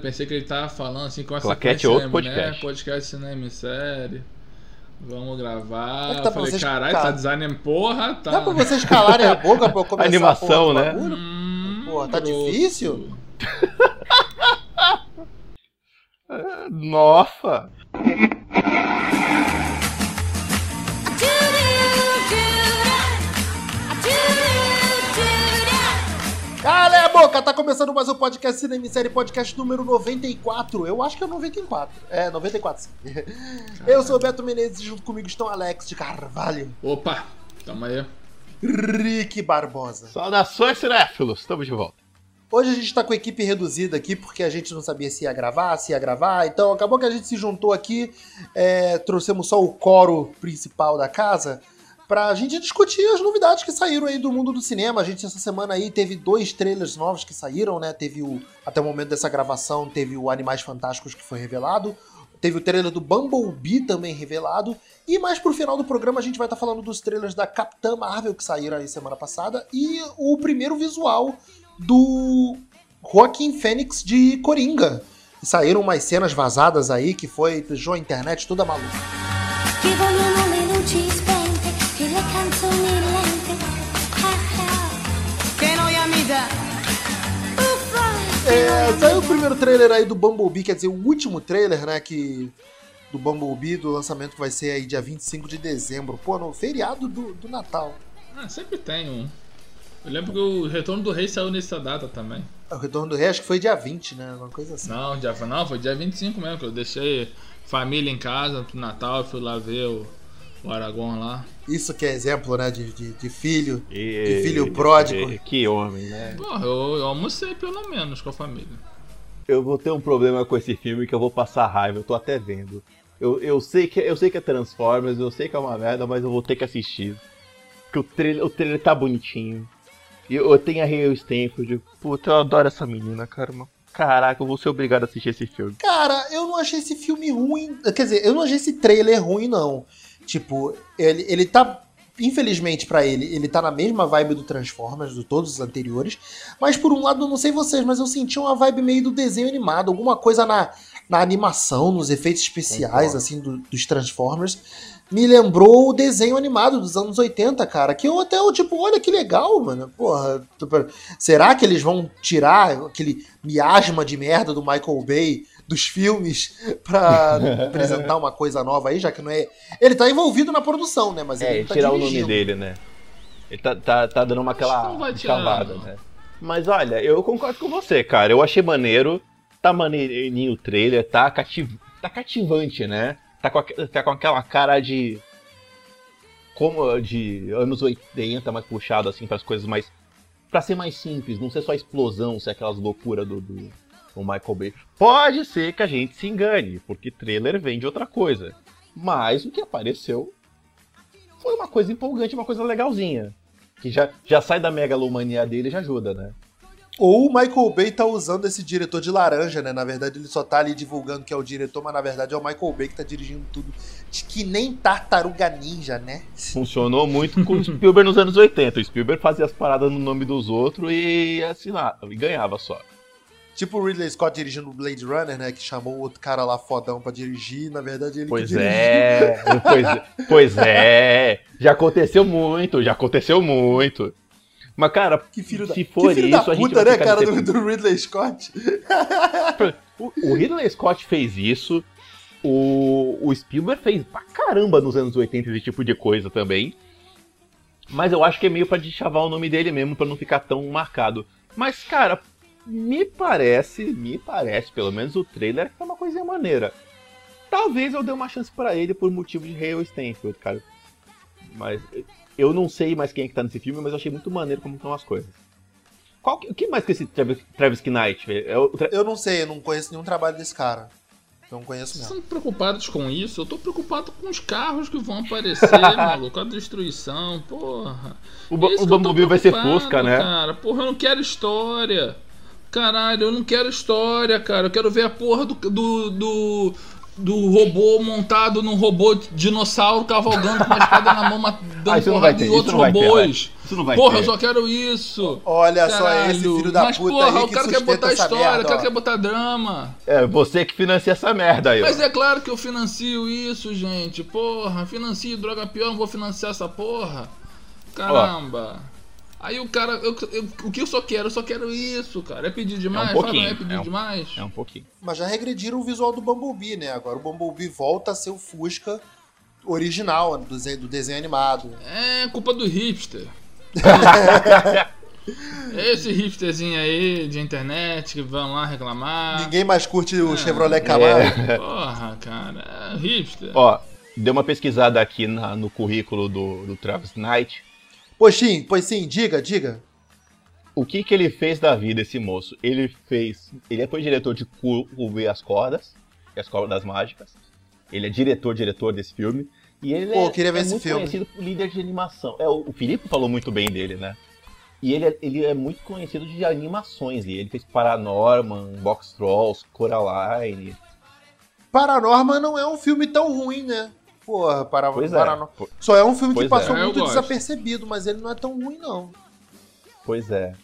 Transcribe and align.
Pensei 0.00 0.26
que 0.26 0.34
ele 0.34 0.44
tava 0.44 0.68
falando 0.68 1.06
assim 1.06 1.24
com 1.24 1.36
essa 1.36 1.44
Claquete 1.44 1.84
é 1.84 1.88
outro 1.88 2.08
podcast. 2.08 2.40
podcast. 2.40 2.64
Né? 2.64 2.70
Podcast 2.70 3.10
cinema 3.10 3.46
e 3.46 3.50
série. 3.50 4.22
Vamos 5.00 5.36
gravar. 5.36 6.12
É 6.12 6.20
que 6.20 6.28
Eu 6.28 6.32
falei, 6.32 6.50
vocês 6.52 6.62
caralho, 6.62 6.92
ca- 6.94 7.02
tá 7.02 7.10
desanimando. 7.10 7.58
Porra, 7.58 8.14
tá. 8.14 8.30
Dá 8.30 8.40
pra 8.42 8.52
vocês 8.52 8.84
calarem 8.84 9.26
a 9.26 9.34
boca 9.34 9.68
pra 9.68 9.80
eu 9.80 9.84
começar 9.84 10.06
Animação, 10.08 10.70
a 10.70 10.74
porra 10.74 10.92
do 10.92 11.08
né? 11.10 11.16
Hum, 11.16 11.82
Porra, 11.84 12.08
tá 12.10 12.20
grosso. 12.20 12.44
difícil? 12.52 13.18
Nossa! 16.70 17.68
Boca! 27.28 27.42
Tá 27.42 27.52
começando 27.52 27.92
mais 27.92 28.08
um 28.08 28.14
podcast 28.14 28.58
Cinema 28.58 28.86
e 28.86 28.88
Série, 28.88 29.10
podcast 29.10 29.56
número 29.58 29.84
94. 29.84 30.86
Eu 30.86 31.02
acho 31.02 31.18
que 31.18 31.24
é 31.24 31.26
94. 31.26 31.94
É, 32.08 32.30
94 32.30 32.84
sim. 32.84 32.90
Eu 33.86 34.02
sou 34.02 34.16
o 34.16 34.18
Beto 34.18 34.42
Menezes 34.42 34.80
e 34.80 34.84
junto 34.84 35.02
comigo 35.02 35.28
estão 35.28 35.46
Alex 35.46 35.86
de 35.86 35.94
Carvalho, 35.94 36.74
Opa, 36.82 37.26
tamo 37.66 37.84
aí. 37.84 38.02
Rick 38.62 39.42
Barbosa. 39.42 40.08
Saudações, 40.08 40.78
cinéfilos! 40.78 41.40
Estamos 41.40 41.66
de 41.66 41.72
volta. 41.72 41.96
Hoje 42.50 42.70
a 42.70 42.74
gente 42.74 42.94
tá 42.94 43.04
com 43.04 43.12
a 43.12 43.16
equipe 43.16 43.44
reduzida 43.44 43.94
aqui 43.94 44.16
porque 44.16 44.42
a 44.42 44.48
gente 44.48 44.72
não 44.72 44.80
sabia 44.80 45.10
se 45.10 45.24
ia 45.24 45.32
gravar, 45.34 45.76
se 45.76 45.92
ia 45.92 45.98
gravar. 45.98 46.46
Então 46.46 46.72
acabou 46.72 46.98
que 46.98 47.04
a 47.04 47.10
gente 47.10 47.26
se 47.26 47.36
juntou 47.36 47.74
aqui, 47.74 48.10
é, 48.54 48.96
trouxemos 48.96 49.48
só 49.48 49.62
o 49.62 49.68
coro 49.68 50.32
principal 50.40 50.96
da 50.96 51.08
casa 51.08 51.60
pra 52.08 52.34
gente 52.34 52.58
discutir 52.58 53.06
as 53.08 53.20
novidades 53.20 53.62
que 53.62 53.70
saíram 53.70 54.06
aí 54.06 54.18
do 54.18 54.32
mundo 54.32 54.50
do 54.50 54.62
cinema. 54.62 55.02
A 55.02 55.04
gente 55.04 55.26
essa 55.26 55.38
semana 55.38 55.74
aí 55.74 55.90
teve 55.90 56.16
dois 56.16 56.54
trailers 56.54 56.96
novos 56.96 57.22
que 57.22 57.34
saíram, 57.34 57.78
né? 57.78 57.92
Teve 57.92 58.22
o 58.22 58.40
até 58.64 58.80
o 58.80 58.84
momento 58.84 59.10
dessa 59.10 59.28
gravação 59.28 59.88
teve 59.88 60.16
o 60.16 60.30
Animais 60.30 60.62
Fantásticos 60.62 61.14
que 61.14 61.22
foi 61.22 61.38
revelado. 61.38 61.94
Teve 62.40 62.56
o 62.56 62.60
trailer 62.60 62.90
do 62.90 63.00
Bumblebee 63.00 63.80
também 63.80 64.14
revelado. 64.14 64.76
E 65.06 65.18
mais 65.18 65.38
pro 65.38 65.52
final 65.52 65.76
do 65.76 65.84
programa 65.84 66.20
a 66.20 66.22
gente 66.22 66.38
vai 66.38 66.46
estar 66.46 66.56
falando 66.56 66.80
dos 66.80 67.00
trailers 67.00 67.34
da 67.34 67.46
Capitã 67.46 67.94
Marvel 67.94 68.34
que 68.34 68.44
saíram 68.44 68.78
aí 68.78 68.88
semana 68.88 69.16
passada. 69.16 69.66
E 69.72 70.00
o 70.16 70.38
primeiro 70.38 70.76
visual 70.76 71.36
do 71.78 72.56
Joaquim 73.12 73.58
Fênix 73.58 74.02
de 74.02 74.38
Coringa. 74.38 75.02
E 75.42 75.46
saíram 75.46 75.80
umas 75.80 76.04
cenas 76.04 76.32
vazadas 76.32 76.90
aí 76.90 77.12
que 77.12 77.28
foi, 77.28 77.60
deixou 77.60 77.92
a 77.92 77.98
internet 77.98 78.46
toda 78.46 78.64
maluca. 78.64 78.88
Che 80.88 81.37
É, 88.68 88.92
saiu 88.98 89.18
o 89.18 89.22
primeiro 89.22 89.56
trailer 89.56 89.90
aí 89.90 90.04
do 90.04 90.14
Bumblebee, 90.14 90.62
quer 90.62 90.74
dizer, 90.74 90.88
o 90.88 91.06
último 91.06 91.40
trailer, 91.40 91.86
né, 91.86 91.98
que 92.00 92.52
do 93.10 93.18
Bumblebee, 93.18 93.78
do 93.78 93.90
lançamento 93.90 94.32
que 94.32 94.38
vai 94.38 94.50
ser 94.50 94.72
aí 94.72 94.84
dia 94.84 95.00
25 95.00 95.48
de 95.48 95.56
dezembro. 95.56 96.20
Pô, 96.22 96.38
no 96.38 96.52
feriado 96.52 97.08
do, 97.08 97.32
do 97.32 97.48
Natal. 97.48 97.94
Ah, 98.36 98.46
sempre 98.46 98.76
tem 98.76 99.08
um. 99.08 99.26
Eu 100.04 100.12
lembro 100.12 100.32
que 100.32 100.38
o 100.38 100.66
Retorno 100.66 101.02
do 101.02 101.10
Rei 101.10 101.26
saiu 101.26 101.50
nessa 101.50 101.80
data 101.80 102.06
também. 102.06 102.44
O 102.70 102.76
Retorno 102.76 103.08
do 103.08 103.16
Rei 103.16 103.28
acho 103.28 103.40
que 103.40 103.46
foi 103.46 103.58
dia 103.58 103.74
20, 103.74 104.16
né, 104.16 104.34
uma 104.34 104.50
coisa 104.50 104.74
assim. 104.74 104.90
Não, 104.90 105.18
já, 105.18 105.32
não, 105.46 105.66
foi 105.66 105.78
dia 105.78 105.94
25 105.94 106.38
mesmo, 106.38 106.58
que 106.58 106.64
eu 106.66 106.70
deixei 106.70 107.32
família 107.64 108.10
em 108.10 108.18
casa 108.18 108.64
pro 108.64 108.78
Natal, 108.78 109.24
fui 109.24 109.40
lá 109.40 109.58
ver 109.58 109.86
o, 109.86 110.06
o 110.64 110.70
Aragorn 110.72 111.18
lá. 111.20 111.44
Isso 111.68 111.92
que 111.94 112.04
é 112.06 112.12
exemplo, 112.12 112.56
né, 112.56 112.70
de, 112.70 112.92
de, 112.92 113.12
de 113.12 113.28
filho. 113.28 113.82
E- 113.90 114.24
De 114.42 114.48
filho 114.48 114.72
pródigo. 114.72 115.30
e- 115.30 115.38
Que 115.38 115.66
homem, 115.68 116.04
né? 116.08 116.34
Porra, 116.36 116.64
eu, 116.64 116.96
eu 116.96 117.04
almocei 117.06 117.54
pelo 117.54 117.88
menos 117.90 118.20
com 118.20 118.30
a 118.30 118.32
família. 118.32 118.66
Eu 119.46 119.62
vou 119.62 119.78
ter 119.78 119.90
um 119.90 120.00
problema 120.00 120.44
com 120.44 120.56
esse 120.56 120.76
filme 120.76 121.06
que 121.06 121.14
eu 121.14 121.18
vou 121.18 121.30
passar 121.30 121.66
raiva, 121.66 121.98
eu 121.98 122.04
tô 122.04 122.14
até 122.14 122.38
vendo. 122.38 122.82
Eu, 123.20 123.40
eu, 123.40 123.60
sei, 123.60 123.86
que, 123.86 123.98
eu 124.00 124.16
sei 124.16 124.30
que 124.30 124.36
é 124.38 124.40
Transformers, 124.40 125.18
eu 125.18 125.30
sei 125.30 125.48
que 125.48 125.56
é 125.56 125.58
uma 125.58 125.76
merda, 125.78 126.06
mas 126.06 126.22
eu 126.22 126.30
vou 126.30 126.42
ter 126.42 126.54
que 126.54 126.64
assistir. 126.64 127.16
Porque 127.84 127.98
o 127.98 128.02
trailer, 128.04 128.44
o 128.44 128.50
trailer 128.50 128.80
tá 128.80 128.94
bonitinho. 128.94 129.66
E 130.28 130.34
eu, 130.36 130.50
eu 130.52 130.58
tenho 130.58 130.82
a 130.82 130.86
Hale 130.86 131.14
Stanford. 131.14 131.80
Puta, 132.00 132.30
eu 132.30 132.36
adoro 132.36 132.68
essa 132.68 132.86
menina, 132.86 133.26
cara. 133.26 133.50
mano. 133.52 133.68
Caraca, 133.92 134.40
eu 134.42 134.46
vou 134.46 134.58
ser 134.58 134.68
obrigado 134.68 135.02
a 135.02 135.06
assistir 135.06 135.30
esse 135.30 135.46
filme. 135.46 135.74
Cara, 135.78 136.26
eu 136.30 136.46
não 136.46 136.56
achei 136.56 136.78
esse 136.78 136.94
filme 136.94 137.30
ruim. 137.32 137.74
Quer 137.96 138.02
dizer, 138.04 138.24
eu 138.24 138.34
não 138.34 138.42
achei 138.42 138.56
esse 138.56 138.74
trailer 138.74 139.24
ruim, 139.24 139.48
não. 139.48 139.86
Tipo, 140.28 140.74
ele, 140.98 141.24
ele 141.26 141.46
tá. 141.46 141.82
Infelizmente 142.20 142.84
pra 142.84 143.06
ele, 143.06 143.32
ele 143.32 143.46
tá 143.46 143.62
na 143.62 143.70
mesma 143.70 144.04
vibe 144.04 144.34
do 144.34 144.42
Transformers, 144.42 145.14
de 145.14 145.22
todos 145.22 145.52
os 145.52 145.60
anteriores. 145.60 146.18
Mas 146.60 146.76
por 146.76 146.92
um 146.92 147.00
lado, 147.00 147.24
eu 147.24 147.28
não 147.28 147.36
sei 147.36 147.52
vocês, 147.52 147.84
mas 147.84 148.00
eu 148.00 148.06
senti 148.08 148.38
uma 148.40 148.56
vibe 148.56 148.82
meio 148.82 149.04
do 149.04 149.10
desenho 149.12 149.46
animado. 149.48 149.88
Alguma 149.88 150.16
coisa 150.16 150.44
na, 150.44 150.68
na 151.08 151.20
animação, 151.20 151.92
nos 151.92 152.10
efeitos 152.10 152.42
especiais, 152.42 153.14
assim, 153.14 153.38
do- 153.40 153.58
dos 153.58 153.86
Transformers. 153.86 154.58
Me 155.12 155.28
lembrou 155.28 155.88
o 155.88 155.92
desenho 155.92 156.36
animado 156.36 156.80
dos 156.80 156.96
anos 156.96 157.18
80, 157.20 157.64
cara. 157.68 157.94
Que 157.94 158.08
eu 158.08 158.18
até, 158.18 158.36
eu, 158.36 158.52
tipo, 158.52 158.76
olha 158.82 158.98
que 158.98 159.12
legal, 159.12 159.58
mano. 159.60 159.88
Porra, 159.96 160.44
será 161.20 161.54
que 161.54 161.64
eles 161.64 161.80
vão 161.82 162.10
tirar 162.20 162.72
aquele 162.84 163.24
miasma 163.44 164.04
de 164.04 164.16
merda 164.16 164.52
do 164.52 164.60
Michael 164.60 165.04
Bay 165.06 165.44
dos 165.68 165.86
filmes 165.86 166.58
pra 166.82 167.36
apresentar 167.68 168.16
uma 168.16 168.32
coisa 168.32 168.64
nova 168.64 168.88
aí, 168.88 168.98
já 168.98 169.12
que 169.12 169.20
não 169.20 169.30
é. 169.30 169.46
Ele 169.80 169.94
tá 169.94 170.08
envolvido 170.10 170.50
na 170.50 170.62
produção, 170.62 171.12
né? 171.12 171.22
Mas 171.22 171.42
É, 171.42 171.50
ele 171.50 171.60
não 171.60 171.68
tá 171.68 171.74
tirar 171.74 171.90
o 171.90 171.92
nome 171.92 172.04
dirigindo. 172.06 172.26
dele, 172.26 172.54
né? 172.54 172.74
Ele 173.50 173.60
tá, 173.62 173.76
tá, 173.76 174.08
tá 174.08 174.24
dando 174.24 174.40
uma 174.40 174.52
aquela 174.52 174.82
não. 174.84 175.78
né? 175.84 175.96
Mas 176.40 176.68
olha, 176.68 177.02
eu 177.02 177.22
concordo 177.22 177.58
com 177.58 177.68
você, 177.68 178.02
cara. 178.02 178.32
Eu 178.32 178.42
achei 178.42 178.62
maneiro. 178.62 179.20
Tá 179.60 179.72
maneirinho 179.72 180.52
o 180.52 180.56
trailer, 180.56 181.08
tá, 181.08 181.28
cativ... 181.30 181.68
tá 182.00 182.08
cativante, 182.08 182.86
né? 182.86 183.18
Tá 183.42 183.50
com, 183.50 183.60
tá 183.62 184.02
com 184.04 184.10
aquela 184.10 184.42
cara 184.42 184.78
de. 184.80 185.18
Como 186.54 187.00
de 187.00 187.50
anos 187.52 187.82
80, 187.82 188.50
mais 188.52 188.64
puxado 188.64 189.08
assim 189.08 189.26
para 189.26 189.36
as 189.36 189.42
coisas 189.42 189.66
mais. 189.66 189.90
Pra 190.50 190.60
ser 190.60 190.76
mais 190.76 190.96
simples, 190.96 191.38
não 191.40 191.50
ser 191.50 191.62
só 191.62 191.74
explosão, 191.74 192.38
ser 192.38 192.50
aquelas 192.50 192.78
loucuras 192.78 193.26
do, 193.26 193.40
do, 193.40 193.70
do 194.18 194.32
Michael 194.32 194.54
Bay. 194.54 194.74
Pode 194.98 195.44
ser 195.44 195.72
que 195.72 195.82
a 195.82 195.86
gente 195.86 196.16
se 196.16 196.26
engane, 196.26 196.80
porque 196.86 197.10
trailer 197.10 197.60
vem 197.60 197.78
de 197.78 197.86
outra 197.86 198.06
coisa. 198.06 198.54
Mas 198.94 199.44
o 199.44 199.50
que 199.50 199.60
apareceu 199.60 200.32
foi 201.40 201.54
uma 201.54 201.68
coisa 201.68 201.92
empolgante, 201.92 202.34
uma 202.34 202.44
coisa 202.44 202.62
legalzinha. 202.64 203.34
Que 203.80 203.90
já, 203.90 204.10
já 204.24 204.40
sai 204.40 204.58
da 204.58 204.70
megalomania 204.70 205.46
dele 205.46 205.68
e 205.68 205.70
já 205.70 205.78
ajuda, 205.78 206.12
né? 206.12 206.32
Ou 206.98 207.28
o 207.28 207.32
Michael 207.32 207.70
Bay 207.70 207.92
tá 207.92 208.04
usando 208.04 208.44
esse 208.44 208.60
diretor 208.60 209.00
de 209.00 209.08
laranja, 209.08 209.62
né? 209.62 209.72
Na 209.72 209.84
verdade, 209.84 210.18
ele 210.18 210.26
só 210.26 210.42
tá 210.42 210.58
ali 210.58 210.74
divulgando 210.74 211.24
que 211.24 211.32
é 211.32 211.36
o 211.36 211.44
diretor, 211.44 211.80
mas 211.80 211.94
na 211.94 212.00
verdade 212.00 212.34
é 212.34 212.36
o 212.36 212.44
Michael 212.44 212.72
Bay 212.72 212.88
que 212.88 212.96
tá 212.96 213.04
dirigindo 213.04 213.46
tudo. 213.52 213.72
De 214.10 214.24
que 214.24 214.42
nem 214.42 214.74
tartaruga 214.74 215.48
ninja, 215.48 216.00
né? 216.00 216.22
Funcionou 216.34 217.06
muito 217.06 217.44
com 217.44 217.52
o 217.52 217.62
Spielberg 217.62 218.02
nos 218.02 218.18
anos 218.18 218.36
80. 218.36 218.80
O 218.80 218.84
Spielberg 218.84 219.22
fazia 219.22 219.44
as 219.44 219.52
paradas 219.52 219.92
no 219.92 219.98
nome 220.00 220.24
dos 220.24 220.48
outros 220.48 220.90
e 220.90 221.40
assinava, 221.44 221.98
e 222.12 222.16
ganhava 222.16 222.58
só. 222.58 222.80
Tipo 223.58 223.78
o 223.78 223.84
Ridley 223.84 224.08
Scott 224.08 224.36
dirigindo 224.36 224.70
o 224.70 224.72
Blade 224.72 225.04
Runner, 225.04 225.36
né? 225.36 225.50
Que 225.50 225.60
chamou 225.60 225.96
o 225.96 225.98
outro 225.98 226.20
cara 226.20 226.44
lá 226.44 226.56
fodão 226.56 227.00
pra 227.00 227.10
dirigir. 227.10 227.72
Na 227.72 227.80
verdade, 227.80 228.20
ele 228.20 228.28
Pois 228.28 228.52
é, 228.52 229.42
pois, 229.64 229.84
é, 229.84 230.04
pois 230.28 230.58
é. 230.58 231.40
Já 231.58 231.72
aconteceu 231.72 232.24
muito, 232.24 232.80
já 232.84 232.92
aconteceu 232.92 233.42
muito. 233.42 234.14
Mas, 234.76 234.92
cara, 234.92 235.18
Que 235.18 235.42
filho 235.42 235.66
da, 235.66 235.74
se 235.74 235.82
for 235.82 236.10
que 236.10 236.14
filho 236.14 236.28
isso, 236.28 236.46
da 236.46 236.52
a 236.52 236.54
gente 236.54 236.68
puta, 236.68 236.84
vai 236.84 236.96
né, 236.96 237.04
cara, 237.04 237.26
do, 237.26 237.42
do 237.42 237.66
Ridley 237.66 237.98
Scott. 237.98 238.52
O, 239.98 240.12
o 240.22 240.34
Ridley 240.36 240.70
Scott 240.70 241.04
fez 241.04 241.36
isso. 241.36 241.82
O, 242.44 243.18
o 243.20 243.34
Spielberg 243.34 243.82
fez 243.82 244.04
pra 244.04 244.22
caramba 244.32 244.80
nos 244.80 244.94
anos 244.94 245.16
80 245.16 245.50
esse 245.50 245.60
tipo 245.62 245.84
de 245.84 245.96
coisa 245.96 246.30
também. 246.30 246.76
Mas 247.90 248.12
eu 248.12 248.22
acho 248.22 248.38
que 248.38 248.46
é 248.46 248.48
meio 248.48 248.66
pra 248.66 248.78
deschavar 248.78 249.24
o 249.24 249.28
nome 249.28 249.48
dele 249.48 249.72
mesmo, 249.72 249.96
pra 249.96 250.06
não 250.06 250.16
ficar 250.16 250.38
tão 250.38 250.64
marcado. 250.68 251.26
Mas, 251.56 251.82
cara, 251.82 252.22
me 252.68 253.04
parece, 253.04 253.84
me 253.84 254.18
parece, 254.18 254.70
pelo 254.72 254.92
menos 254.92 255.16
o 255.16 255.24
trailer, 255.24 255.68
que 255.68 255.82
é 255.82 255.84
uma 255.84 255.96
coisinha 255.96 256.24
maneira. 256.24 256.72
Talvez 257.50 257.94
eu 257.94 258.02
dê 258.02 258.12
uma 258.12 258.28
chance 258.28 258.50
pra 258.50 258.76
ele 258.76 258.92
por 258.94 259.10
motivo 259.10 259.46
de 259.46 259.54
Hale 259.54 259.82
Stanfield, 259.82 260.38
cara. 260.38 260.62
Mas 261.54 261.80
eu 262.36 262.52
não 262.52 262.68
sei 262.68 262.94
mais 262.94 263.12
quem 263.12 263.24
é 263.24 263.28
que 263.28 263.34
tá 263.34 263.42
nesse 263.42 263.58
filme, 263.58 263.80
mas 263.80 263.92
eu 263.92 263.96
achei 263.96 264.12
muito 264.12 264.30
maneiro 264.30 264.60
como 264.60 264.76
estão 264.76 264.92
as 264.92 265.02
coisas. 265.02 265.30
Qual 266.22 266.38
que, 266.38 266.48
o 266.50 266.54
que 266.54 266.68
mais 266.68 266.84
que 266.84 266.92
esse 266.92 267.06
Travis, 267.06 267.38
Travis 267.56 267.82
Knight? 267.82 268.26
velho? 268.26 268.50
É 268.50 268.58
o 268.58 268.68
Tra- 268.68 268.88
Eu 268.92 269.02
não 269.02 269.16
sei, 269.16 269.42
eu 269.42 269.46
não 269.46 269.60
conheço 269.60 269.90
nenhum 269.92 270.04
trabalho 270.04 270.36
desse 270.36 270.54
cara. 270.54 270.90
Não 271.50 271.62
conheço 271.64 271.94
Vocês 271.94 272.04
mesmo. 272.10 272.18
estão 272.18 272.28
preocupados 272.28 272.86
com 272.90 273.08
isso? 273.08 273.40
Eu 273.40 273.46
tô 273.46 273.56
preocupado 273.56 274.12
com 274.12 274.28
os 274.28 274.38
carros 274.38 274.90
que 274.90 274.98
vão 274.98 275.20
aparecer, 275.20 275.70
maluco. 275.96 276.38
A 276.38 276.44
destruição, 276.44 277.40
porra. 277.48 278.14
O, 278.50 278.58
ba- 278.58 278.68
É 278.68 278.82
o 278.82 278.84
Bumblebee 278.86 279.24
vai 279.24 279.38
ser 279.38 279.54
Fusca, 279.62 280.02
né? 280.02 280.18
Cara, 280.18 280.52
porra, 280.52 280.82
eu 280.82 280.86
não 280.86 280.94
quero 280.94 281.22
história. 281.22 282.14
Caralho, 282.70 283.24
eu 283.24 283.32
não 283.32 283.42
quero 283.44 283.68
história, 283.68 284.38
cara. 284.40 284.66
Eu 284.66 284.70
quero 284.70 284.90
ver 284.90 285.02
a 285.04 285.10
porra 285.10 285.44
do. 285.46 285.54
do. 285.54 286.10
do, 286.10 286.74
do 287.20 287.50
robô 287.50 288.00
montado 288.00 288.62
num 288.62 288.76
robô 288.76 289.12
dinossauro 289.32 290.04
cavalgando 290.04 290.64
com 290.64 290.70
uma 290.72 290.78
espada 290.78 291.12
na 291.14 291.28
mão, 291.30 291.58
dando 291.82 291.98
Ah, 291.98 292.00
porrada 292.00 292.38
ter, 292.38 292.46
em 292.46 292.48
outros 292.48 292.76
ter, 292.76 292.84
robôs. 292.86 293.50
Isso 293.64 293.74
não 293.74 293.84
vai 293.84 293.96
Porra, 293.96 294.14
ter. 294.14 294.20
eu 294.20 294.24
só 294.24 294.38
quero 294.38 294.68
isso. 294.68 295.42
Olha 295.44 295.90
só 295.90 296.04
Caralho. 296.04 296.30
esse 296.30 296.40
filho 296.42 296.70
da 296.70 296.84
Mas, 296.84 296.96
puta 296.96 297.12
porra, 297.12 297.38
aí 297.40 297.44
o 297.44 297.48
cara 297.48 297.68
quer 297.68 297.80
botar 297.80 298.12
história, 298.12 298.44
merda, 298.44 298.60
o 298.62 298.66
cara 298.66 298.78
ó. 298.78 298.82
quer 298.82 298.90
botar 298.90 299.16
drama. 299.16 299.96
É 300.06 300.24
você 300.28 300.64
que 300.64 300.74
financia 300.74 301.12
essa 301.12 301.34
merda 301.34 301.70
aí, 301.70 301.82
ó. 301.82 301.86
Mas 301.86 301.98
é 301.98 302.08
claro 302.08 302.40
que 302.40 302.50
eu 302.50 302.56
financio 302.56 303.28
isso, 303.28 303.74
gente. 303.74 304.22
Porra, 304.22 304.86
financio 304.86 305.36
droga 305.36 305.66
pior, 305.66 305.86
não 305.86 305.96
vou 305.96 306.06
financiar 306.06 306.52
essa 306.52 306.68
porra. 306.68 307.28
Caramba. 307.96 308.76
Aí 309.40 309.60
o 309.60 309.68
cara, 309.68 309.92
eu- 309.92 310.16
eu- 310.32 310.48
o 310.64 310.70
que 310.70 310.80
eu 310.80 310.86
só 310.86 311.00
quero? 311.00 311.26
Eu 311.26 311.30
só 311.30 311.42
quero 311.42 311.72
isso, 311.72 312.20
cara. 312.22 312.48
É 312.48 312.50
pedir 312.50 312.76
demais? 312.78 313.08
Fala, 313.10 313.22
pouquinho, 313.22 313.44
não 313.44 313.50
é 313.50 313.54
pedir 313.54 313.74
é 313.74 313.80
um- 313.80 313.82
demais? 313.84 314.28
É 314.36 314.42
um 314.44 314.50
pouquinho. 314.50 314.86
Mas 315.00 315.16
já 315.18 315.26
regrediram 315.26 315.78
o 315.78 315.84
visual 315.84 316.12
do 316.12 316.20
Bumblebee, 316.20 316.76
né? 316.76 316.90
Agora 316.90 317.16
o 317.16 317.20
Bumblebee 317.20 317.68
volta 317.68 318.10
a 318.10 318.14
ser 318.16 318.30
o 318.30 318.38
Fusca 318.38 319.00
original 319.64 320.36
do 320.38 320.44
desenho, 320.56 320.78
do 320.78 320.88
desenho 320.88 321.18
animado. 321.18 321.70
É 321.86 322.26
culpa 322.28 322.52
do 322.52 322.66
hipster. 322.66 323.26
Esse 325.76 326.10
hipsterzinho 326.10 326.80
aí 326.80 327.28
de 327.28 327.38
internet 327.38 328.14
que 328.14 328.22
vão 328.22 328.54
lá 328.54 328.64
reclamar. 328.64 329.42
Ninguém 329.42 329.62
mais 329.62 329.84
curte 329.86 330.16
o 330.16 330.32
É. 330.32 330.36
Chevrolet 330.38 330.80
Camaro. 330.80 331.24
Porra, 331.58 332.16
cara. 332.20 332.94
É 332.94 332.96
hipster. 332.96 333.50
Ó, 333.54 333.78
dei 334.16 334.32
uma 334.32 334.42
pesquisada 334.42 335.00
aqui 335.00 335.26
na- 335.26 335.54
no 335.54 335.68
currículo 335.68 336.28
do, 336.28 336.64
do 336.66 336.76
Travis 336.76 337.12
Knight. 337.14 337.62
Pois 338.18 338.34
sim, 338.34 338.64
pois 338.64 338.84
sim, 338.84 339.06
diga, 339.06 339.40
diga. 339.40 339.80
O 340.74 340.84
que 340.84 341.04
que 341.04 341.14
ele 341.14 341.30
fez 341.30 341.58
da 341.58 341.74
vida, 341.74 342.02
esse 342.02 342.18
moço? 342.18 342.56
Ele 342.62 342.88
fez. 343.06 343.52
Ele 343.70 343.86
foi 343.86 344.02
diretor 344.02 344.34
de 344.34 344.44
Curva 344.44 345.22
e 345.22 345.26
as 345.26 345.40
Cordas, 345.40 345.94
é 346.34 346.40
as 346.40 346.48
Cordas 346.48 346.84
Mágicas. 346.84 347.34
Ele 347.92 348.06
é 348.06 348.10
diretor, 348.10 348.54
diretor 348.54 348.92
desse 348.92 349.14
filme. 349.14 349.48
E 349.82 349.92
ele 349.92 350.12
Pô, 350.12 350.26
é, 350.26 350.30
queria 350.30 350.52
ver 350.52 350.58
é 350.58 350.62
esse 350.62 350.70
muito 350.70 350.82
filme. 350.82 351.00
conhecido 351.00 351.26
por 351.26 351.42
líder 351.42 351.70
de 351.70 351.80
animação. 351.80 352.36
É, 352.38 352.48
o 352.48 352.64
o 352.68 352.72
Filipe 352.72 353.08
falou 353.08 353.28
muito 353.28 353.50
bem 353.52 353.70
dele, 353.70 353.96
né? 353.96 354.16
E 354.82 354.92
ele 354.92 355.04
é, 355.06 355.18
ele 355.22 355.44
é 355.44 355.54
muito 355.54 355.82
conhecido 355.82 356.26
de 356.26 356.44
animações. 356.44 357.24
E 357.24 357.32
ele 357.32 357.48
fez 357.48 357.64
Paranorman, 357.64 358.74
Box 358.80 359.14
Trolls, 359.14 359.64
Coraline. 359.72 360.76
Paranorman 361.72 362.40
não 362.40 362.58
é 362.58 362.66
um 362.66 362.76
filme 362.76 363.06
tão 363.06 363.36
ruim, 363.36 363.62
né? 363.62 363.90
Porra, 364.28 364.62
para, 364.62 364.92
Pois 364.92 365.10
é. 365.10 365.16
Paranor- 365.16 365.48
po- 365.56 365.70
Só 365.80 365.96
é 365.96 366.04
um 366.04 366.14
filme 366.14 366.34
que 366.34 366.40
Pois 366.46 366.50
passou 366.50 366.76
é. 366.76 366.84
Muito 366.84 367.02
desapercebido, 367.02 367.86
mas 367.86 368.06
ele 368.06 368.20
não 368.20 368.30
é 368.30 368.34
tão 368.34 368.62
ruim, 368.62 368.76
não. 368.76 369.08
Pois 370.04 370.30
é. 370.30 370.54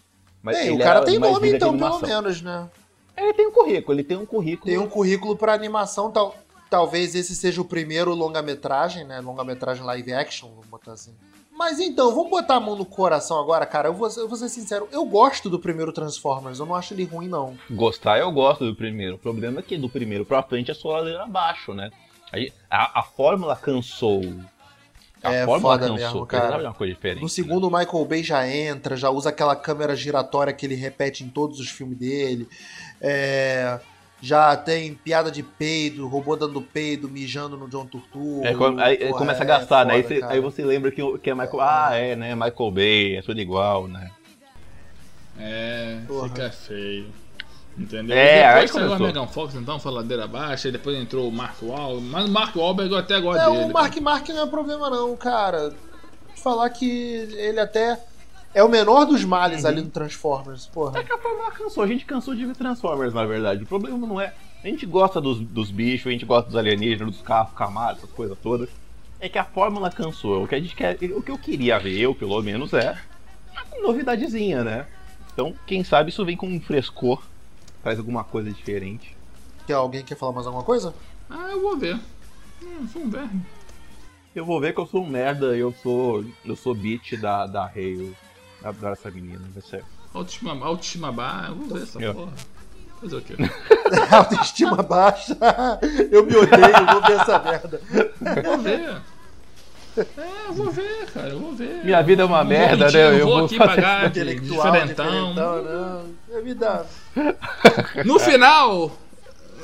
Mas 0.43 0.58
Bem, 0.58 0.72
o 0.72 0.78
cara 0.78 1.00
é 1.00 1.05
tem 1.05 1.19
nome, 1.19 1.50
então, 1.50 1.75
pelo 1.75 1.99
menos, 2.00 2.43
né? 2.43 2.69
Ele 3.16 3.32
tem 3.32 3.46
um 3.46 3.52
currículo, 3.52 3.94
ele 3.96 4.05
tem 4.05 4.19
um 4.19 4.26
currículo. 4.26 4.66
Tem 4.66 4.76
um 4.78 4.87
currículo 4.87 5.34
pra 5.34 5.55
animação, 5.55 6.11
tal, 6.11 6.37
talvez 6.69 7.14
esse 7.14 7.34
seja 7.34 7.62
o 7.62 7.64
primeiro 7.64 8.14
longa-metragem, 8.14 9.06
né? 9.06 9.19
Longa-metragem 9.22 9.82
live 9.82 10.12
action, 10.12 10.50
vamos 10.50 10.67
botar 10.67 10.93
assim. 10.93 11.14
Mas 11.50 11.81
então, 11.81 12.14
vamos 12.14 12.28
botar 12.28 12.56
a 12.56 12.60
mão 12.60 12.76
no 12.76 12.84
coração 12.84 13.40
agora, 13.40 13.64
cara. 13.64 13.88
Eu 13.88 13.94
vou, 13.94 14.10
eu 14.14 14.28
vou 14.28 14.37
ser 14.37 14.50
sincero, 14.50 14.87
eu 14.93 15.06
gosto 15.06 15.49
do 15.49 15.58
primeiro 15.58 15.90
Transformers, 15.90 16.58
eu 16.58 16.67
não 16.67 16.75
acho 16.75 16.93
ele 16.93 17.05
ruim, 17.05 17.28
não. 17.28 17.56
Gostar 17.70 18.19
eu 18.19 18.31
gosto 18.31 18.67
do 18.67 18.76
primeiro. 18.76 19.14
O 19.14 19.19
problema 19.19 19.60
é 19.60 19.62
que 19.62 19.78
do 19.78 19.88
primeiro 19.88 20.26
pra 20.26 20.43
frente 20.43 20.70
é 20.70 20.75
só 20.75 20.90
ladeira 20.90 21.22
abaixo, 21.22 21.72
né? 21.72 21.90
Aí, 22.34 22.52
a, 22.69 22.98
a 23.00 23.02
fórmula 23.02 23.54
cansou. 23.54 24.22
A 25.22 25.32
É 25.32 25.46
fórmula 25.46 25.75
foda 25.78 25.88
cansou. 25.88 26.06
mesmo, 26.06 26.26
cara. 26.26 26.58
uma 26.58 26.75
coisa 26.75 26.92
diferente. 26.92 27.22
No 27.22 27.28
segundo, 27.28 27.69
o 27.69 27.70
Michael 27.70 28.04
Bay 28.04 28.22
já 28.25 28.46
entra, 28.48 28.96
já 28.96 29.08
usa 29.08 29.28
aquela 29.31 29.54
câmera 29.54 29.94
giratória 29.94 30.52
que 30.52 30.66
ele 30.66 30.75
repete 30.75 31.22
em 31.25 31.28
todos 31.28 31.60
os 31.60 31.70
filmes 31.70 31.96
dele. 31.96 32.48
É, 33.00 33.78
já 34.20 34.56
tem 34.56 34.94
piada 34.94 35.31
de 35.31 35.42
peido, 35.42 36.08
robô 36.08 36.34
dando 36.34 36.60
peido, 36.60 37.08
mijando 37.08 37.56
no 37.56 37.69
John 37.69 37.86
Turturro. 37.86 38.44
É, 38.44 38.48
aí, 38.82 38.98
aí 39.02 39.06
Porra, 39.06 39.19
começa 39.19 39.42
a 39.42 39.44
é 39.44 39.46
gastar, 39.46 39.86
né? 39.86 39.94
Aí, 39.94 40.02
foda, 40.02 40.14
você, 40.14 40.20
cara. 40.20 40.32
aí 40.34 40.40
você 40.40 40.64
lembra 40.64 40.90
que, 40.90 41.19
que 41.19 41.31
é 41.31 41.34
Michael. 41.34 41.60
Ah, 41.60 41.94
é, 41.94 42.16
né? 42.16 42.34
Michael 42.34 42.70
Bay, 42.72 43.16
é 43.16 43.22
tudo 43.22 43.40
igual, 43.40 43.86
né? 43.86 44.10
É, 45.38 46.00
Porra. 46.06 46.28
fica 46.28 46.50
feio. 46.50 47.06
Entendeu? 47.76 48.16
É, 48.16 48.38
E 48.40 48.42
aí 48.44 48.52
depois 48.54 48.70
saiu 48.70 48.84
a 48.84 48.86
começou. 48.96 49.06
Megan 49.06 49.26
Fox, 49.26 49.54
então, 49.56 49.78
foi 49.80 49.92
ladeira 49.92 50.24
abaixo, 50.24 50.66
aí 50.68 50.72
depois 50.72 50.96
entrou 50.96 51.28
o 51.28 51.32
Mark 51.32 51.60
Wahlberg, 51.62 52.06
mas 52.08 52.24
o 52.26 52.30
Mark 52.30 52.54
Wahlberg 52.54 52.92
eu 52.92 52.98
até 52.98 53.20
gosto 53.20 53.40
É, 53.40 53.50
dele. 53.50 53.64
o 53.64 53.72
Mark 53.72 53.96
Mark 54.00 54.28
não 54.28 54.42
é 54.42 54.46
problema 54.46 54.88
não, 54.90 55.16
cara. 55.16 55.70
Vou 55.70 56.36
Falar 56.36 56.68
que 56.70 56.86
ele 57.36 57.58
até 57.58 57.98
é 58.54 58.62
o 58.62 58.68
menor 58.68 59.04
dos 59.06 59.24
males 59.24 59.62
Uhum. 59.64 59.68
ali 59.70 59.82
no 59.82 59.90
Transformers, 59.90 60.66
porra. 60.66 61.00
É 61.00 61.02
que 61.02 61.12
a 61.12 61.18
fórmula 61.18 61.50
cansou. 61.50 61.82
A 61.82 61.86
gente 61.86 62.04
cansou 62.04 62.34
de 62.34 62.46
ver 62.46 62.54
Transformers, 62.54 63.12
na 63.14 63.24
verdade. 63.24 63.64
O 63.64 63.66
problema 63.66 63.98
não 64.06 64.20
é. 64.20 64.32
A 64.62 64.68
gente 64.68 64.86
gosta 64.86 65.20
dos, 65.20 65.40
dos 65.40 65.70
bichos, 65.70 66.06
a 66.06 66.10
gente 66.10 66.24
gosta 66.24 66.46
dos 66.46 66.56
alienígenas, 66.56 67.14
dos 67.14 67.22
carros, 67.22 67.52
camadas, 67.54 67.98
essas 67.98 68.10
coisas 68.10 68.36
todas. 68.42 68.68
É 69.20 69.28
que 69.28 69.38
a 69.38 69.44
fórmula 69.44 69.90
cansou. 69.90 70.44
O 70.44 70.48
que 70.48 70.54
a 70.54 70.60
gente 70.60 70.74
quer. 70.76 70.96
O 71.16 71.22
que 71.22 71.30
eu 71.30 71.38
queria 71.38 71.78
ver, 71.78 71.98
eu 71.98 72.14
pelo 72.14 72.40
menos, 72.42 72.72
é 72.72 72.96
uma 73.72 73.86
novidadezinha, 73.88 74.62
né? 74.62 74.86
Então, 75.32 75.54
quem 75.66 75.82
sabe 75.82 76.10
isso 76.10 76.24
vem 76.24 76.36
com 76.36 76.46
um 76.46 76.60
frescor, 76.60 77.22
faz 77.84 77.98
alguma 77.98 78.25
coisa 78.25 78.50
diferente. 78.50 79.14
Quer 79.66 79.75
alguém 79.75 80.02
quer 80.02 80.16
falar 80.16 80.32
mais 80.32 80.46
alguma 80.46 80.64
coisa? 80.64 80.94
Ah, 81.28 81.50
eu 81.52 81.60
vou 81.60 81.76
ver. 81.76 82.00
Hum, 82.62 82.88
sou 82.90 83.02
um 83.02 83.10
verme. 83.10 83.42
Eu 84.34 84.44
vou 84.44 84.58
ver 84.58 84.75
que 84.75 84.81
eu 84.81 84.86
sou 84.86 85.04
um 85.04 85.06
merda, 85.08 85.56
eu 85.56 85.72
sou. 85.82 86.25
Eu 86.44 86.56
sou 86.56 86.75
beat 86.75 87.16
da, 87.20 87.46
da 87.46 87.66
Hale. 87.66 88.16
Eu 88.62 88.69
Adoro 88.69 88.94
essa 88.94 89.10
menina, 89.10 89.40
vai 89.52 89.62
ser. 89.62 89.84
Autoestima, 90.14 90.64
autoestima 90.64 91.12
baixa, 91.12 91.48
eu 91.50 91.54
vou 91.56 91.66
ver 91.76 91.82
essa 91.82 92.00
Eu. 92.00 92.14
porra. 92.14 92.32
Fazer 93.00 93.16
o 93.16 93.20
quê? 93.20 93.34
Autoestima 94.10 94.82
baixa. 94.82 95.36
eu 96.10 96.25
me 96.25 96.36
odeio, 96.36 96.86
vou 96.90 97.02
ver 97.02 97.20
essa 97.20 97.38
merda. 97.40 97.81
Vou 98.44 98.58
ver. 98.58 99.02
É, 99.96 100.49
eu 100.49 100.52
vou 100.52 100.70
ver, 100.70 101.06
cara, 101.12 101.29
eu 101.29 101.38
vou 101.38 101.52
ver. 101.55 101.85
Minha 101.85 102.02
vida 102.02 102.23
é 102.23 102.26
uma 102.26 102.38
vou 102.38 102.46
merda, 102.46 102.85
mentir, 102.87 102.99
né? 102.99 103.11
não 103.11 103.19
Eu 103.19 103.26
vou 103.26 103.37
vou 103.37 103.44
aqui 103.46 103.56
fazer 103.56 103.70
pagar 103.76 104.00
de 104.02 104.06
Intelectual, 104.20 104.73
diferentão. 104.73 105.06
diferentão, 105.06 105.35
não. 105.35 106.37
É 106.37 106.41
vida. 106.41 106.87
No 108.05 108.19
final, 108.19 108.99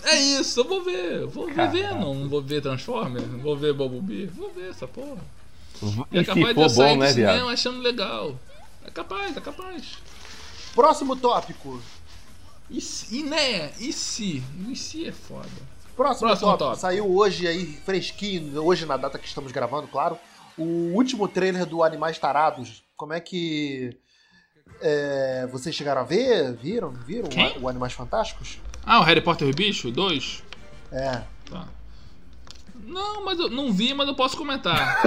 é 0.05 0.15
isso, 0.17 0.61
eu 0.61 0.65
vou 0.65 0.83
ver. 0.85 1.27
Vou 1.27 1.47
ver. 1.47 1.69
Venom, 1.71 2.15
não 2.15 2.29
vou 2.29 2.41
ver 2.43 2.63
Transformers, 2.63 3.27
não 3.27 3.41
vou 3.41 3.57
ver 3.57 3.73
Bumblebee, 3.75 4.27
vou 4.27 4.51
ver 4.53 4.71
essa 4.71 4.87
porra. 4.87 5.21
E 6.13 6.19
É 6.19 6.25
capaz 6.25 6.49
de 6.49 6.55
for 6.55 6.63
eu 6.63 6.71
bom, 6.71 6.95
do 6.95 7.01
né, 7.01 7.13
cinema 7.13 7.33
viado? 7.35 7.49
achando 7.49 7.81
legal. 7.81 8.37
É 8.87 8.91
capaz, 8.91 9.37
é 9.37 9.41
capaz. 9.41 9.99
Próximo 10.75 11.17
tópico. 11.17 11.81
E, 12.71 12.79
e 13.11 13.23
né, 13.25 13.73
e 13.81 13.93
se? 13.93 14.43
E 14.69 14.77
se 14.77 15.07
é 15.09 15.13
foda. 15.13 15.49
Próximo, 16.01 16.29
Próximo 16.29 16.57
tópico. 16.57 16.81
Saiu 16.81 17.15
hoje 17.15 17.47
aí, 17.47 17.67
fresquinho, 17.85 18.65
hoje 18.65 18.87
na 18.87 18.97
data 18.97 19.19
que 19.19 19.27
estamos 19.27 19.53
gravando, 19.53 19.87
claro. 19.87 20.19
O 20.57 20.95
último 20.95 21.29
trailer 21.29 21.67
do 21.67 21.85
Animais 21.85 22.19
Tarados. 22.19 22.83
Como 22.97 23.13
é 23.13 23.21
que. 23.21 23.99
é, 24.81 25.47
vocês 25.53 25.75
chegaram 25.75 26.01
a 26.01 26.05
ver? 26.05 26.55
Viram? 26.55 26.91
Viram 26.91 27.29
Quem? 27.29 27.55
o 27.61 27.69
Animais 27.69 27.93
Fantásticos? 27.93 28.59
Ah, 28.87 29.01
o 29.01 29.03
Harry 29.03 29.21
Potter 29.21 29.47
e 29.49 29.51
o 29.51 29.55
Bicho 29.55 29.91
2? 29.91 30.43
É. 30.91 31.21
Tá. 31.51 31.69
Não, 32.83 33.23
mas 33.23 33.39
eu 33.39 33.51
não 33.51 33.71
vi, 33.71 33.93
mas 33.93 34.09
eu 34.09 34.15
posso 34.15 34.39
comentar. 34.39 34.99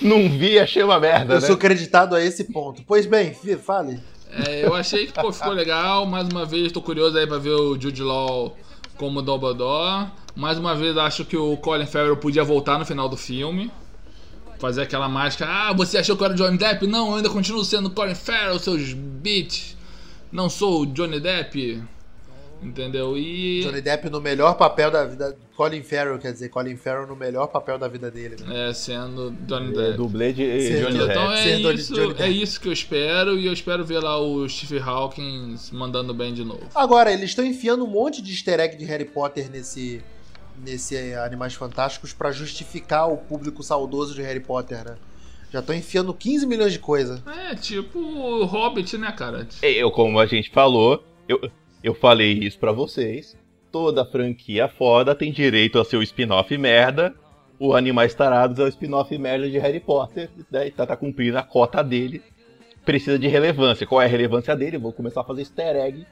Não 0.00 0.28
vi, 0.30 0.58
achei 0.58 0.82
uma 0.82 0.98
merda, 0.98 1.34
Eu 1.34 1.40
né? 1.40 1.46
sou 1.46 1.56
creditado 1.58 2.14
a 2.14 2.24
esse 2.24 2.44
ponto. 2.44 2.82
Pois 2.86 3.04
bem, 3.04 3.34
fale. 3.62 4.02
É, 4.44 4.66
eu 4.66 4.74
achei 4.74 5.06
que 5.06 5.12
pô, 5.12 5.32
ficou 5.32 5.52
legal. 5.52 6.04
Mais 6.06 6.28
uma 6.28 6.44
vez, 6.44 6.72
tô 6.72 6.82
curioso 6.82 7.16
aí 7.16 7.26
pra 7.26 7.38
ver 7.38 7.50
o 7.50 7.80
Jude 7.80 8.02
Law 8.02 8.56
como 8.96 9.22
Dumbledore. 9.22 10.08
Mais 10.34 10.58
uma 10.58 10.74
vez, 10.74 10.96
acho 10.96 11.24
que 11.24 11.36
o 11.36 11.56
Colin 11.56 11.86
Farrell 11.86 12.16
podia 12.16 12.44
voltar 12.44 12.78
no 12.78 12.84
final 12.84 13.08
do 13.08 13.16
filme. 13.16 13.70
Fazer 14.58 14.82
aquela 14.82 15.08
mágica. 15.08 15.46
Ah, 15.46 15.72
você 15.72 15.98
achou 15.98 16.16
que 16.16 16.22
eu 16.22 16.26
era 16.26 16.34
Johnny 16.34 16.58
Depp? 16.58 16.86
Não, 16.86 17.10
eu 17.10 17.16
ainda 17.16 17.30
continuo 17.30 17.64
sendo 17.64 17.90
Colin 17.90 18.14
Farrell, 18.14 18.58
seus 18.58 18.92
bitch. 18.92 19.74
Não 20.30 20.50
sou 20.50 20.82
o 20.82 20.86
Johnny 20.86 21.20
Depp. 21.20 21.82
Entendeu? 22.62 23.16
E. 23.16 23.62
Johnny 23.62 23.80
Depp 23.80 24.10
no 24.10 24.20
melhor 24.20 24.54
papel 24.54 24.90
da 24.90 25.04
vida. 25.04 25.36
Colin 25.56 25.82
Farrell, 25.82 26.18
quer 26.18 26.32
dizer, 26.32 26.48
Colin 26.50 26.76
Farrell 26.76 27.06
no 27.06 27.16
melhor 27.16 27.46
papel 27.46 27.78
da 27.78 27.88
vida 27.88 28.10
dele. 28.10 28.36
Né? 28.40 28.68
É, 28.68 28.72
sendo 28.74 29.30
Johnny 29.46 29.70
É, 29.70 29.72
Depp. 29.72 29.96
dublê 29.96 30.32
de 30.32 30.42
Johnny 30.44 30.94
então 30.96 31.06
Então 31.10 31.28
Depp. 31.30 31.48
é 31.48 31.72
isso, 31.74 31.94
Johnny 31.94 32.10
é 32.10 32.14
Depp. 32.14 32.42
isso 32.42 32.60
que 32.60 32.68
eu 32.68 32.72
espero 32.72 33.38
e 33.38 33.46
eu 33.46 33.52
espero 33.52 33.84
ver 33.84 34.00
lá 34.00 34.20
o 34.20 34.48
Steve 34.48 34.78
Hawkins 34.78 35.70
mandando 35.70 36.12
bem 36.12 36.34
de 36.34 36.44
novo. 36.44 36.62
Agora, 36.74 37.12
eles 37.12 37.30
estão 37.30 37.44
enfiando 37.44 37.84
um 37.84 37.88
monte 37.90 38.20
de 38.20 38.30
easter 38.32 38.60
egg 38.60 38.76
de 38.76 38.84
Harry 38.84 39.06
Potter 39.06 39.50
nesse, 39.50 40.02
nesse 40.62 40.96
Animais 41.14 41.54
Fantásticos 41.54 42.12
pra 42.12 42.30
justificar 42.32 43.10
o 43.10 43.16
público 43.16 43.62
saudoso 43.62 44.14
de 44.14 44.22
Harry 44.22 44.40
Potter, 44.40 44.84
né? 44.84 44.96
Já 45.50 45.60
estão 45.60 45.74
enfiando 45.74 46.12
15 46.12 46.44
milhões 46.46 46.72
de 46.72 46.78
coisa. 46.78 47.22
É, 47.50 47.54
tipo 47.54 47.98
o 47.98 48.44
Hobbit, 48.44 48.98
né, 48.98 49.10
cara? 49.12 49.46
Eu, 49.62 49.90
como 49.90 50.18
a 50.18 50.26
gente 50.26 50.50
falou, 50.50 51.02
eu, 51.28 51.40
eu 51.82 51.94
falei 51.94 52.32
isso 52.32 52.58
pra 52.58 52.72
vocês. 52.72 53.36
Toda 53.70 54.04
franquia 54.04 54.68
foda 54.68 55.14
tem 55.14 55.32
direito 55.32 55.78
a 55.78 55.84
seu 55.84 56.02
spin-off 56.02 56.56
merda. 56.56 57.14
O 57.58 57.74
Animais 57.74 58.14
Tarados 58.14 58.58
é 58.58 58.62
o 58.62 58.68
spin-off 58.68 59.16
merda 59.18 59.48
de 59.48 59.58
Harry 59.58 59.80
Potter. 59.80 60.30
Daí 60.50 60.70
tá, 60.70 60.86
tá 60.86 60.96
cumprindo 60.96 61.38
a 61.38 61.42
cota 61.42 61.82
dele. 61.82 62.22
Precisa 62.84 63.18
de 63.18 63.26
relevância. 63.26 63.86
Qual 63.86 64.00
é 64.00 64.04
a 64.04 64.08
relevância 64.08 64.54
dele? 64.54 64.78
Vou 64.78 64.92
começar 64.92 65.22
a 65.22 65.24
fazer 65.24 65.42
easter 65.42 65.76
egg 65.76 66.06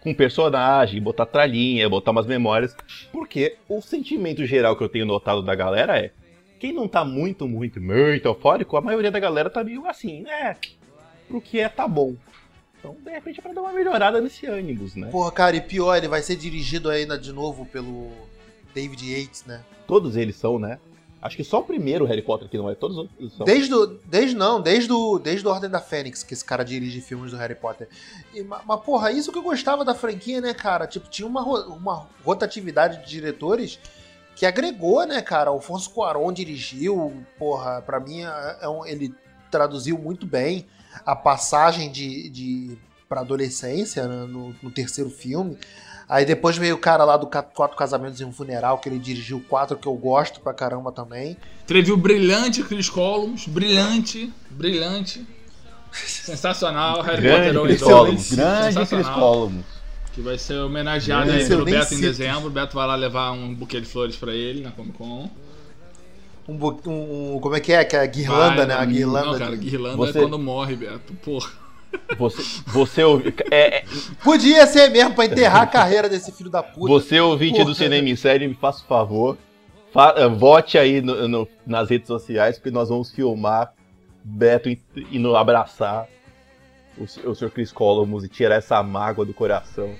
com 0.00 0.14
personagem, 0.14 1.02
botar 1.02 1.26
tralhinha, 1.26 1.88
botar 1.88 2.10
umas 2.10 2.26
memórias. 2.26 2.76
Porque 3.12 3.56
o 3.68 3.80
sentimento 3.80 4.44
geral 4.46 4.76
que 4.76 4.82
eu 4.82 4.88
tenho 4.88 5.06
notado 5.06 5.42
da 5.42 5.54
galera 5.54 5.98
é. 5.98 6.12
Quem 6.58 6.72
não 6.72 6.88
tá 6.88 7.04
muito, 7.04 7.46
muito, 7.46 7.80
muito 7.80 8.26
eufórico, 8.26 8.76
a 8.76 8.80
maioria 8.80 9.12
da 9.12 9.20
galera 9.20 9.48
tá 9.48 9.62
meio 9.62 9.86
assim, 9.86 10.22
né? 10.22 10.56
Pro 11.28 11.40
que 11.40 11.60
é, 11.60 11.68
tá 11.68 11.86
bom. 11.86 12.16
Então, 12.78 12.96
de 13.04 13.10
repente, 13.10 13.40
é 13.40 13.42
pra 13.42 13.52
dar 13.52 13.60
uma 13.62 13.72
melhorada 13.72 14.20
nesse 14.20 14.46
ânimos, 14.46 14.94
né? 14.94 15.08
Porra, 15.10 15.32
cara, 15.32 15.56
e 15.56 15.60
pior, 15.60 15.96
ele 15.96 16.08
vai 16.08 16.22
ser 16.22 16.36
dirigido 16.36 16.88
ainda 16.90 17.18
de 17.18 17.32
novo 17.32 17.66
pelo 17.66 18.10
David 18.74 19.04
Yates, 19.12 19.44
né? 19.44 19.62
Todos 19.86 20.16
eles 20.16 20.36
são, 20.36 20.58
né? 20.58 20.78
Acho 21.20 21.36
que 21.36 21.42
só 21.42 21.58
o 21.58 21.64
primeiro 21.64 22.04
Harry 22.04 22.22
Potter 22.22 22.48
que 22.48 22.56
não 22.56 22.70
é, 22.70 22.76
todos 22.76 22.96
os 22.96 23.02
outros 23.02 23.36
são. 23.36 23.44
Desde, 23.44 23.74
o, 23.74 23.86
desde 24.04 24.36
não, 24.36 24.60
desde 24.60 24.92
o, 24.92 25.18
desde 25.18 25.44
o 25.44 25.50
Ordem 25.50 25.68
da 25.68 25.80
Fênix, 25.80 26.22
que 26.22 26.32
esse 26.32 26.44
cara 26.44 26.64
dirige 26.64 27.00
filmes 27.00 27.32
do 27.32 27.36
Harry 27.36 27.56
Potter. 27.56 27.88
E, 28.32 28.40
ma- 28.44 28.62
mas, 28.64 28.80
porra, 28.82 29.10
isso 29.10 29.32
que 29.32 29.38
eu 29.38 29.42
gostava 29.42 29.84
da 29.84 29.96
franquia, 29.96 30.40
né, 30.40 30.54
cara? 30.54 30.86
Tipo, 30.86 31.08
tinha 31.08 31.26
uma, 31.26 31.42
uma 31.42 32.06
rotatividade 32.24 32.98
de 33.02 33.08
diretores 33.10 33.80
que 34.36 34.46
agregou, 34.46 35.04
né, 35.04 35.20
cara? 35.20 35.50
Alfonso 35.50 35.90
Cuarón 35.90 36.32
dirigiu, 36.32 37.12
porra, 37.36 37.82
pra 37.82 37.98
mim 37.98 38.22
é- 38.22 38.58
é 38.60 38.68
um- 38.68 38.86
ele 38.86 39.12
traduziu 39.50 39.98
muito 39.98 40.24
bem 40.24 40.66
a 41.04 41.16
passagem 41.16 41.90
de, 41.90 42.28
de 42.28 42.78
pra 43.08 43.20
adolescência 43.20 44.06
né, 44.06 44.26
no, 44.26 44.54
no 44.62 44.70
terceiro 44.70 45.10
filme. 45.10 45.56
Aí 46.08 46.24
depois 46.24 46.56
veio 46.56 46.74
o 46.74 46.78
cara 46.78 47.04
lá 47.04 47.16
do 47.16 47.26
Quatro 47.26 47.76
Casamentos 47.76 48.18
e 48.20 48.24
um 48.24 48.32
Funeral, 48.32 48.78
que 48.78 48.88
ele 48.88 48.98
dirigiu 48.98 49.44
quatro 49.46 49.76
que 49.76 49.86
eu 49.86 49.94
gosto 49.94 50.40
pra 50.40 50.54
caramba 50.54 50.90
também. 50.90 51.36
Teve 51.66 51.92
o 51.92 51.98
brilhante 51.98 52.62
Chris 52.62 52.88
Columbus, 52.88 53.46
brilhante, 53.46 54.32
brilhante. 54.50 55.26
Sensacional, 55.92 57.02
Harry 57.02 57.22
Grande 57.22 57.58
Potter 57.58 57.62
Chris 57.62 57.80
2, 57.80 57.92
Columbus, 57.92 58.32
grande 58.32 58.74
Chris 58.74 58.88
sensacional, 58.88 59.20
Columbus. 59.20 59.66
Que 60.14 60.20
vai 60.22 60.38
ser 60.38 60.54
homenageado 60.54 61.30
aí 61.30 61.46
pelo 61.46 61.64
Beto 61.64 61.94
em 61.94 62.00
dezembro. 62.00 62.46
O 62.46 62.50
Beto 62.50 62.74
vai 62.74 62.86
lá 62.86 62.94
levar 62.94 63.32
um 63.32 63.54
buquê 63.54 63.80
de 63.80 63.86
flores 63.86 64.16
pra 64.16 64.32
ele 64.32 64.62
na 64.62 64.70
Comic 64.70 64.96
Con. 64.96 65.30
Um, 66.48 66.54
um- 67.34 67.40
como 67.40 67.54
é 67.54 67.60
que 67.60 67.72
é? 67.72 67.84
Que 67.84 67.94
é 67.96 68.00
a 68.00 68.06
guirlanda, 68.06 68.56
Vai, 68.56 68.66
né? 68.66 68.74
A 68.74 68.84
não, 68.86 68.92
guirlanda. 68.92 69.26
Não, 69.32 69.38
cara, 69.38 69.56
guirlanda 69.56 69.96
Você- 69.96 70.18
é 70.18 70.22
quando 70.22 70.38
morre, 70.38 70.76
Beto. 70.76 71.12
Porra. 71.14 71.50
Você, 72.18 72.42
você, 72.66 73.02
ouvi- 73.04 73.34
é, 73.50 73.78
é, 73.78 73.84
Podia 74.22 74.66
ser 74.66 74.90
mesmo 74.90 75.14
pra 75.14 75.24
enterrar 75.24 75.62
a 75.62 75.66
carreira 75.66 76.06
desse 76.08 76.30
filho 76.32 76.50
da 76.50 76.62
puta. 76.62 76.86
você 76.92 77.18
ouvinte 77.18 77.52
Porra. 77.54 77.64
do 77.64 77.74
Cinema 77.74 78.08
em 78.08 78.16
Série, 78.16 78.46
me 78.48 78.54
faça 78.54 78.82
o 78.82 78.86
favor. 78.86 79.36
fa- 79.92 80.14
eh, 80.18 80.28
vote 80.28 80.76
aí 80.76 81.00
no- 81.00 81.26
no- 81.26 81.48
nas 81.66 81.88
redes 81.88 82.06
sociais, 82.06 82.58
porque 82.58 82.70
nós 82.70 82.90
vamos 82.90 83.10
filmar 83.10 83.72
Beto 84.22 84.68
in- 84.68 84.78
indo 85.10 85.34
abraçar 85.34 86.06
o, 86.98 87.04
o 87.30 87.34
Sr. 87.34 87.50
Chris 87.50 87.72
Columbus 87.72 88.22
e 88.24 88.28
tirar 88.28 88.56
essa 88.56 88.82
mágoa 88.82 89.24
do 89.24 89.32
coração. 89.32 89.90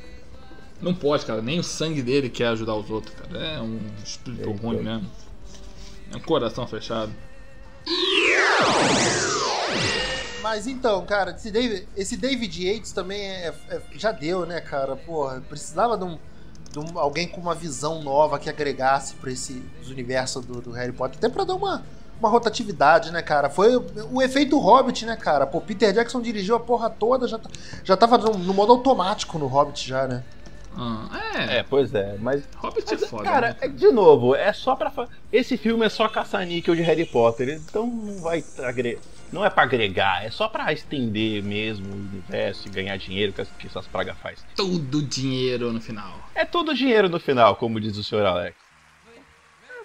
Não 0.82 0.92
pode, 0.94 1.24
cara. 1.24 1.40
Nem 1.40 1.58
o 1.58 1.62
sangue 1.64 2.02
dele 2.02 2.28
quer 2.28 2.48
ajudar 2.48 2.74
os 2.74 2.90
outros, 2.90 3.14
cara. 3.14 3.38
É 3.42 3.60
um 3.62 3.78
espírito 4.04 4.50
Eita. 4.50 4.62
ruim 4.62 4.76
mesmo. 4.82 5.06
É 6.12 6.16
um 6.16 6.20
coração 6.20 6.66
fechado. 6.66 7.12
Mas 10.42 10.66
então, 10.66 11.04
cara, 11.04 11.32
esse 11.32 11.50
David, 11.50 11.88
esse 11.96 12.16
David 12.16 12.66
Yates 12.66 12.92
também 12.92 13.20
é, 13.22 13.52
é- 13.68 13.80
já 13.96 14.12
deu, 14.12 14.46
né, 14.46 14.60
cara? 14.60 14.96
Porra, 14.96 15.42
precisava 15.48 15.96
de, 15.98 16.04
um, 16.04 16.18
de 16.70 16.78
um- 16.78 16.98
alguém 16.98 17.28
com 17.28 17.40
uma 17.40 17.54
visão 17.54 18.02
nova 18.02 18.38
que 18.38 18.48
agregasse 18.48 19.14
pra 19.14 19.30
esse 19.30 19.62
universo 19.88 20.40
do, 20.40 20.60
do 20.60 20.70
Harry 20.70 20.92
Potter, 20.92 21.18
até 21.18 21.28
pra 21.28 21.44
dar 21.44 21.54
uma, 21.54 21.82
uma 22.18 22.28
rotatividade, 22.30 23.10
né, 23.10 23.20
cara? 23.20 23.50
Foi 23.50 23.76
o, 23.76 23.84
o 24.12 24.22
efeito 24.22 24.58
Hobbit, 24.58 25.04
né, 25.04 25.16
cara? 25.16 25.46
Pô, 25.46 25.60
Peter 25.60 25.92
Jackson 25.92 26.20
dirigiu 26.22 26.54
a 26.56 26.60
porra 26.60 26.88
toda, 26.88 27.26
já, 27.28 27.38
tá- 27.38 27.50
já 27.84 27.96
tava 27.96 28.16
no, 28.16 28.38
no 28.38 28.54
modo 28.54 28.72
automático 28.72 29.38
no 29.38 29.46
Hobbit 29.48 29.86
já, 29.88 30.06
né? 30.06 30.22
Ah, 30.76 31.08
é. 31.34 31.58
É, 31.58 31.62
pois 31.62 31.92
é, 31.94 32.16
mas. 32.20 32.48
Hobbit 32.56 32.92
é 32.94 32.96
mas, 32.98 33.10
foda. 33.10 33.24
cara, 33.24 33.48
né? 33.50 33.56
é, 33.62 33.68
de 33.68 33.88
novo, 33.90 34.34
é 34.34 34.52
só 34.52 34.76
pra. 34.76 34.92
Esse 35.32 35.56
filme 35.56 35.84
é 35.84 35.88
só 35.88 36.08
caça-níquel 36.08 36.74
de 36.76 36.82
Harry 36.82 37.04
Potter, 37.06 37.48
então 37.48 37.86
não 37.86 38.20
vai 38.20 38.44
agregar. 38.58 39.00
Não 39.30 39.44
é 39.44 39.50
pra 39.50 39.64
agregar, 39.64 40.24
é 40.24 40.30
só 40.30 40.48
pra 40.48 40.72
estender 40.72 41.42
mesmo 41.42 41.86
o 41.92 41.94
universo 41.96 42.66
e 42.66 42.70
ganhar 42.70 42.96
dinheiro 42.96 43.30
que, 43.32 43.42
as- 43.42 43.50
que 43.58 43.66
essas 43.66 43.86
pragas 43.86 44.16
faz. 44.18 44.42
Tudo 44.56 45.02
dinheiro 45.02 45.70
no 45.72 45.80
final. 45.82 46.18
É 46.34 46.44
todo 46.46 46.72
dinheiro 46.74 47.08
no 47.10 47.20
final, 47.20 47.54
como 47.56 47.78
diz 47.78 47.96
o 47.98 48.04
senhor 48.04 48.24
Alex. 48.24 48.56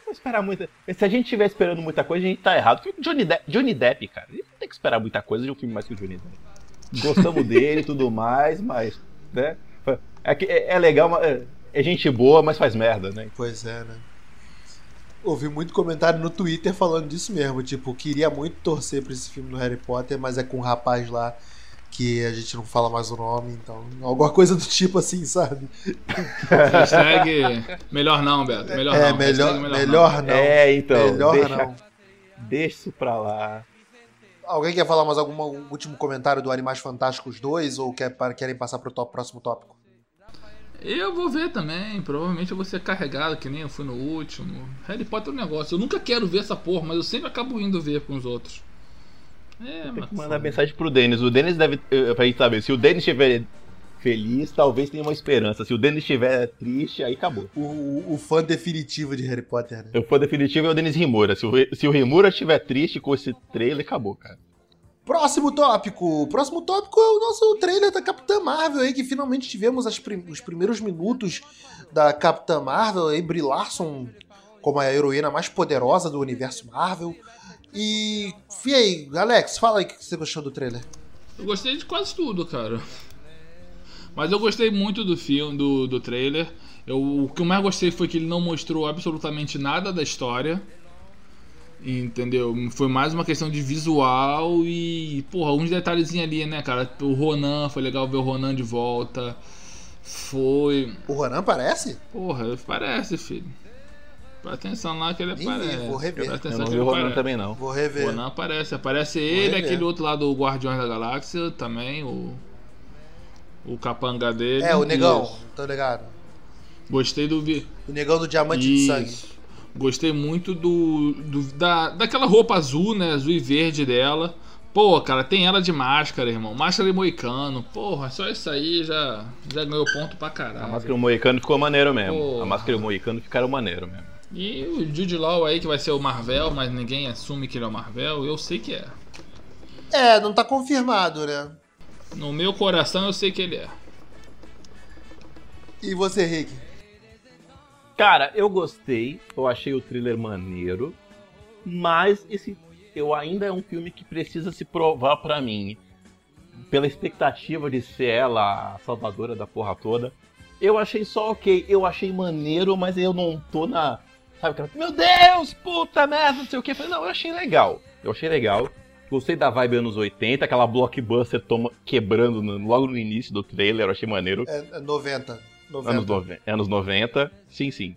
Vou 0.05 0.13
esperar 0.13 0.41
muita. 0.41 0.69
Se 0.93 1.03
a 1.03 1.07
gente 1.09 1.23
estiver 1.25 1.45
esperando 1.45 1.81
muita 1.81 2.03
coisa, 2.03 2.25
a 2.25 2.29
gente 2.29 2.41
tá 2.41 2.55
errado. 2.55 2.81
Porque 2.81 3.01
Johnny 3.01 3.25
Depp, 3.25 3.43
Johnny 3.47 3.73
Depp, 3.73 4.07
cara, 4.09 4.27
ele 4.31 4.43
não 4.49 4.57
tem 4.59 4.69
que 4.69 4.75
esperar 4.75 4.99
muita 4.99 5.21
coisa 5.21 5.43
de 5.43 5.51
um 5.51 5.55
filme 5.55 5.73
mais 5.73 5.85
que 5.87 5.93
o 5.93 5.97
Johnny 5.97 6.17
Depp. 6.17 7.01
Gostamos 7.01 7.45
dele 7.45 7.81
e 7.81 7.83
tudo 7.83 8.09
mais, 8.11 8.61
mas. 8.61 8.99
Né? 9.33 9.57
É, 10.23 10.33
que- 10.35 10.45
é- 10.45 10.73
é 10.73 10.79
legal, 10.79 11.21
é, 11.23 11.41
é 11.73 11.83
gente 11.83 12.09
boa, 12.09 12.41
mas 12.41 12.57
faz 12.57 12.73
merda, 12.75 13.09
né? 13.11 13.27
Pois 13.35 13.65
é, 13.65 13.79
né? 13.83 13.95
Ouvi 15.23 15.47
muito 15.49 15.73
comentário 15.73 16.19
no 16.19 16.29
Twitter 16.29 16.73
falando 16.73 17.07
disso 17.07 17.31
mesmo. 17.33 17.63
Tipo, 17.63 17.93
queria 17.95 18.29
muito 18.29 18.55
torcer 18.63 19.01
pra 19.03 19.13
esse 19.13 19.29
filme 19.29 19.49
do 19.49 19.57
Harry 19.57 19.77
Potter, 19.77 20.17
mas 20.19 20.37
é 20.37 20.43
com 20.43 20.57
um 20.57 20.61
rapaz 20.61 21.09
lá 21.09 21.33
que 21.91 22.25
a 22.25 22.31
gente 22.33 22.55
não 22.55 22.63
fala 22.63 22.89
mais 22.89 23.11
o 23.11 23.15
nome, 23.15 23.53
então. 23.53 23.85
Alguma 24.01 24.29
coisa 24.31 24.55
do 24.55 24.65
tipo 24.65 24.97
assim, 24.99 25.25
sabe? 25.25 25.67
Hashtag 26.49 27.63
melhor 27.91 28.21
não, 28.21 28.45
Beto. 28.45 28.73
Melhor 28.75 28.95
é, 28.95 29.11
não. 29.11 29.17
melhor, 29.17 29.53
Hashtag 29.53 29.69
melhor, 29.85 30.23
não. 30.23 30.33
É, 30.33 30.73
então. 30.73 31.11
melhor 31.13 31.33
deixa, 31.33 31.57
não. 31.57 31.75
deixa 32.37 32.75
isso 32.75 32.91
pra 32.91 33.15
lá. 33.17 33.63
Alguém 34.45 34.73
quer 34.73 34.85
falar 34.85 35.05
mais 35.05 35.17
algum 35.17 35.33
último 35.71 35.95
comentário 35.97 36.41
do 36.41 36.51
Animais 36.51 36.79
Fantásticos 36.79 37.39
2 37.39 37.79
ou 37.79 37.93
quer, 37.93 38.09
para- 38.09 38.33
querem 38.33 38.55
passar 38.55 38.79
pro 38.79 38.91
top, 38.91 39.12
próximo 39.12 39.39
tópico? 39.41 39.75
Eu 40.81 41.15
vou 41.15 41.29
ver 41.29 41.50
também. 41.51 42.01
Provavelmente 42.01 42.51
eu 42.51 42.57
vou 42.57 42.65
ser 42.65 42.81
carregado, 42.81 43.38
que 43.38 43.50
nem 43.50 43.62
eu 43.62 43.69
fui 43.69 43.85
no 43.85 43.93
último. 43.93 44.67
Harry 44.85 45.05
Potter 45.05 45.31
é 45.31 45.35
um 45.35 45.39
negócio. 45.39 45.75
Eu 45.75 45.79
nunca 45.79 46.00
quero 46.00 46.27
ver 46.27 46.39
essa 46.39 46.55
porra, 46.55 46.85
mas 46.88 46.97
eu 46.97 47.03
sempre 47.03 47.27
acabo 47.27 47.59
indo 47.59 47.81
ver 47.81 48.01
com 48.01 48.15
os 48.15 48.25
outros. 48.25 48.62
É, 49.62 49.83
Tem 49.83 49.91
mas 49.93 50.09
que 50.09 50.15
mandar 50.15 50.39
mensagem 50.39 50.75
pro 50.75 50.89
Denis. 50.89 51.21
O 51.21 51.31
Denis 51.31 51.55
deve. 51.55 51.77
Pra 52.15 52.25
gente 52.25 52.38
saber, 52.38 52.62
se 52.62 52.71
o 52.73 52.77
Denis 52.77 52.97
estiver 52.97 53.43
feliz, 54.03 54.51
talvez 54.51 54.89
tenha 54.89 55.01
uma 55.01 55.13
esperança. 55.13 55.63
Se 55.63 55.74
o 55.74 55.77
Denis 55.77 56.03
estiver 56.03 56.48
triste, 56.48 57.01
aí 57.03 57.13
acabou. 57.13 57.50
O, 57.55 57.62
o, 57.62 58.13
o 58.13 58.17
fã 58.17 58.43
definitivo 58.43 59.15
de 59.15 59.24
Harry 59.24 59.41
Potter, 59.41 59.77
né? 59.77 59.91
Eu 59.93 60.03
for 60.03 60.19
definitivo 60.19 60.67
é 60.67 60.69
o 60.69 60.74
Denis 60.74 60.95
Rimura. 60.95 61.36
Se 61.36 61.45
o, 61.45 61.51
se 61.74 61.88
o 61.88 61.91
Rimura 61.91 62.27
estiver 62.27 62.60
triste 62.60 63.00
com 63.00 63.15
esse 63.15 63.33
trailer, 63.53 63.86
acabou, 63.86 64.13
cara. 64.15 64.38
Próximo 65.05 65.51
tópico. 65.53 66.27
Próximo 66.27 66.62
tópico 66.62 67.00
é 67.00 67.10
o 67.10 67.19
nosso 67.19 67.55
trailer 67.55 67.91
da 67.91 68.01
Capitã 68.01 68.39
Marvel 68.41 68.81
aí, 68.81 68.93
que 68.93 69.03
finalmente 69.03 69.48
tivemos 69.50 69.88
as 69.88 69.98
prim- 69.98 70.25
os 70.29 70.39
primeiros 70.41 70.79
minutos 70.81 71.41
da 71.91 72.12
Capitã 72.13 72.60
Marvel 72.60 73.07
aí, 73.07 73.22
Brie 73.22 73.41
Larson 73.41 74.07
como 74.62 74.79
a 74.79 74.93
heroína 74.93 75.29
mais 75.29 75.50
poderosa 75.50 76.10
do 76.10 76.19
universo 76.19 76.67
Marvel. 76.67 77.15
E, 77.74 78.31
e 78.65 78.74
aí, 78.74 79.10
Alex, 79.13 79.57
fala 79.57 79.79
aí 79.79 79.86
o 79.86 79.88
que 79.88 80.03
você 80.05 80.15
gostou 80.15 80.41
do 80.43 80.51
trailer. 80.51 80.81
Eu 81.38 81.45
gostei 81.45 81.75
de 81.75 81.83
quase 81.86 82.13
tudo, 82.15 82.45
cara. 82.45 82.79
Mas 84.15 84.32
eu 84.32 84.39
gostei 84.39 84.70
muito 84.70 85.03
do 85.03 85.17
filme, 85.17 85.58
do, 85.58 85.88
do 85.88 86.00
trailer. 86.00 86.51
Eu, 86.86 87.01
o 87.25 87.29
que 87.29 87.41
eu 87.41 87.46
mais 87.46 87.62
gostei 87.63 87.89
foi 87.91 88.08
que 88.08 88.17
ele 88.17 88.27
não 88.27 88.39
mostrou 88.41 88.86
absolutamente 88.88 89.58
nada 89.58 89.91
da 89.91 90.03
história. 90.03 90.62
Entendeu? 91.86 92.55
Foi 92.72 92.88
mais 92.88 93.13
uma 93.13 93.25
questão 93.25 93.50
de 93.50 93.62
visual 93.62 94.63
e, 94.63 95.25
porra, 95.29 95.51
uns 95.51 95.70
detalhezinhos 95.70 96.25
ali, 96.25 96.46
né, 96.46 96.62
cara? 96.62 96.89
O 97.01 97.13
Ronan, 97.13 97.67
foi 97.67 97.82
legal 97.82 98.08
ver 98.08 98.17
o 98.17 98.22
Ronan 98.22 98.55
de 98.55 98.63
volta. 98.63 99.36
Foi. 100.01 100.93
O 101.08 101.13
Ronan 101.13 101.39
aparece? 101.39 101.98
Porra, 102.12 102.58
parece, 102.65 103.17
filho. 103.17 103.46
Presta 104.41 104.67
atenção 104.67 104.98
lá 105.00 105.13
que 105.13 105.24
ele 105.24 105.36
Nem 105.36 105.46
vi, 105.46 105.53
aparece. 105.53 105.88
vou 105.88 105.98
rever. 105.98 106.13
Presta 106.25 106.32
Eu 106.34 106.36
atenção 106.36 106.60
não 106.60 106.65
que 106.67 106.72
vi 106.74 106.79
o 106.79 106.84
Ronan 106.84 106.98
aparece. 106.98 107.15
também, 107.15 107.38
não. 107.38 107.53
Vou 107.53 107.70
O 107.70 107.72
rever. 107.74 108.05
Ronan 108.05 108.27
aparece. 108.27 108.75
Aparece 108.75 109.20
ele, 109.20 109.55
rever. 109.55 109.65
aquele 109.65 109.84
outro 109.84 110.03
lá 110.05 110.15
do 110.15 110.32
Guardiões 110.34 110.77
da 110.77 110.88
Galáxia 110.88 111.51
também, 111.51 112.03
o. 112.03 112.34
O 113.65 113.77
capanga 113.77 114.34
dele. 114.34 114.63
É, 114.63 114.75
o 114.75 114.84
negão, 114.84 115.24
Isso. 115.24 115.39
tô 115.55 115.65
ligado. 115.65 116.03
Gostei 116.89 117.27
do. 117.27 117.41
vi- 117.41 117.65
O 117.88 117.91
negão 117.93 118.20
do 118.20 118.27
diamante 118.27 118.62
de 118.62 118.86
sangue. 118.88 119.10
Isso. 119.10 119.34
Gostei 119.75 120.12
muito 120.12 120.53
do, 120.53 121.13
do- 121.13 121.53
da, 121.53 121.89
daquela 121.89 122.25
roupa 122.25 122.55
azul, 122.55 122.93
né? 122.96 123.13
Azul 123.13 123.32
e 123.32 123.39
verde 123.39 123.86
dela. 123.86 124.36
Pô, 124.74 125.00
cara, 125.01 125.24
tem 125.24 125.46
ela 125.48 125.62
de 125.62 125.72
máscara, 125.72 126.29
irmão. 126.29 126.53
Máscara 126.53 126.89
e 126.89 126.91
moicano. 126.93 127.63
Porra, 127.74 128.10
só 128.10 128.27
isso 128.27 128.50
aí 128.50 128.84
já, 128.84 129.24
já 129.53 129.63
ganhou 129.63 129.86
ponto 129.93 130.17
pra 130.17 130.27
A 130.27 130.32
caralho. 130.32 130.72
máscara 130.72 130.89
e 130.91 130.96
o 130.96 130.98
Moicano 130.98 131.39
ficou 131.39 131.58
maneiro 131.60 131.93
mesmo. 131.93 132.17
Porra. 132.17 132.43
A 132.43 132.46
máscara 132.46 132.72
e 132.74 132.75
o 132.75 132.79
Moicano 132.79 133.22
ficaram 133.22 133.48
maneiro 133.48 133.88
mesmo. 133.88 134.03
E 134.34 134.63
o 134.63 134.96
Jude 134.96 135.15
Law 135.15 135.46
aí 135.46 135.60
que 135.60 135.67
vai 135.67 135.77
ser 135.77 135.91
o 135.91 136.00
Marvel, 136.00 136.50
mas 136.51 136.72
ninguém 136.72 137.08
assume 137.08 137.48
que 137.48 137.58
ele 137.60 137.65
é 137.65 137.67
o 137.67 137.72
Marvel. 137.72 138.25
Eu 138.25 138.36
sei 138.38 138.58
que 138.58 138.74
é. 138.74 138.86
É, 139.91 140.20
não 140.20 140.34
tá 140.34 140.43
confirmado, 140.43 141.25
né? 141.27 141.50
No 142.15 142.32
meu 142.32 142.53
coração 142.53 143.05
eu 143.05 143.13
sei 143.13 143.32
que 143.32 143.41
ele 143.41 143.55
é. 143.58 143.67
E 145.82 145.93
você, 145.93 146.25
Rick? 146.25 146.51
Cara, 147.98 148.32
eu 148.36 148.50
gostei. 148.50 149.20
Eu 149.36 149.48
achei 149.48 149.74
o 149.74 149.82
thriller 149.82 150.17
maneiro. 150.17 150.93
Mas 151.65 152.25
esse 152.29 152.58
eu 152.96 153.13
ainda 153.13 153.46
é 153.46 153.51
um 153.51 153.63
filme 153.63 153.89
que 153.91 154.03
precisa 154.03 154.51
se 154.51 154.63
provar 154.63 155.17
pra 155.17 155.41
mim. 155.41 155.77
pela 156.70 156.88
expectativa 156.88 157.70
de 157.70 157.82
ser 157.82 158.05
ela 158.05 158.74
a 158.75 158.79
salvadora 158.79 159.36
da 159.36 159.46
porra 159.46 159.75
toda. 159.75 160.12
Eu 160.62 160.77
achei 160.77 161.03
só 161.03 161.32
ok, 161.32 161.65
eu 161.67 161.86
achei 161.86 162.12
maneiro, 162.12 162.75
mas 162.77 162.98
eu 162.98 163.13
não 163.13 163.39
tô 163.51 163.67
na. 163.67 164.00
Sabe 164.39 164.51
aquela. 164.53 164.70
Meu 164.75 164.91
Deus, 164.91 165.53
puta 165.53 166.08
merda, 166.08 166.39
não 166.39 166.46
sei 166.46 166.60
o 166.60 166.63
que. 166.63 166.74
Não, 166.74 167.03
eu 167.03 167.10
achei 167.10 167.32
legal. 167.34 167.82
Eu 168.03 168.12
achei 168.12 168.29
legal. 168.29 168.70
Gostei 169.13 169.36
da 169.36 169.51
vibe 169.51 169.75
anos 169.77 169.96
80, 169.96 170.43
aquela 170.43 170.65
blockbuster 170.65 171.39
toma, 171.39 171.70
quebrando 171.86 172.41
no- 172.41 172.58
logo 172.67 172.88
no 172.88 172.98
início 172.98 173.32
do 173.32 173.43
trailer, 173.43 173.86
eu 173.86 173.91
achei 173.91 174.10
maneiro. 174.10 174.43
É, 174.48 174.65
é 174.72 174.79
90. 174.79 175.39
90. 175.70 175.91
Anos 175.91 176.05
90, 176.08 176.41
anos 176.51 176.67
90, 176.67 177.32
sim, 177.48 177.70
sim. 177.70 177.96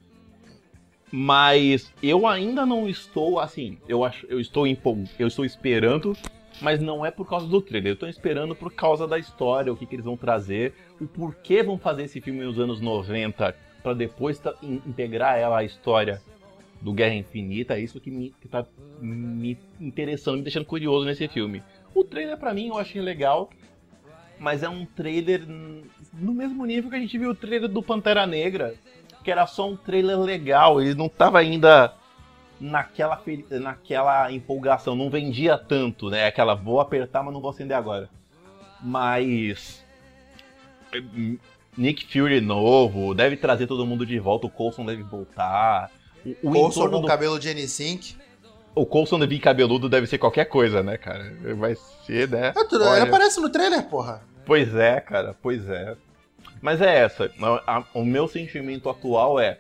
Mas 1.11 1.91
eu 2.03 2.27
ainda 2.27 2.67
não 2.67 2.87
estou 2.87 3.41
assim. 3.41 3.79
Eu 3.89 4.05
acho, 4.05 4.27
eu 4.27 4.39
estou 4.39 4.67
empol... 4.67 5.05
eu 5.19 5.27
estou 5.27 5.43
esperando, 5.47 6.15
mas 6.61 6.81
não 6.83 7.05
é 7.07 7.11
por 7.11 7.27
causa 7.27 7.47
do 7.47 7.63
trailer. 7.63 7.93
Eu 7.93 7.95
estou 7.95 8.11
esperando 8.11 8.55
por 8.55 8.71
causa 8.71 9.09
da 9.09 9.19
história, 9.19 9.73
o 9.73 9.77
que, 9.77 9.87
que 9.87 9.95
eles 9.95 10.05
vão 10.05 10.19
trazer, 10.19 10.75
o 11.01 11.07
porquê 11.07 11.63
vão 11.63 11.79
fazer 11.79 12.03
esse 12.05 12.21
filme 12.21 12.45
nos 12.45 12.59
anos 12.59 12.79
90 12.79 13.57
para 13.83 13.95
depois 13.95 14.39
in- 14.63 14.83
integrar 14.87 15.39
ela 15.39 15.61
à 15.61 15.65
história 15.65 16.21
do 16.81 16.93
Guerra 16.93 17.15
Infinita. 17.15 17.75
É 17.75 17.81
isso 17.81 18.01
que 18.01 18.11
me 18.11 18.35
que 18.41 18.49
tá 18.49 18.65
me 19.01 19.59
interessando, 19.81 20.37
me 20.37 20.43
deixando 20.43 20.65
curioso 20.67 21.05
nesse 21.05 21.29
filme. 21.29 21.63
O 21.95 22.05
trailer 22.05 22.37
pra 22.37 22.55
mim 22.55 22.69
eu 22.69 22.79
achei 22.79 23.01
legal, 23.01 23.51
mas 24.39 24.63
é 24.63 24.69
um 24.69 24.85
trailer 24.85 25.43
no 26.13 26.33
mesmo 26.33 26.65
nível 26.65 26.91
que 26.91 26.97
a 26.97 27.01
gente 27.01 27.19
viu 27.19 27.31
o 27.31 27.35
trailer 27.35 27.69
do 27.69 27.83
Pantera 27.83 28.27
Negra, 28.27 28.75
que 29.23 29.31
era 29.31 29.47
só 29.47 29.69
um 29.69 29.77
trailer 29.77 30.19
legal, 30.19 30.81
ele 30.81 30.95
não 30.95 31.09
tava 31.09 31.39
ainda 31.39 31.93
naquela, 32.61 33.21
naquela 33.51 34.33
empolgação, 34.33 34.95
não 34.95 35.11
vendia 35.11 35.59
tanto, 35.59 36.09
né? 36.11 36.27
Aquela 36.27 36.55
vou 36.55 36.81
apertar, 36.81 37.23
mas 37.23 37.33
não 37.33 37.41
vou 37.41 37.51
acender 37.51 37.77
agora. 37.77 38.09
Mas 38.83 39.85
hum, 40.95 41.39
Nick 41.77 42.07
Fury 42.07 42.41
novo, 42.41 43.15
deve 43.15 43.37
trazer 43.37 43.67
todo 43.67 43.87
mundo 43.87 44.07
de 44.07 44.19
volta, 44.19 44.47
o 44.47 44.51
Coulson 44.51 44.85
deve 44.85 45.03
voltar. 45.03 45.91
O, 46.43 46.51
Coulson 46.51 46.81
entorno 46.81 46.97
com 46.97 47.03
do 47.03 47.07
cabelo 47.09 47.39
de 47.39 47.49
N5. 47.49 48.17
o 48.75 48.85
Coulson 48.87 49.25
de 49.27 49.39
cabeludo 49.39 49.89
deve 49.89 50.07
ser 50.07 50.19
qualquer 50.19 50.47
coisa, 50.47 50.83
né, 50.83 50.97
cara? 50.99 51.33
Vai 51.57 51.77
ser, 52.07 52.29
né? 52.29 52.49
É, 52.57 52.65
tudo, 52.65 52.85
Olha. 52.85 53.01
ele 53.01 53.09
aparece 53.09 53.41
no 53.41 53.49
trailer, 53.49 53.85
porra. 53.89 54.23
Pois 54.45 54.75
é, 54.75 55.01
cara, 55.01 55.35
pois 55.43 55.69
é. 55.69 55.97
Mas 56.61 56.81
é 56.81 56.99
essa. 57.05 57.31
a- 57.67 57.79
a- 57.79 57.85
o 57.95 58.05
meu 58.05 58.27
sentimento 58.29 58.89
atual 58.89 59.39
é: 59.39 59.59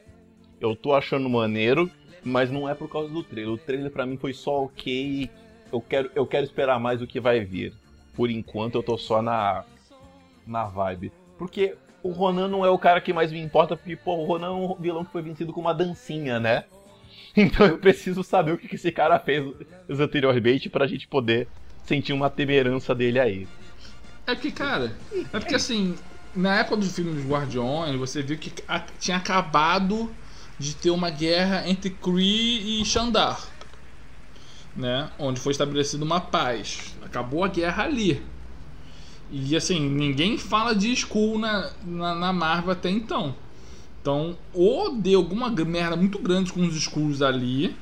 eu 0.60 0.74
tô 0.74 0.94
achando 0.94 1.28
maneiro, 1.28 1.90
mas 2.24 2.50
não 2.50 2.68
é 2.68 2.74
por 2.74 2.88
causa 2.88 3.08
do 3.12 3.22
trailer. 3.22 3.52
O 3.54 3.58
trailer 3.58 3.90
pra 3.90 4.06
mim 4.06 4.16
foi 4.16 4.32
só 4.32 4.64
ok. 4.64 5.30
Eu 5.72 5.80
quero, 5.80 6.10
eu 6.14 6.26
quero 6.26 6.44
esperar 6.44 6.78
mais 6.80 7.02
o 7.02 7.06
que 7.06 7.20
vai 7.20 7.40
vir. 7.44 7.72
Por 8.14 8.30
enquanto 8.30 8.76
eu 8.76 8.82
tô 8.82 8.96
só 8.96 9.20
na 9.20 9.64
na 10.46 10.64
vibe. 10.64 11.12
Porque 11.36 11.74
o 12.06 12.12
Ronan 12.12 12.48
não 12.48 12.64
é 12.64 12.70
o 12.70 12.78
cara 12.78 13.00
que 13.00 13.12
mais 13.12 13.32
me 13.32 13.40
importa, 13.40 13.76
porque 13.76 13.96
pô, 13.96 14.16
o 14.16 14.24
Ronan 14.24 14.46
é 14.46 14.50
um 14.50 14.74
vilão 14.76 15.04
que 15.04 15.12
foi 15.12 15.22
vencido 15.22 15.52
com 15.52 15.60
uma 15.60 15.74
dancinha, 15.74 16.38
né? 16.40 16.64
Então 17.38 17.66
eu 17.66 17.76
preciso 17.76 18.24
saber 18.24 18.52
o 18.52 18.56
que 18.56 18.66
que 18.66 18.76
esse 18.76 18.90
cara 18.90 19.18
fez 19.18 19.44
anteriormente 19.90 20.70
pra 20.70 20.86
gente 20.86 21.06
poder 21.06 21.46
sentir 21.84 22.14
uma 22.14 22.30
temerança 22.30 22.94
dele 22.94 23.20
aí. 23.20 23.46
É 24.26 24.34
que, 24.34 24.50
cara, 24.50 24.96
é 25.12 25.38
porque 25.38 25.54
assim, 25.54 25.94
na 26.34 26.60
época 26.60 26.78
dos 26.78 26.94
filmes 26.94 27.16
dos 27.16 27.26
Guardiões, 27.26 27.94
você 27.96 28.22
viu 28.22 28.38
que 28.38 28.50
tinha 28.98 29.18
acabado 29.18 30.10
de 30.58 30.74
ter 30.74 30.90
uma 30.90 31.10
guerra 31.10 31.68
entre 31.68 31.90
Kree 31.90 32.80
e 32.80 32.84
Xandar. 32.84 33.38
Né? 34.74 35.10
Onde 35.18 35.38
foi 35.38 35.52
estabelecida 35.52 36.04
uma 36.04 36.20
paz. 36.20 36.96
Acabou 37.02 37.44
a 37.44 37.48
guerra 37.48 37.84
ali. 37.84 38.22
E 39.30 39.56
assim, 39.56 39.80
ninguém 39.80 40.38
fala 40.38 40.74
de 40.74 40.92
Skull 40.92 41.38
na, 41.38 41.70
na, 41.84 42.14
na 42.14 42.32
Marvel 42.32 42.70
até 42.72 42.88
então. 42.90 43.34
Então, 44.00 44.38
ou 44.54 44.96
deu 44.96 45.18
alguma 45.18 45.50
merda 45.50 45.96
muito 45.96 46.18
grande 46.18 46.52
com 46.52 46.60
os 46.60 46.76
Skrulls 46.76 47.22
ali. 47.22 47.74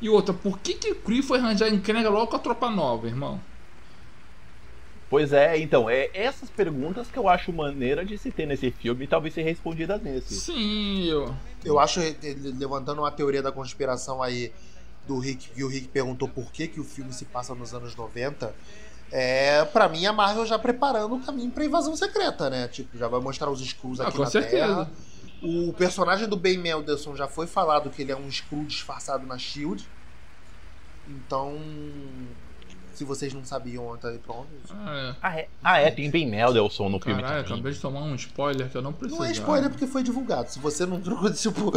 E 0.00 0.08
outra, 0.08 0.34
por 0.34 0.58
que, 0.58 0.74
que 0.74 0.90
o 0.90 0.96
Kree 0.96 1.22
foi 1.22 1.38
arranjar 1.38 1.68
encrenca 1.68 2.08
logo 2.08 2.26
com 2.28 2.36
a 2.36 2.40
tropa 2.40 2.70
nova, 2.70 3.06
irmão? 3.06 3.40
Pois 5.08 5.32
é, 5.32 5.58
então, 5.58 5.90
é 5.90 6.08
essas 6.14 6.48
perguntas 6.48 7.08
que 7.08 7.18
eu 7.18 7.28
acho 7.28 7.52
maneira 7.52 8.04
de 8.04 8.16
se 8.16 8.30
ter 8.30 8.46
nesse 8.46 8.70
filme 8.70 9.04
e 9.04 9.08
talvez 9.08 9.34
ser 9.34 9.42
respondidas 9.42 10.00
nesse. 10.00 10.34
Sim, 10.34 11.04
eu. 11.04 11.34
Eu 11.64 11.78
acho, 11.80 12.00
ele- 12.00 12.52
levantando 12.56 13.02
uma 13.02 13.10
teoria 13.10 13.42
da 13.42 13.50
conspiração 13.50 14.22
aí 14.22 14.52
do 15.06 15.18
Rick, 15.18 15.50
que 15.50 15.64
o 15.64 15.68
Rick 15.68 15.88
perguntou 15.88 16.28
por 16.28 16.52
que, 16.52 16.68
que 16.68 16.80
o 16.80 16.84
filme 16.84 17.12
se 17.12 17.24
passa 17.24 17.54
nos 17.54 17.74
anos 17.74 17.96
90. 17.96 18.54
É, 19.12 19.64
pra 19.64 19.88
mim, 19.88 20.06
a 20.06 20.12
Marvel 20.12 20.46
já 20.46 20.58
preparando 20.58 21.16
o 21.16 21.20
caminho 21.20 21.50
pra 21.50 21.64
invasão 21.64 21.96
secreta, 21.96 22.48
né? 22.48 22.68
Tipo, 22.68 22.96
já 22.96 23.08
vai 23.08 23.20
mostrar 23.20 23.50
os 23.50 23.60
Skrulls 23.60 24.00
Ah, 24.00 24.08
aqui 24.08 24.16
com 24.16 24.22
na 24.24 24.30
certeza. 24.30 24.66
Terra. 24.66 24.90
O 25.42 25.72
personagem 25.72 26.28
do 26.28 26.36
Ben 26.36 26.58
Mendelsohn 26.58 27.16
já 27.16 27.26
foi 27.26 27.46
falado 27.46 27.88
que 27.90 28.02
ele 28.02 28.12
é 28.12 28.16
um 28.16 28.28
Skrull 28.28 28.64
disfarçado 28.64 29.26
na 29.26 29.38
SHIELD. 29.38 29.84
Então, 31.08 31.58
se 32.92 33.04
vocês 33.04 33.32
não 33.32 33.42
sabiam, 33.44 33.96
tá 33.96 34.08
aí 34.08 34.18
pronto. 34.18 34.46
Ah, 34.70 34.94
é. 34.94 35.16
Ah, 35.22 35.38
é, 35.40 35.48
ah, 35.64 35.78
é 35.80 35.90
tem 35.90 36.10
Ben 36.10 36.28
Mendelsohn 36.28 36.90
no 36.90 37.00
filme 37.00 37.22
Caralho, 37.22 37.42
também. 37.42 37.54
acabei 37.58 37.72
de 37.72 37.80
tomar 37.80 38.00
um 38.02 38.14
spoiler 38.14 38.68
que 38.68 38.76
eu 38.76 38.82
não 38.82 38.92
precisava. 38.92 39.24
Não 39.24 39.30
é 39.30 39.32
spoiler 39.32 39.70
porque 39.70 39.86
foi 39.86 40.02
divulgado. 40.02 40.50
Se 40.50 40.58
você 40.58 40.84
não 40.84 41.00
trocou, 41.00 41.32
tipo. 41.32 41.72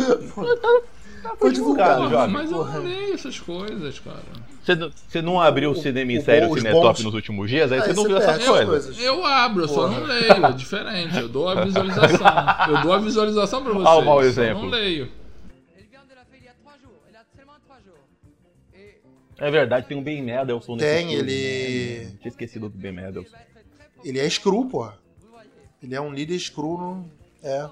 Foi 1.30 1.38
foi 1.40 1.52
divulgado, 1.52 2.02
divulgado, 2.04 2.32
mas 2.32 2.52
eu 2.52 2.66
não 2.66 2.84
leio 2.84 3.14
essas 3.14 3.40
coisas, 3.40 4.00
cara. 4.00 4.20
Você, 4.64 4.76
não- 4.76 4.92
você 4.92 5.22
não 5.22 5.42
abriu 5.42 5.70
o, 5.70 5.74
O- 5.74 5.76
cinema 5.76 6.12
em 6.12 6.22
série, 6.22 6.46
o 6.46 6.54
Cinetop 6.54 7.04
nos 7.04 7.14
últimos 7.14 7.50
dias, 7.50 7.72
aí 7.72 7.80
Aí 7.82 7.88
você 7.88 7.94
não 7.94 8.04
viu 8.06 8.18
essas 8.18 8.46
coisas. 8.46 8.66
coisas. 8.68 9.00
Eu 9.04 9.26
abro, 9.26 9.64
eu 9.64 9.68
só 9.68 9.88
não 9.90 10.04
leio. 10.04 10.46
É 10.46 10.52
diferente. 10.54 11.18
Eu 11.18 11.28
dou 11.30 11.50
a 11.50 11.64
visualização. 11.64 12.28
Eu 12.70 12.82
dou 12.82 12.94
a 12.94 12.98
visualização 13.00 13.64
pra 13.64 13.74
vocês. 13.74 13.88
Ah, 13.88 13.96
o 13.98 14.06
mau 14.06 14.22
exemplo. 14.24 14.64
não 14.64 14.70
leio. 14.70 15.10
É 19.38 19.50
verdade, 19.52 19.88
tem 19.88 19.98
um 19.98 20.04
Ben 20.04 20.22
Mendelsohn 20.22 20.76
nesse 20.76 20.88
Tem, 20.88 21.08
filme, 21.10 21.32
ele- 21.32 22.06
né? 22.06 22.12
Tinha 22.22 22.30
esquecido 22.30 22.70
do 22.70 22.78
Ben 22.78 22.92
Mendelsohn. 22.94 23.38
Ele 24.04 24.20
é 24.20 24.28
Skrull, 24.28 24.70
porra. 24.70 24.98
Ele 25.82 25.96
é 25.96 26.00
um 26.00 26.14
líder 26.14 26.36
Skrull. 26.36 26.78
No... 26.78 27.12
É. 27.42 27.68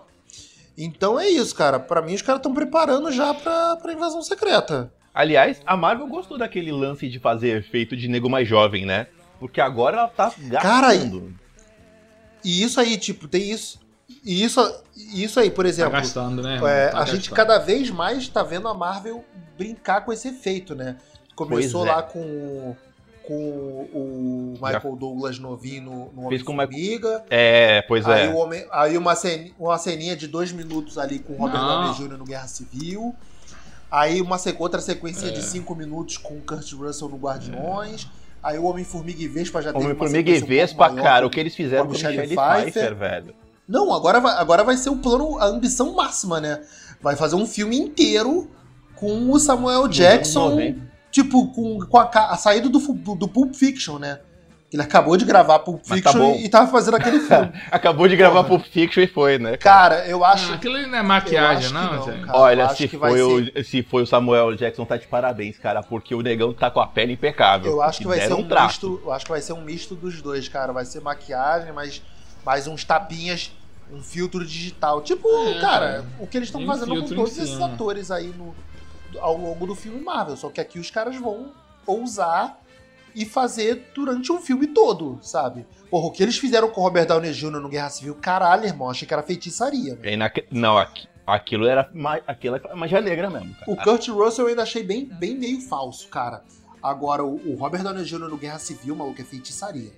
Então 0.78 1.20
é 1.20 1.28
isso, 1.30 1.54
cara. 1.56 1.80
Pra 1.80 2.02
mim, 2.02 2.14
os 2.16 2.22
caras 2.22 2.40
estão 2.40 2.54
preparando 2.54 3.12
já 3.12 3.34
pra, 3.34 3.76
pra 3.78 3.94
invasão 3.94 4.22
secreta. 4.22 4.92
Aliás, 5.14 5.60
a 5.66 5.76
Marvel 5.76 6.08
gostou 6.08 6.38
daquele 6.38 6.72
lance 6.72 7.10
de 7.10 7.20
fazer 7.20 7.58
efeito 7.58 7.96
de 7.98 8.08
nego 8.08 8.30
mais 8.30 8.48
jovem, 8.48 8.86
né? 8.86 9.08
Porque 9.40 9.60
agora 9.60 9.98
ela 9.98 10.08
tá 10.08 10.32
Cara, 10.62 10.94
gastando. 10.94 11.34
E 12.44 12.64
isso 12.64 12.80
aí, 12.80 12.98
tipo, 12.98 13.28
tem 13.28 13.50
isso. 13.52 13.80
E 14.24 14.44
isso, 14.44 14.84
isso 14.96 15.40
aí, 15.40 15.50
por 15.52 15.64
Tá 15.66 15.70
exemplo. 15.70 15.92
gastando, 15.94 16.42
né? 16.42 16.60
É, 16.64 16.88
Tá 16.90 17.00
a 17.00 17.06
gente 17.06 17.30
gastando. 17.30 17.36
cada 17.36 17.58
vez 17.60 17.90
mais 17.90 18.28
tá 18.28 18.44
vendo 18.44 18.68
a 18.68 18.74
Marvel 18.74 19.24
brincar 19.58 20.02
com 20.06 20.12
esse 20.14 20.30
efeito, 20.30 20.76
né? 20.76 20.98
Começou 21.36 21.82
Pois 21.82 21.92
é. 21.92 21.96
lá 21.96 22.04
com, 22.04 22.20
o- 22.20 22.78
com 23.28 23.34
o 23.94 24.54
Michael 24.62 24.96
Douglas 24.96 25.40
novinho 25.40 25.84
no, 26.16 26.24
no 26.24 26.30
Fez 26.30 26.44
com 26.44 26.52
o 26.52 26.56
Homem-Formiga. 26.56 27.24
É, 27.30 27.82
pois 27.84 28.06
Aí, 28.06 28.26
é. 28.26 28.30
o 28.30 28.36
homem, 28.36 28.66
aí 28.72 28.98
uma, 28.98 29.16
cen, 29.16 29.54
uma 29.60 29.78
ceninha 29.78 30.16
de 30.16 30.28
dois 30.28 30.52
minutos 30.52 30.98
ali 30.98 31.20
com 31.20 31.34
o 31.34 31.38
Robert. 31.38 31.60
Downey 31.60 31.94
Jr. 31.96 32.18
no 32.18 32.26
Guerra 32.26 32.48
Civil. 32.48 33.16
Aí 33.90 34.22
uma 34.22 34.38
outra 34.60 34.80
sequência 34.82 35.28
É. 35.28 35.32
de 35.32 35.42
cinco 35.44 35.76
minutos 35.76 36.18
com 36.18 36.36
o 36.36 36.42
Kurt 36.42 36.72
Russell 36.74 37.10
no 37.10 37.18
Guardiões. 37.18 38.08
Aí 38.42 38.58
o 38.58 38.64
Homem-Formiga 38.66 39.22
e 39.22 39.28
Vespa 39.28 39.62
já 39.62 39.72
teve 39.72 39.84
uma 39.84 39.90
Homem-Formiga 39.92 40.32
e 40.32 40.42
um 40.42 40.46
Vespa, 40.46 40.90
maior 40.90 41.04
cara, 41.04 41.22
com- 41.22 41.28
o 41.28 41.30
que 41.30 41.40
eles 41.40 41.56
fizeram 41.56 41.86
com 41.86 41.92
a 41.92 41.94
Michelle 41.94 42.18
Michelle 42.18 42.36
Pfeiffer. 42.36 42.72
Pfeiffer, 42.72 42.96
velho. 42.96 43.36
Não, 43.68 43.94
agora 43.94 44.20
vai, 44.20 44.34
agora 44.38 44.64
vai 44.64 44.76
ser 44.78 44.90
o 44.90 44.98
plano, 44.98 45.38
a 45.38 45.46
ambição 45.46 45.94
máxima, 45.94 46.42
né? 46.42 46.62
Vai 47.02 47.16
fazer 47.16 47.36
um 47.36 47.46
filme 47.46 47.78
inteiro 47.78 48.50
com 48.96 49.30
o 49.32 49.40
Samuel 49.40 49.88
Jackson, 49.88 50.50
90. 50.50 50.91
Tipo, 51.12 51.47
com, 51.54 51.80
com 51.86 51.97
a, 52.00 52.10
a 52.32 52.38
saída 52.38 52.69
do, 52.69 52.80
do 52.80 53.28
Pulp 53.28 53.54
Fiction, 53.54 54.00
né? 54.00 54.19
Ele 54.74 54.82
acabou 54.82 55.17
de 55.17 55.26
gravar 55.26 55.60
Pulp 55.60 55.82
tá 55.84 55.95
Fiction 55.95 56.17
bom. 56.17 56.36
e, 56.36 56.45
e 56.45 56.50
tava 56.50 56.71
fazendo 56.71 56.95
aquele 56.95 57.19
filme. 57.28 57.52
Acabou 57.69 58.08
de 58.08 58.15
gravar 58.15 58.45
Porra. 58.45 58.60
Pulp 58.60 58.71
Fiction 58.71 59.04
e 59.04 59.08
foi, 59.08 59.38
né? 59.38 59.58
cara? 59.58 59.95
Cara, 59.97 60.08
eu 60.08 60.24
acho. 60.24 60.50
Ah, 60.50 60.56
aquilo 60.56 60.78
não 60.88 60.97
é 60.97 61.04
maquiagem, 61.04 61.74
não, 61.74 61.97
não, 61.97 62.06
cara. 62.26 62.38
Olha, 62.39 62.69
se 62.69 62.88
foi, 62.88 63.12
ser- 63.17 63.60
o, 63.60 63.63
se 63.65 63.84
foi 63.84 64.04
o 64.04 64.08
Samuel 64.08 64.56
Jackson, 64.56 64.86
tá 64.86 64.95
de 64.95 65.08
parabéns, 65.08 65.58
cara, 65.60 65.84
porque 65.84 66.15
o 66.15 66.21
negão 66.21 66.54
tá 66.54 66.71
com 66.71 66.80
a 66.80 66.88
pele 66.88 67.12
impecável. 67.13 67.69
Eu 67.69 67.82
acho 67.82 68.00
que 68.00 68.08
vai 68.08 68.21
ser 68.21 68.34
um 68.34 68.47
trato. 68.47 68.67
misto. 68.67 69.02
Eu 69.04 69.12
acho 69.12 69.26
que 69.26 69.32
vai 69.32 69.41
ser 69.41 69.52
um 69.52 69.62
misto 69.62 69.93
dos 69.93 70.21
dois, 70.21 70.47
cara. 70.47 70.71
Vai 70.71 70.86
ser 70.86 71.02
maquiagem, 71.02 71.74
mas 71.74 72.02
mais 72.45 72.65
uns 72.65 72.86
tapinhas, 72.86 73.52
um 73.91 74.02
filtro 74.02 74.45
digital. 74.45 75.02
Tipo, 75.02 75.28
É, 75.50 75.60
cara, 75.60 75.88
cara. 75.91 76.06
o 76.17 76.26
que 76.26 76.38
eles 76.38 76.47
estão 76.47 76.62
um 76.62 76.65
fazendo 76.65 76.95
com 76.95 77.13
todos 77.13 77.38
esses 77.38 77.60
atores 77.60 78.10
aí 78.10 78.28
no, 78.38 78.56
ao 79.19 79.38
longo 79.38 79.65
do 79.67 79.76
filme 79.76 80.00
Marvel. 80.02 80.38
Só 80.38 80.50
que 80.50 80.62
aqui 80.62 80.80
os 80.80 80.89
caras 80.91 81.15
vão 81.17 81.52
ousar 81.86 82.60
e 83.13 83.26
fazer 83.26 83.91
durante 83.93 84.32
um 84.32 84.39
filme 84.39 84.67
todo, 84.67 85.19
sabe? 85.21 85.65
Porra, 85.89 86.08
o 86.08 86.12
que 86.12 86.24
eles 86.24 86.38
fizeram 86.38 86.69
com 86.69 86.80
o 86.82 86.84
Robert 86.84 87.06
Downey 87.08 87.34
Jr. 87.34 87.60
no 87.60 87.67
Guerra 87.67 87.89
Civil, 87.89 88.15
caralho, 88.15 88.65
irmão, 88.65 88.89
achei 88.89 89.06
que 89.08 89.13
era 89.13 89.21
feitiçaria. 89.24 89.95
né? 89.95 90.13
Inac- 90.13 90.45
Não, 90.50 90.78
aqui- 90.78 91.08
aquilo 91.28 91.67
era 91.67 91.89
aquilo 92.26 92.56
é 92.56 92.76
magia 92.76 93.02
negra 93.02 93.30
mesmo, 93.30 93.54
cara. 93.56 93.69
O 93.71 93.76
Kurt 93.76 94.08
Russell 94.08 94.45
eu 94.45 94.50
ainda 94.50 94.63
achei 94.63 94.84
bem, 94.84 95.06
bem 95.06 95.36
meio 95.36 95.60
falso, 95.62 96.08
cara. 96.08 96.43
Agora, 96.82 97.24
o, 97.24 97.36
o 97.52 97.56
Robert 97.56 97.84
Downey 97.84 98.06
Jr. 98.06 98.30
no 98.30 98.38
Guerra 98.38 98.60
Civil, 98.60 98.95
maluco, 98.95 99.19
é 99.21 99.26
feitiçaria. 99.26 99.91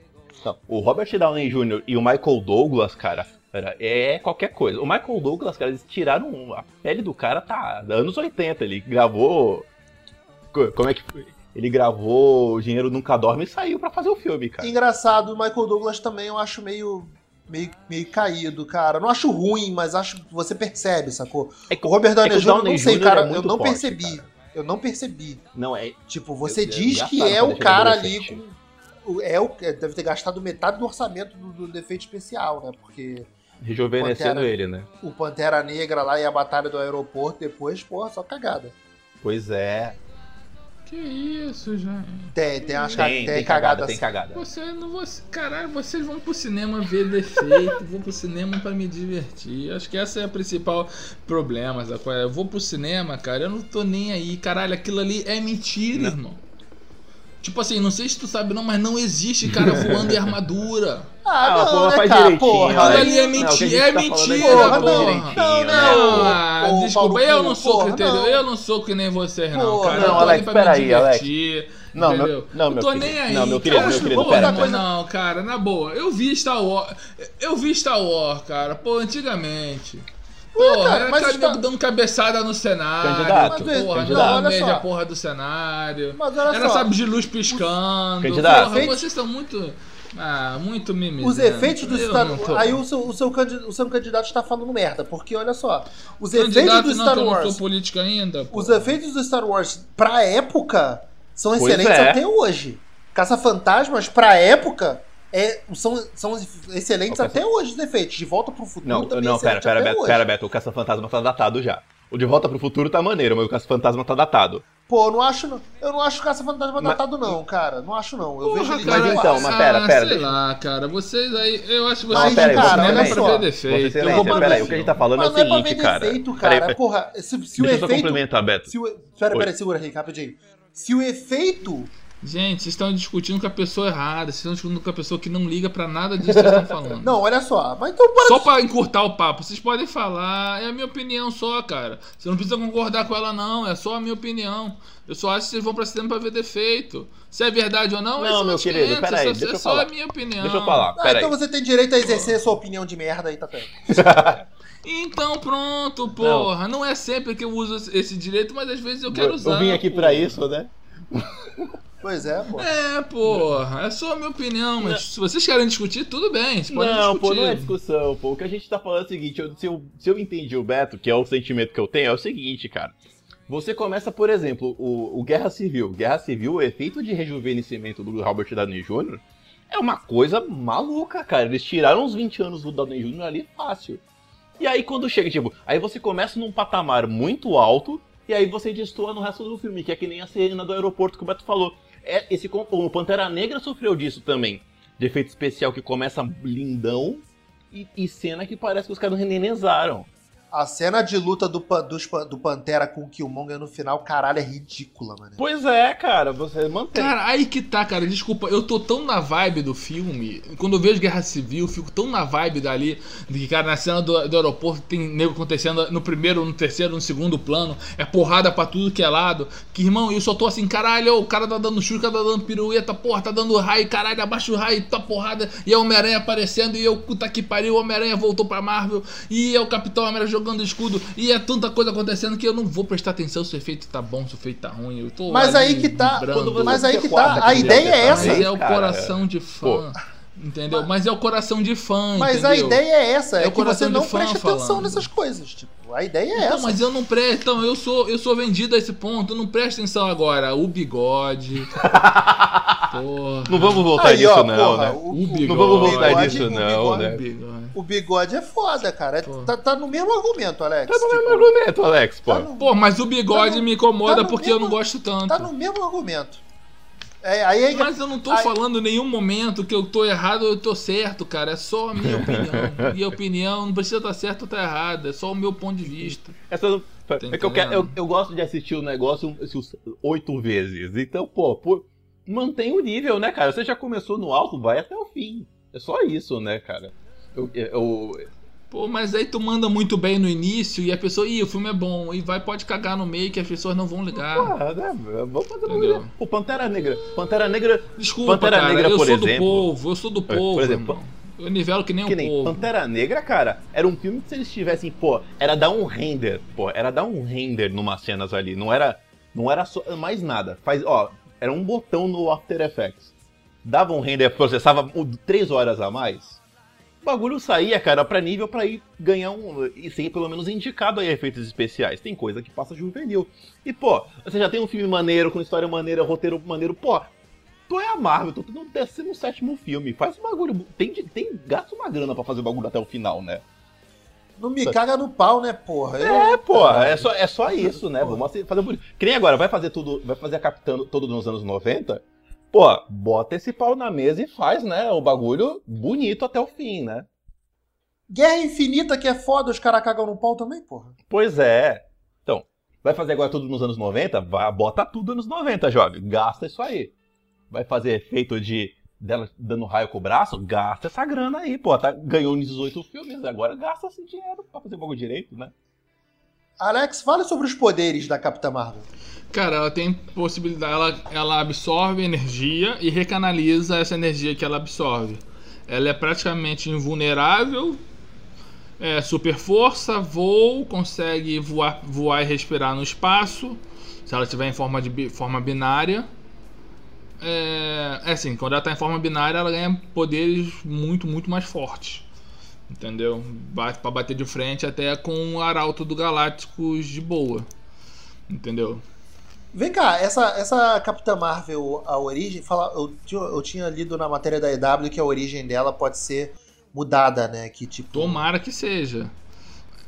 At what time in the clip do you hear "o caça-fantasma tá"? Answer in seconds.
110.45-111.21, 113.47-114.13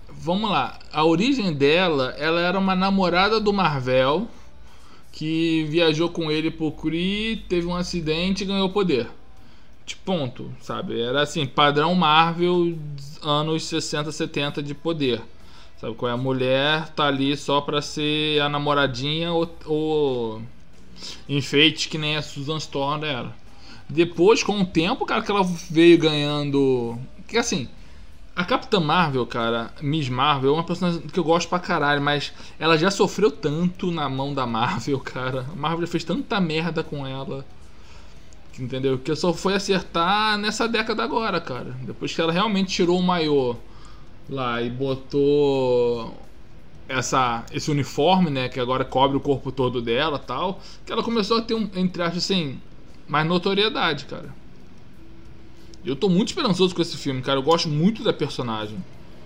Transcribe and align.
Vamos 0.08 0.52
lá. 0.52 0.78
A 0.94 1.04
origem 1.04 1.52
dela, 1.52 2.14
ela 2.18 2.40
era 2.42 2.60
uma 2.60 2.76
namorada 2.76 3.40
do 3.42 3.52
Marvel 3.52 4.28
que 5.12 5.64
viajou 5.64 6.10
com 6.10 6.30
ele 6.30 6.52
pro 6.52 6.72
Kree, 6.72 7.38
teve 7.50 7.66
um 7.66 7.76
acidente 7.76 8.44
e 8.44 8.46
ganhou 8.48 8.70
poder. 8.70 9.10
De 9.86 9.96
ponto, 9.96 10.52
sabe? 10.62 11.00
Era 11.00 11.22
assim, 11.22 11.46
padrão 11.46 11.94
Marvel 11.94 12.78
anos 13.22 13.64
60, 13.66 14.12
70 14.12 14.64
de 14.64 14.74
poder. 14.74 15.22
Sabe 15.80 15.94
qual 15.96 16.10
é? 16.10 16.14
A 16.14 16.18
mulher 16.18 16.90
tá 16.90 17.06
ali 17.06 17.36
só 17.38 17.62
pra 17.62 17.82
ser 17.82 18.42
a 18.42 18.50
namoradinha 18.50 19.32
ou, 19.32 19.56
ou 19.66 20.42
enfeite 21.28 21.90
que 21.90 21.98
nem 21.98 22.16
a 22.16 22.22
Susan 22.22 22.58
Storm 22.58 23.04
era. 23.04 23.36
Depois, 23.88 24.42
com 24.42 24.62
o 24.62 24.66
tempo, 24.66 25.06
cara, 25.06 25.22
que 25.22 25.30
ela 25.30 25.44
veio 25.70 25.98
ganhando. 25.98 26.98
Que 27.28 27.38
assim, 27.38 27.68
a 28.36 28.44
Capitã 28.44 28.80
Marvel, 28.80 29.26
cara, 29.26 29.72
Miss 29.82 30.10
Marvel, 30.10 30.52
é 30.52 30.54
uma 30.56 30.64
personagem 30.64 31.02
que 31.02 31.20
eu 31.20 31.24
gosto 31.24 31.48
pra 31.48 31.60
caralho, 31.60 32.02
mas 32.02 32.34
ela 32.60 32.78
já 32.78 32.90
sofreu 32.90 33.32
tanto 33.32 33.92
na 33.92 34.10
mão 34.10 34.34
da 34.34 34.46
Marvel, 34.48 35.00
cara. 35.06 35.46
A 35.52 35.56
Marvel 35.56 35.82
já 35.82 35.92
fez 35.92 36.04
tanta 36.04 36.40
merda 36.40 36.84
com 36.84 37.06
ela. 37.06 37.46
Entendeu? 38.60 38.98
Que 38.98 39.16
só 39.16 39.34
foi 39.34 39.54
acertar 39.56 40.38
nessa 40.38 40.68
década 40.68 41.04
agora, 41.04 41.42
cara. 41.42 41.76
Depois 41.82 42.14
que 42.14 42.22
ela 42.22 42.32
realmente 42.32 42.74
tirou 42.74 43.00
o 43.00 43.04
maiô 43.04 43.56
lá 44.30 44.62
e 44.62 44.70
botou 44.70 46.16
essa, 46.88 47.46
esse 47.52 47.70
uniforme, 47.70 48.30
né? 48.30 48.48
Que 48.48 48.60
agora 48.60 48.86
cobre 48.86 49.18
o 49.18 49.20
corpo 49.20 49.52
todo 49.52 49.82
dela 49.82 50.18
tal. 50.18 50.62
Que 50.86 50.92
ela 50.92 51.04
começou 51.04 51.38
a 51.38 51.42
ter 51.42 51.54
um, 51.54 51.70
entre 51.76 52.02
aspas, 52.02 52.24
assim, 52.24 52.60
mais 53.08 53.28
notoriedade, 53.28 54.06
cara. 54.06 54.34
Eu 55.84 55.96
tô 55.96 56.10
muito 56.10 56.30
esperançoso 56.30 56.74
com 56.74 56.82
esse 56.82 56.98
filme, 56.98 57.22
cara. 57.22 57.38
Eu 57.40 57.44
gosto 57.44 57.68
muito 57.68 58.04
da 58.04 58.14
personagem. 58.14 58.78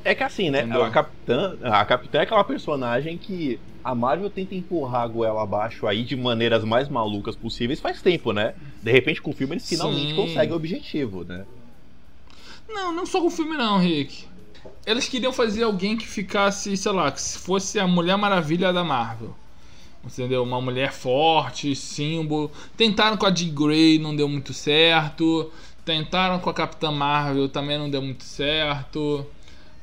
É 0.09 0.15
que 0.15 0.23
assim, 0.23 0.49
né? 0.49 0.61
Entendeu? 0.61 0.83
A 0.83 0.89
Capitã, 0.89 1.55
a 1.61 1.85
Capitã 1.85 2.17
é 2.17 2.21
aquela 2.23 2.43
personagem 2.43 3.15
que 3.15 3.59
a 3.83 3.93
Marvel 3.93 4.27
tenta 4.31 4.55
empurrar 4.55 5.03
a 5.03 5.07
goela 5.07 5.43
abaixo 5.43 5.85
aí 5.85 6.03
de 6.03 6.15
maneiras 6.15 6.63
mais 6.63 6.89
malucas 6.89 7.35
possíveis 7.35 7.79
faz 7.79 8.01
tempo, 8.01 8.33
né? 8.33 8.55
De 8.81 8.91
repente 8.91 9.21
com 9.21 9.29
o 9.29 9.33
filme 9.35 9.53
eles 9.53 9.69
finalmente 9.69 10.09
Sim. 10.09 10.15
conseguem 10.15 10.51
o 10.51 10.55
objetivo, 10.55 11.23
né? 11.23 11.45
Não, 12.67 12.91
não 12.91 13.05
só 13.05 13.21
com 13.21 13.27
o 13.27 13.29
filme 13.29 13.55
não, 13.55 13.77
Rick. 13.77 14.25
Eles 14.83 15.07
queriam 15.07 15.31
fazer 15.31 15.61
alguém 15.61 15.95
que 15.95 16.07
ficasse, 16.07 16.75
sei 16.75 16.91
lá, 16.91 17.11
que 17.11 17.21
se 17.21 17.37
fosse 17.37 17.79
a 17.79 17.85
Mulher 17.85 18.17
Maravilha 18.17 18.73
da 18.73 18.83
Marvel. 18.83 19.35
Entendeu? 20.03 20.41
Uma 20.41 20.59
mulher 20.59 20.91
forte, 20.91 21.75
símbolo. 21.75 22.51
Tentaram 22.75 23.15
com 23.15 23.27
a 23.27 23.35
Jean 23.35 23.53
Grey, 23.53 23.99
não 23.99 24.15
deu 24.15 24.27
muito 24.27 24.55
certo. 24.55 25.51
Tentaram 25.85 26.39
com 26.39 26.49
a 26.49 26.53
Capitã 26.53 26.91
Marvel, 26.91 27.47
também 27.47 27.77
não 27.77 27.91
deu 27.91 28.01
muito 28.01 28.23
certo. 28.23 29.23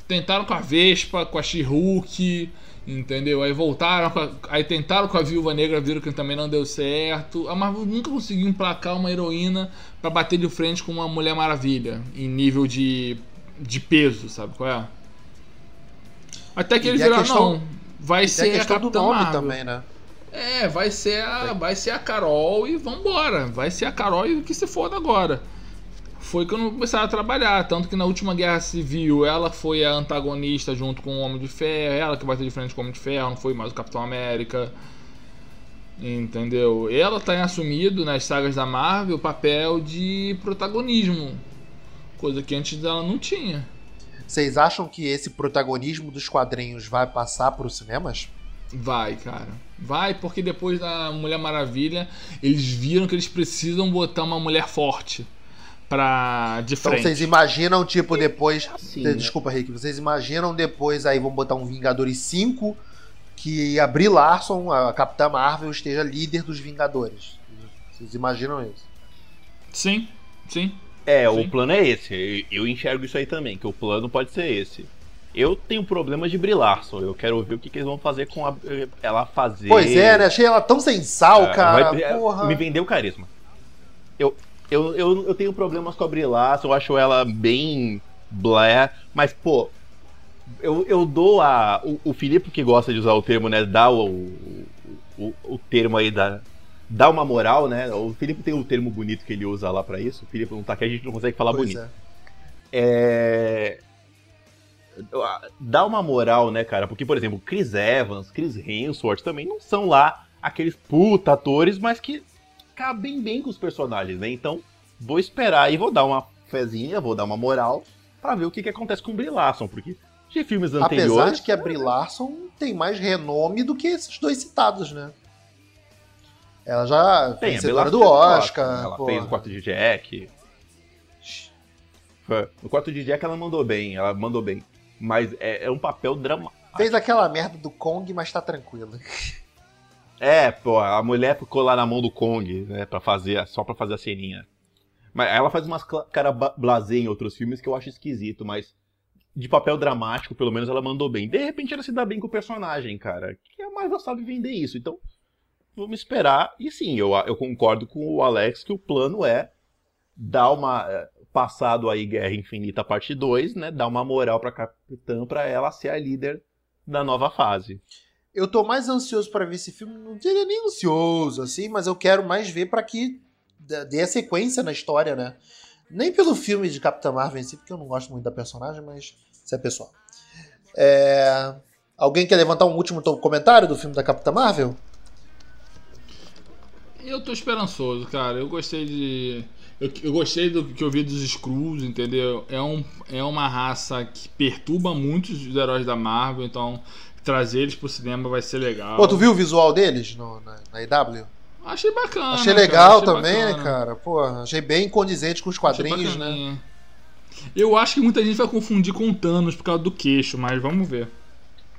Tentaram 0.08 0.44
com 0.44 0.54
a 0.54 0.60
Vespa, 0.60 1.26
com 1.26 1.38
a 1.38 1.42
She-Hulk, 1.42 2.48
entendeu? 2.86 3.42
Aí 3.42 3.52
voltaram, 3.52 4.06
a- 4.06 4.30
aí 4.50 4.62
tentaram 4.62 5.08
com 5.08 5.18
a 5.18 5.22
Viúva 5.22 5.52
Negra, 5.52 5.80
viram 5.80 6.00
que 6.00 6.12
também 6.12 6.36
não 6.36 6.48
deu 6.48 6.64
certo. 6.64 7.48
A 7.48 7.54
Marvel 7.56 7.84
nunca 7.84 8.10
conseguiu 8.10 8.48
emplacar 8.48 8.96
uma 8.96 9.10
heroína 9.10 9.70
pra 10.00 10.08
bater 10.08 10.38
de 10.38 10.48
frente 10.48 10.82
com 10.82 10.92
uma 10.92 11.08
Mulher 11.08 11.34
Maravilha 11.34 12.00
em 12.14 12.28
nível 12.28 12.66
de, 12.68 13.16
de 13.60 13.80
peso, 13.80 14.28
sabe 14.28 14.54
qual 14.56 14.70
é? 14.70 14.86
Até 16.54 16.78
que 16.78 16.88
eles 16.88 17.00
viraram, 17.02 17.22
questão- 17.22 17.52
não, 17.54 17.62
vai 18.00 18.26
ser 18.28 18.52
a 18.58 18.62
a 18.62 18.64
do 18.64 18.68
Capitã 18.68 18.98
nome 19.00 19.14
Marvel. 19.22 19.32
também, 19.40 19.64
né? 19.64 19.82
É, 20.32 20.68
vai 20.68 20.90
ser 20.90 21.22
a, 21.22 21.52
vai 21.52 21.74
ser 21.74 21.90
a 21.90 21.98
Carol 21.98 22.66
e 22.68 22.76
vambora. 22.76 23.46
Vai 23.46 23.70
ser 23.70 23.86
a 23.86 23.92
Carol 23.92 24.26
e 24.26 24.34
o 24.36 24.42
que 24.42 24.54
se 24.54 24.66
foda 24.66 24.96
agora. 24.96 25.42
Foi 26.26 26.44
quando 26.44 26.72
começaram 26.72 27.04
a 27.04 27.08
trabalhar. 27.08 27.62
Tanto 27.68 27.88
que 27.88 27.94
na 27.94 28.04
última 28.04 28.34
Guerra 28.34 28.58
Civil 28.58 29.24
ela 29.24 29.48
foi 29.48 29.84
a 29.84 29.92
antagonista 29.92 30.74
junto 30.74 31.00
com 31.00 31.18
o 31.18 31.20
Homem 31.20 31.38
de 31.38 31.46
Ferro. 31.46 31.94
Ela 31.94 32.16
que 32.16 32.26
bateu 32.26 32.44
de 32.44 32.50
frente 32.50 32.74
com 32.74 32.80
o 32.80 32.82
Homem 32.82 32.92
de 32.92 32.98
Ferro, 32.98 33.30
não 33.30 33.36
foi 33.36 33.54
mais 33.54 33.70
o 33.70 33.74
Capitão 33.74 34.02
América. 34.02 34.72
Entendeu? 36.02 36.88
Ela 36.90 37.20
tem 37.20 37.36
assumido 37.36 38.04
nas 38.04 38.24
sagas 38.24 38.56
da 38.56 38.66
Marvel 38.66 39.14
o 39.14 39.20
papel 39.20 39.78
de 39.80 40.36
protagonismo. 40.42 41.38
Coisa 42.18 42.42
que 42.42 42.56
antes 42.56 42.82
ela 42.82 43.04
não 43.04 43.18
tinha. 43.18 43.64
Vocês 44.26 44.58
acham 44.58 44.88
que 44.88 45.06
esse 45.06 45.30
protagonismo 45.30 46.10
dos 46.10 46.28
quadrinhos 46.28 46.88
vai 46.88 47.06
passar 47.06 47.52
para 47.52 47.68
os 47.68 47.76
cinemas? 47.76 48.28
Vai, 48.72 49.14
cara. 49.14 49.50
Vai, 49.78 50.12
porque 50.12 50.42
depois 50.42 50.80
da 50.80 51.12
Mulher 51.12 51.38
Maravilha, 51.38 52.08
eles 52.42 52.64
viram 52.64 53.06
que 53.06 53.14
eles 53.14 53.28
precisam 53.28 53.88
botar 53.92 54.24
uma 54.24 54.40
mulher 54.40 54.66
forte 54.66 55.24
pra 55.88 56.60
de 56.62 56.74
Então 56.74 56.90
frente. 56.92 57.02
vocês 57.02 57.20
imaginam, 57.20 57.84
tipo, 57.84 58.16
depois. 58.16 58.68
assim, 58.74 59.00
de- 59.02 59.08
né? 59.08 59.12
Desculpa, 59.14 59.50
Rick. 59.50 59.70
Vocês 59.70 59.98
imaginam 59.98 60.54
depois 60.54 61.06
aí, 61.06 61.18
vão 61.18 61.30
botar 61.30 61.54
um 61.54 61.64
Vingadores 61.64 62.18
5 62.18 62.76
que 63.36 63.78
a 63.78 63.86
Brie 63.86 64.08
Larson, 64.08 64.72
a 64.72 64.92
Capitã 64.92 65.28
Marvel, 65.28 65.70
esteja 65.70 66.02
líder 66.02 66.42
dos 66.42 66.58
Vingadores. 66.58 67.38
Vocês 67.92 68.14
imaginam 68.14 68.62
isso? 68.62 68.84
Sim, 69.72 70.08
sim. 70.48 70.72
É, 71.06 71.30
Sim. 71.30 71.40
o 71.40 71.48
plano 71.48 71.70
é 71.72 71.86
esse. 71.86 72.44
Eu 72.50 72.66
enxergo 72.66 73.04
isso 73.04 73.16
aí 73.16 73.26
também, 73.26 73.56
que 73.56 73.66
o 73.66 73.72
plano 73.72 74.08
pode 74.08 74.32
ser 74.32 74.46
esse. 74.50 74.84
Eu 75.34 75.54
tenho 75.54 75.84
problema 75.84 76.28
de 76.28 76.36
brilharson. 76.38 77.00
Eu 77.00 77.14
quero 77.14 77.40
ver 77.44 77.54
o 77.54 77.58
que, 77.58 77.68
que 77.70 77.78
eles 77.78 77.86
vão 77.86 77.98
fazer 77.98 78.26
com 78.26 78.44
a, 78.46 78.54
ela 79.02 79.24
fazer. 79.26 79.68
Pois 79.68 79.94
é, 79.94 80.18
né? 80.18 80.24
Achei 80.26 80.44
ela 80.46 80.60
tão 80.60 80.80
sem 80.80 81.02
sal, 81.02 81.44
Ah, 81.44 81.50
cara. 81.54 81.90
vai- 81.92 82.02
é, 82.02 82.14
Porra. 82.14 82.46
Me 82.46 82.54
vendeu 82.54 82.84
carisma. 82.86 83.28
Eu, 84.18 84.34
eu, 84.70 84.94
eu, 84.96 85.28
eu 85.28 85.34
tenho 85.34 85.52
problemas 85.52 85.94
com 85.94 86.04
a 86.04 86.08
Brie 86.08 86.26
Larson, 86.26 86.68
eu 86.68 86.72
acho 86.72 86.98
ela 86.98 87.24
bem 87.24 88.00
blé. 88.30 88.90
Mas, 89.14 89.32
pô, 89.32 89.70
eu, 90.60 90.84
eu 90.86 91.04
dou 91.06 91.40
a. 91.40 91.80
O, 91.84 92.00
o 92.04 92.12
Filipe 92.12 92.50
que 92.50 92.62
gosta 92.62 92.92
de 92.92 92.98
usar 92.98 93.12
o 93.14 93.22
termo, 93.22 93.48
né? 93.48 93.64
Dá 93.64 93.90
o, 93.90 94.32
o, 95.18 95.34
o 95.44 95.58
termo 95.70 95.96
aí 95.96 96.10
da. 96.10 96.40
Dá 96.88 97.10
uma 97.10 97.24
moral, 97.24 97.68
né? 97.68 97.92
O 97.92 98.14
Felipe 98.14 98.42
tem 98.42 98.54
um 98.54 98.62
termo 98.62 98.90
bonito 98.90 99.24
que 99.24 99.32
ele 99.32 99.44
usa 99.44 99.70
lá 99.70 99.82
pra 99.82 100.00
isso. 100.00 100.24
O 100.24 100.28
Felipe 100.28 100.54
não 100.54 100.62
tá 100.62 100.74
aqui, 100.74 100.84
a 100.84 100.88
gente 100.88 101.04
não 101.04 101.12
consegue 101.12 101.36
falar 101.36 101.52
Pois 101.52 101.72
bonito. 101.72 101.90
é. 102.72 103.78
É. 103.80 103.80
Dá 105.60 105.84
uma 105.84 106.02
moral, 106.02 106.50
né, 106.50 106.64
cara? 106.64 106.86
Porque, 106.86 107.04
por 107.04 107.16
exemplo, 107.16 107.40
Chris 107.44 107.74
Evans, 107.74 108.30
Chris 108.30 108.56
Hemsworth 108.56 109.20
também 109.20 109.46
não 109.46 109.60
são 109.60 109.86
lá 109.86 110.26
aqueles 110.40 110.76
puta 110.76 111.32
atores, 111.32 111.78
mas 111.78 111.98
que 112.00 112.22
cabem 112.76 113.20
bem 113.20 113.42
com 113.42 113.50
os 113.50 113.58
personagens, 113.58 114.20
né? 114.20 114.28
Então, 114.30 114.60
vou 115.00 115.18
esperar 115.18 115.72
e 115.72 115.76
vou 115.76 115.90
dar 115.90 116.04
uma 116.04 116.26
fezinha, 116.46 117.00
vou 117.00 117.14
dar 117.14 117.24
uma 117.24 117.36
moral 117.36 117.82
pra 118.20 118.34
ver 118.34 118.44
o 118.44 118.50
que, 118.50 118.62
que 118.62 118.68
acontece 118.68 119.02
com 119.02 119.12
o 119.12 119.14
Brie 119.14 119.30
Larson, 119.30 119.66
porque 119.66 119.96
de 120.28 120.44
filmes 120.44 120.74
Apesar 120.74 120.86
anteriores. 120.86 121.38
de 121.38 121.42
que 121.42 121.52
a 121.52 121.56
Brie 121.56 121.76
Larson 121.76 122.48
tem 122.58 122.74
mais 122.74 122.98
renome 122.98 123.62
do 123.62 123.74
que 123.74 123.88
esses 123.88 124.18
dois 124.18 124.38
citados, 124.38 124.92
né? 124.92 125.10
Ela 126.64 126.84
já 126.84 127.34
Tem, 127.34 127.50
a 127.50 127.52
vencedora 127.52 127.90
Brie 127.90 127.92
do 127.92 127.98
fez 128.00 128.10
Oscar. 128.10 128.38
Oscar, 128.38 128.84
Ela 128.84 129.06
fez 129.06 129.24
o 129.24 129.28
quarto 129.28 129.48
de 129.48 129.60
Jack. 129.62 130.28
No 132.62 132.68
quarto 132.68 132.90
de 132.92 133.04
Jack 133.04 133.24
ela 133.24 133.36
mandou 133.36 133.64
bem, 133.64 133.96
ela 133.96 134.12
mandou 134.12 134.42
bem. 134.42 134.62
Mas 135.00 135.32
é, 135.38 135.64
é 135.64 135.70
um 135.70 135.78
papel 135.78 136.16
dramático. 136.16 136.56
Fez 136.76 136.92
aquela 136.92 137.28
merda 137.28 137.56
do 137.56 137.70
Kong, 137.70 138.12
mas 138.12 138.32
tá 138.32 138.40
tranquila. 138.40 138.98
É, 140.18 140.50
pô, 140.50 140.78
a 140.78 141.02
mulher 141.02 141.38
ficou 141.38 141.62
lá 141.62 141.76
na 141.76 141.86
mão 141.86 142.00
do 142.00 142.10
Kong, 142.10 142.62
né, 142.62 142.86
pra 142.86 143.00
fazer, 143.00 143.46
só 143.46 143.62
pra 143.62 143.74
fazer 143.74 143.94
a 143.94 143.98
ceninha. 143.98 144.46
Mas 145.12 145.30
ela 145.30 145.50
faz 145.50 145.66
umas 145.66 145.82
cara 145.84 146.32
blasé 146.32 146.96
em 146.96 147.08
outros 147.08 147.36
filmes 147.36 147.60
que 147.60 147.68
eu 147.68 147.74
acho 147.74 147.88
esquisito, 147.88 148.44
mas 148.44 148.74
de 149.34 149.48
papel 149.48 149.76
dramático, 149.76 150.34
pelo 150.34 150.50
menos 150.50 150.68
ela 150.68 150.80
mandou 150.80 151.10
bem. 151.10 151.28
De 151.28 151.38
repente 151.38 151.74
ela 151.74 151.82
se 151.82 151.92
dá 151.92 152.04
bem 152.04 152.18
com 152.18 152.26
o 152.26 152.30
personagem, 152.30 152.96
cara. 152.98 153.38
Que 153.54 153.62
a 153.62 153.70
Marvel 153.70 153.98
sabe 154.00 154.24
vender 154.24 154.50
isso, 154.50 154.78
então 154.78 154.98
vamos 155.74 156.00
esperar. 156.00 156.54
E 156.58 156.70
sim, 156.70 156.98
eu, 156.98 157.14
eu 157.26 157.36
concordo 157.36 157.86
com 157.86 158.06
o 158.14 158.22
Alex 158.22 158.64
que 158.64 158.72
o 158.72 158.78
plano 158.78 159.24
é 159.24 159.52
dar 160.16 160.50
uma 160.50 160.86
eh, 160.88 161.10
passado 161.32 161.90
aí 161.90 162.06
Guerra 162.06 162.34
Infinita 162.34 162.82
parte 162.82 163.14
2, 163.14 163.54
né, 163.54 163.70
dar 163.70 163.86
uma 163.86 164.02
moral 164.02 164.40
pra 164.40 164.50
Capitã 164.50 165.26
pra 165.26 165.44
ela 165.44 165.70
ser 165.70 165.90
a 165.90 165.98
líder 165.98 166.42
da 166.86 167.04
nova 167.04 167.30
fase. 167.30 167.80
Eu 168.36 168.46
tô 168.46 168.62
mais 168.62 168.88
ansioso 168.88 169.30
pra 169.30 169.44
ver 169.44 169.56
esse 169.56 169.72
filme, 169.72 169.96
não 169.98 170.16
diria 170.16 170.44
nem 170.44 170.66
ansioso, 170.66 171.42
assim, 171.42 171.68
mas 171.68 171.86
eu 171.86 171.96
quero 171.96 172.22
mais 172.24 172.48
ver 172.48 172.66
pra 172.66 172.82
que 172.82 173.20
dê 173.58 174.02
a 174.02 174.06
sequência 174.06 174.62
na 174.62 174.70
história, 174.70 175.16
né? 175.16 175.34
Nem 175.90 176.12
pelo 176.12 176.34
filme 176.34 176.68
de 176.68 176.78
Capitã 176.78 177.10
Marvel 177.10 177.40
em 177.40 177.44
si, 177.44 177.56
porque 177.56 177.72
eu 177.72 177.78
não 177.78 177.86
gosto 177.86 178.12
muito 178.12 178.24
da 178.24 178.30
personagem, 178.30 178.82
mas 178.82 179.16
isso 179.44 179.54
é 179.54 179.58
pessoal. 179.58 179.90
É, 180.76 181.54
Alguém 181.96 182.26
quer 182.26 182.36
levantar 182.36 182.66
um 182.66 182.76
último 182.76 183.00
comentário 183.18 183.66
do 183.66 183.74
filme 183.74 183.96
da 183.96 184.02
Capitã 184.02 184.30
Marvel? 184.30 184.76
Eu 187.02 187.24
tô 187.24 187.32
esperançoso, 187.32 188.06
cara. 188.06 188.38
Eu 188.38 188.48
gostei 188.48 188.84
de. 188.84 189.44
Eu, 189.80 189.90
eu 190.02 190.12
gostei 190.12 190.50
do 190.50 190.64
que 190.64 190.84
eu 190.84 190.90
vi 190.90 191.02
dos 191.02 191.22
Skrulls, 191.22 191.82
entendeu? 191.82 192.44
É, 192.50 192.60
um, 192.60 192.84
é 193.10 193.22
uma 193.22 193.48
raça 193.48 194.04
que 194.04 194.28
perturba 194.28 194.94
muito 194.94 195.32
os 195.32 195.56
heróis 195.56 195.86
da 195.86 195.96
Marvel, 195.96 196.44
então 196.44 196.82
trazer 197.26 197.60
eles 197.60 197.74
pro 197.74 197.88
cinema 197.88 198.28
vai 198.28 198.40
ser 198.40 198.58
legal. 198.58 198.96
Pô, 198.96 199.06
tu 199.08 199.16
viu 199.18 199.32
o 199.32 199.34
visual 199.34 199.72
deles 199.72 200.14
no- 200.16 200.40
na, 200.40 200.56
na 200.72 200.82
EW? 200.82 201.26
Achei 201.64 201.92
bacana. 201.92 202.34
achei 202.34 202.54
cara, 202.54 202.60
legal 202.60 202.92
achei 202.98 203.04
também, 203.04 203.34
bacana. 203.34 203.56
né, 203.56 203.62
cara? 203.64 203.94
Pô, 203.96 204.20
achei 204.22 204.60
bem 204.60 204.88
condizente 204.88 205.42
com 205.42 205.50
os 205.50 205.58
quadrinhos, 205.58 206.14
né? 206.16 206.56
Eu 207.54 207.76
acho 207.76 207.94
que 207.94 208.00
muita 208.00 208.24
gente 208.24 208.36
vai 208.36 208.46
confundir 208.46 208.94
com 208.94 209.10
o 209.10 209.14
Thanos 209.14 209.56
por 209.56 209.64
causa 209.64 209.82
do 209.82 209.90
queixo, 209.90 210.38
mas 210.38 210.62
vamos 210.62 210.88
ver. 210.88 211.08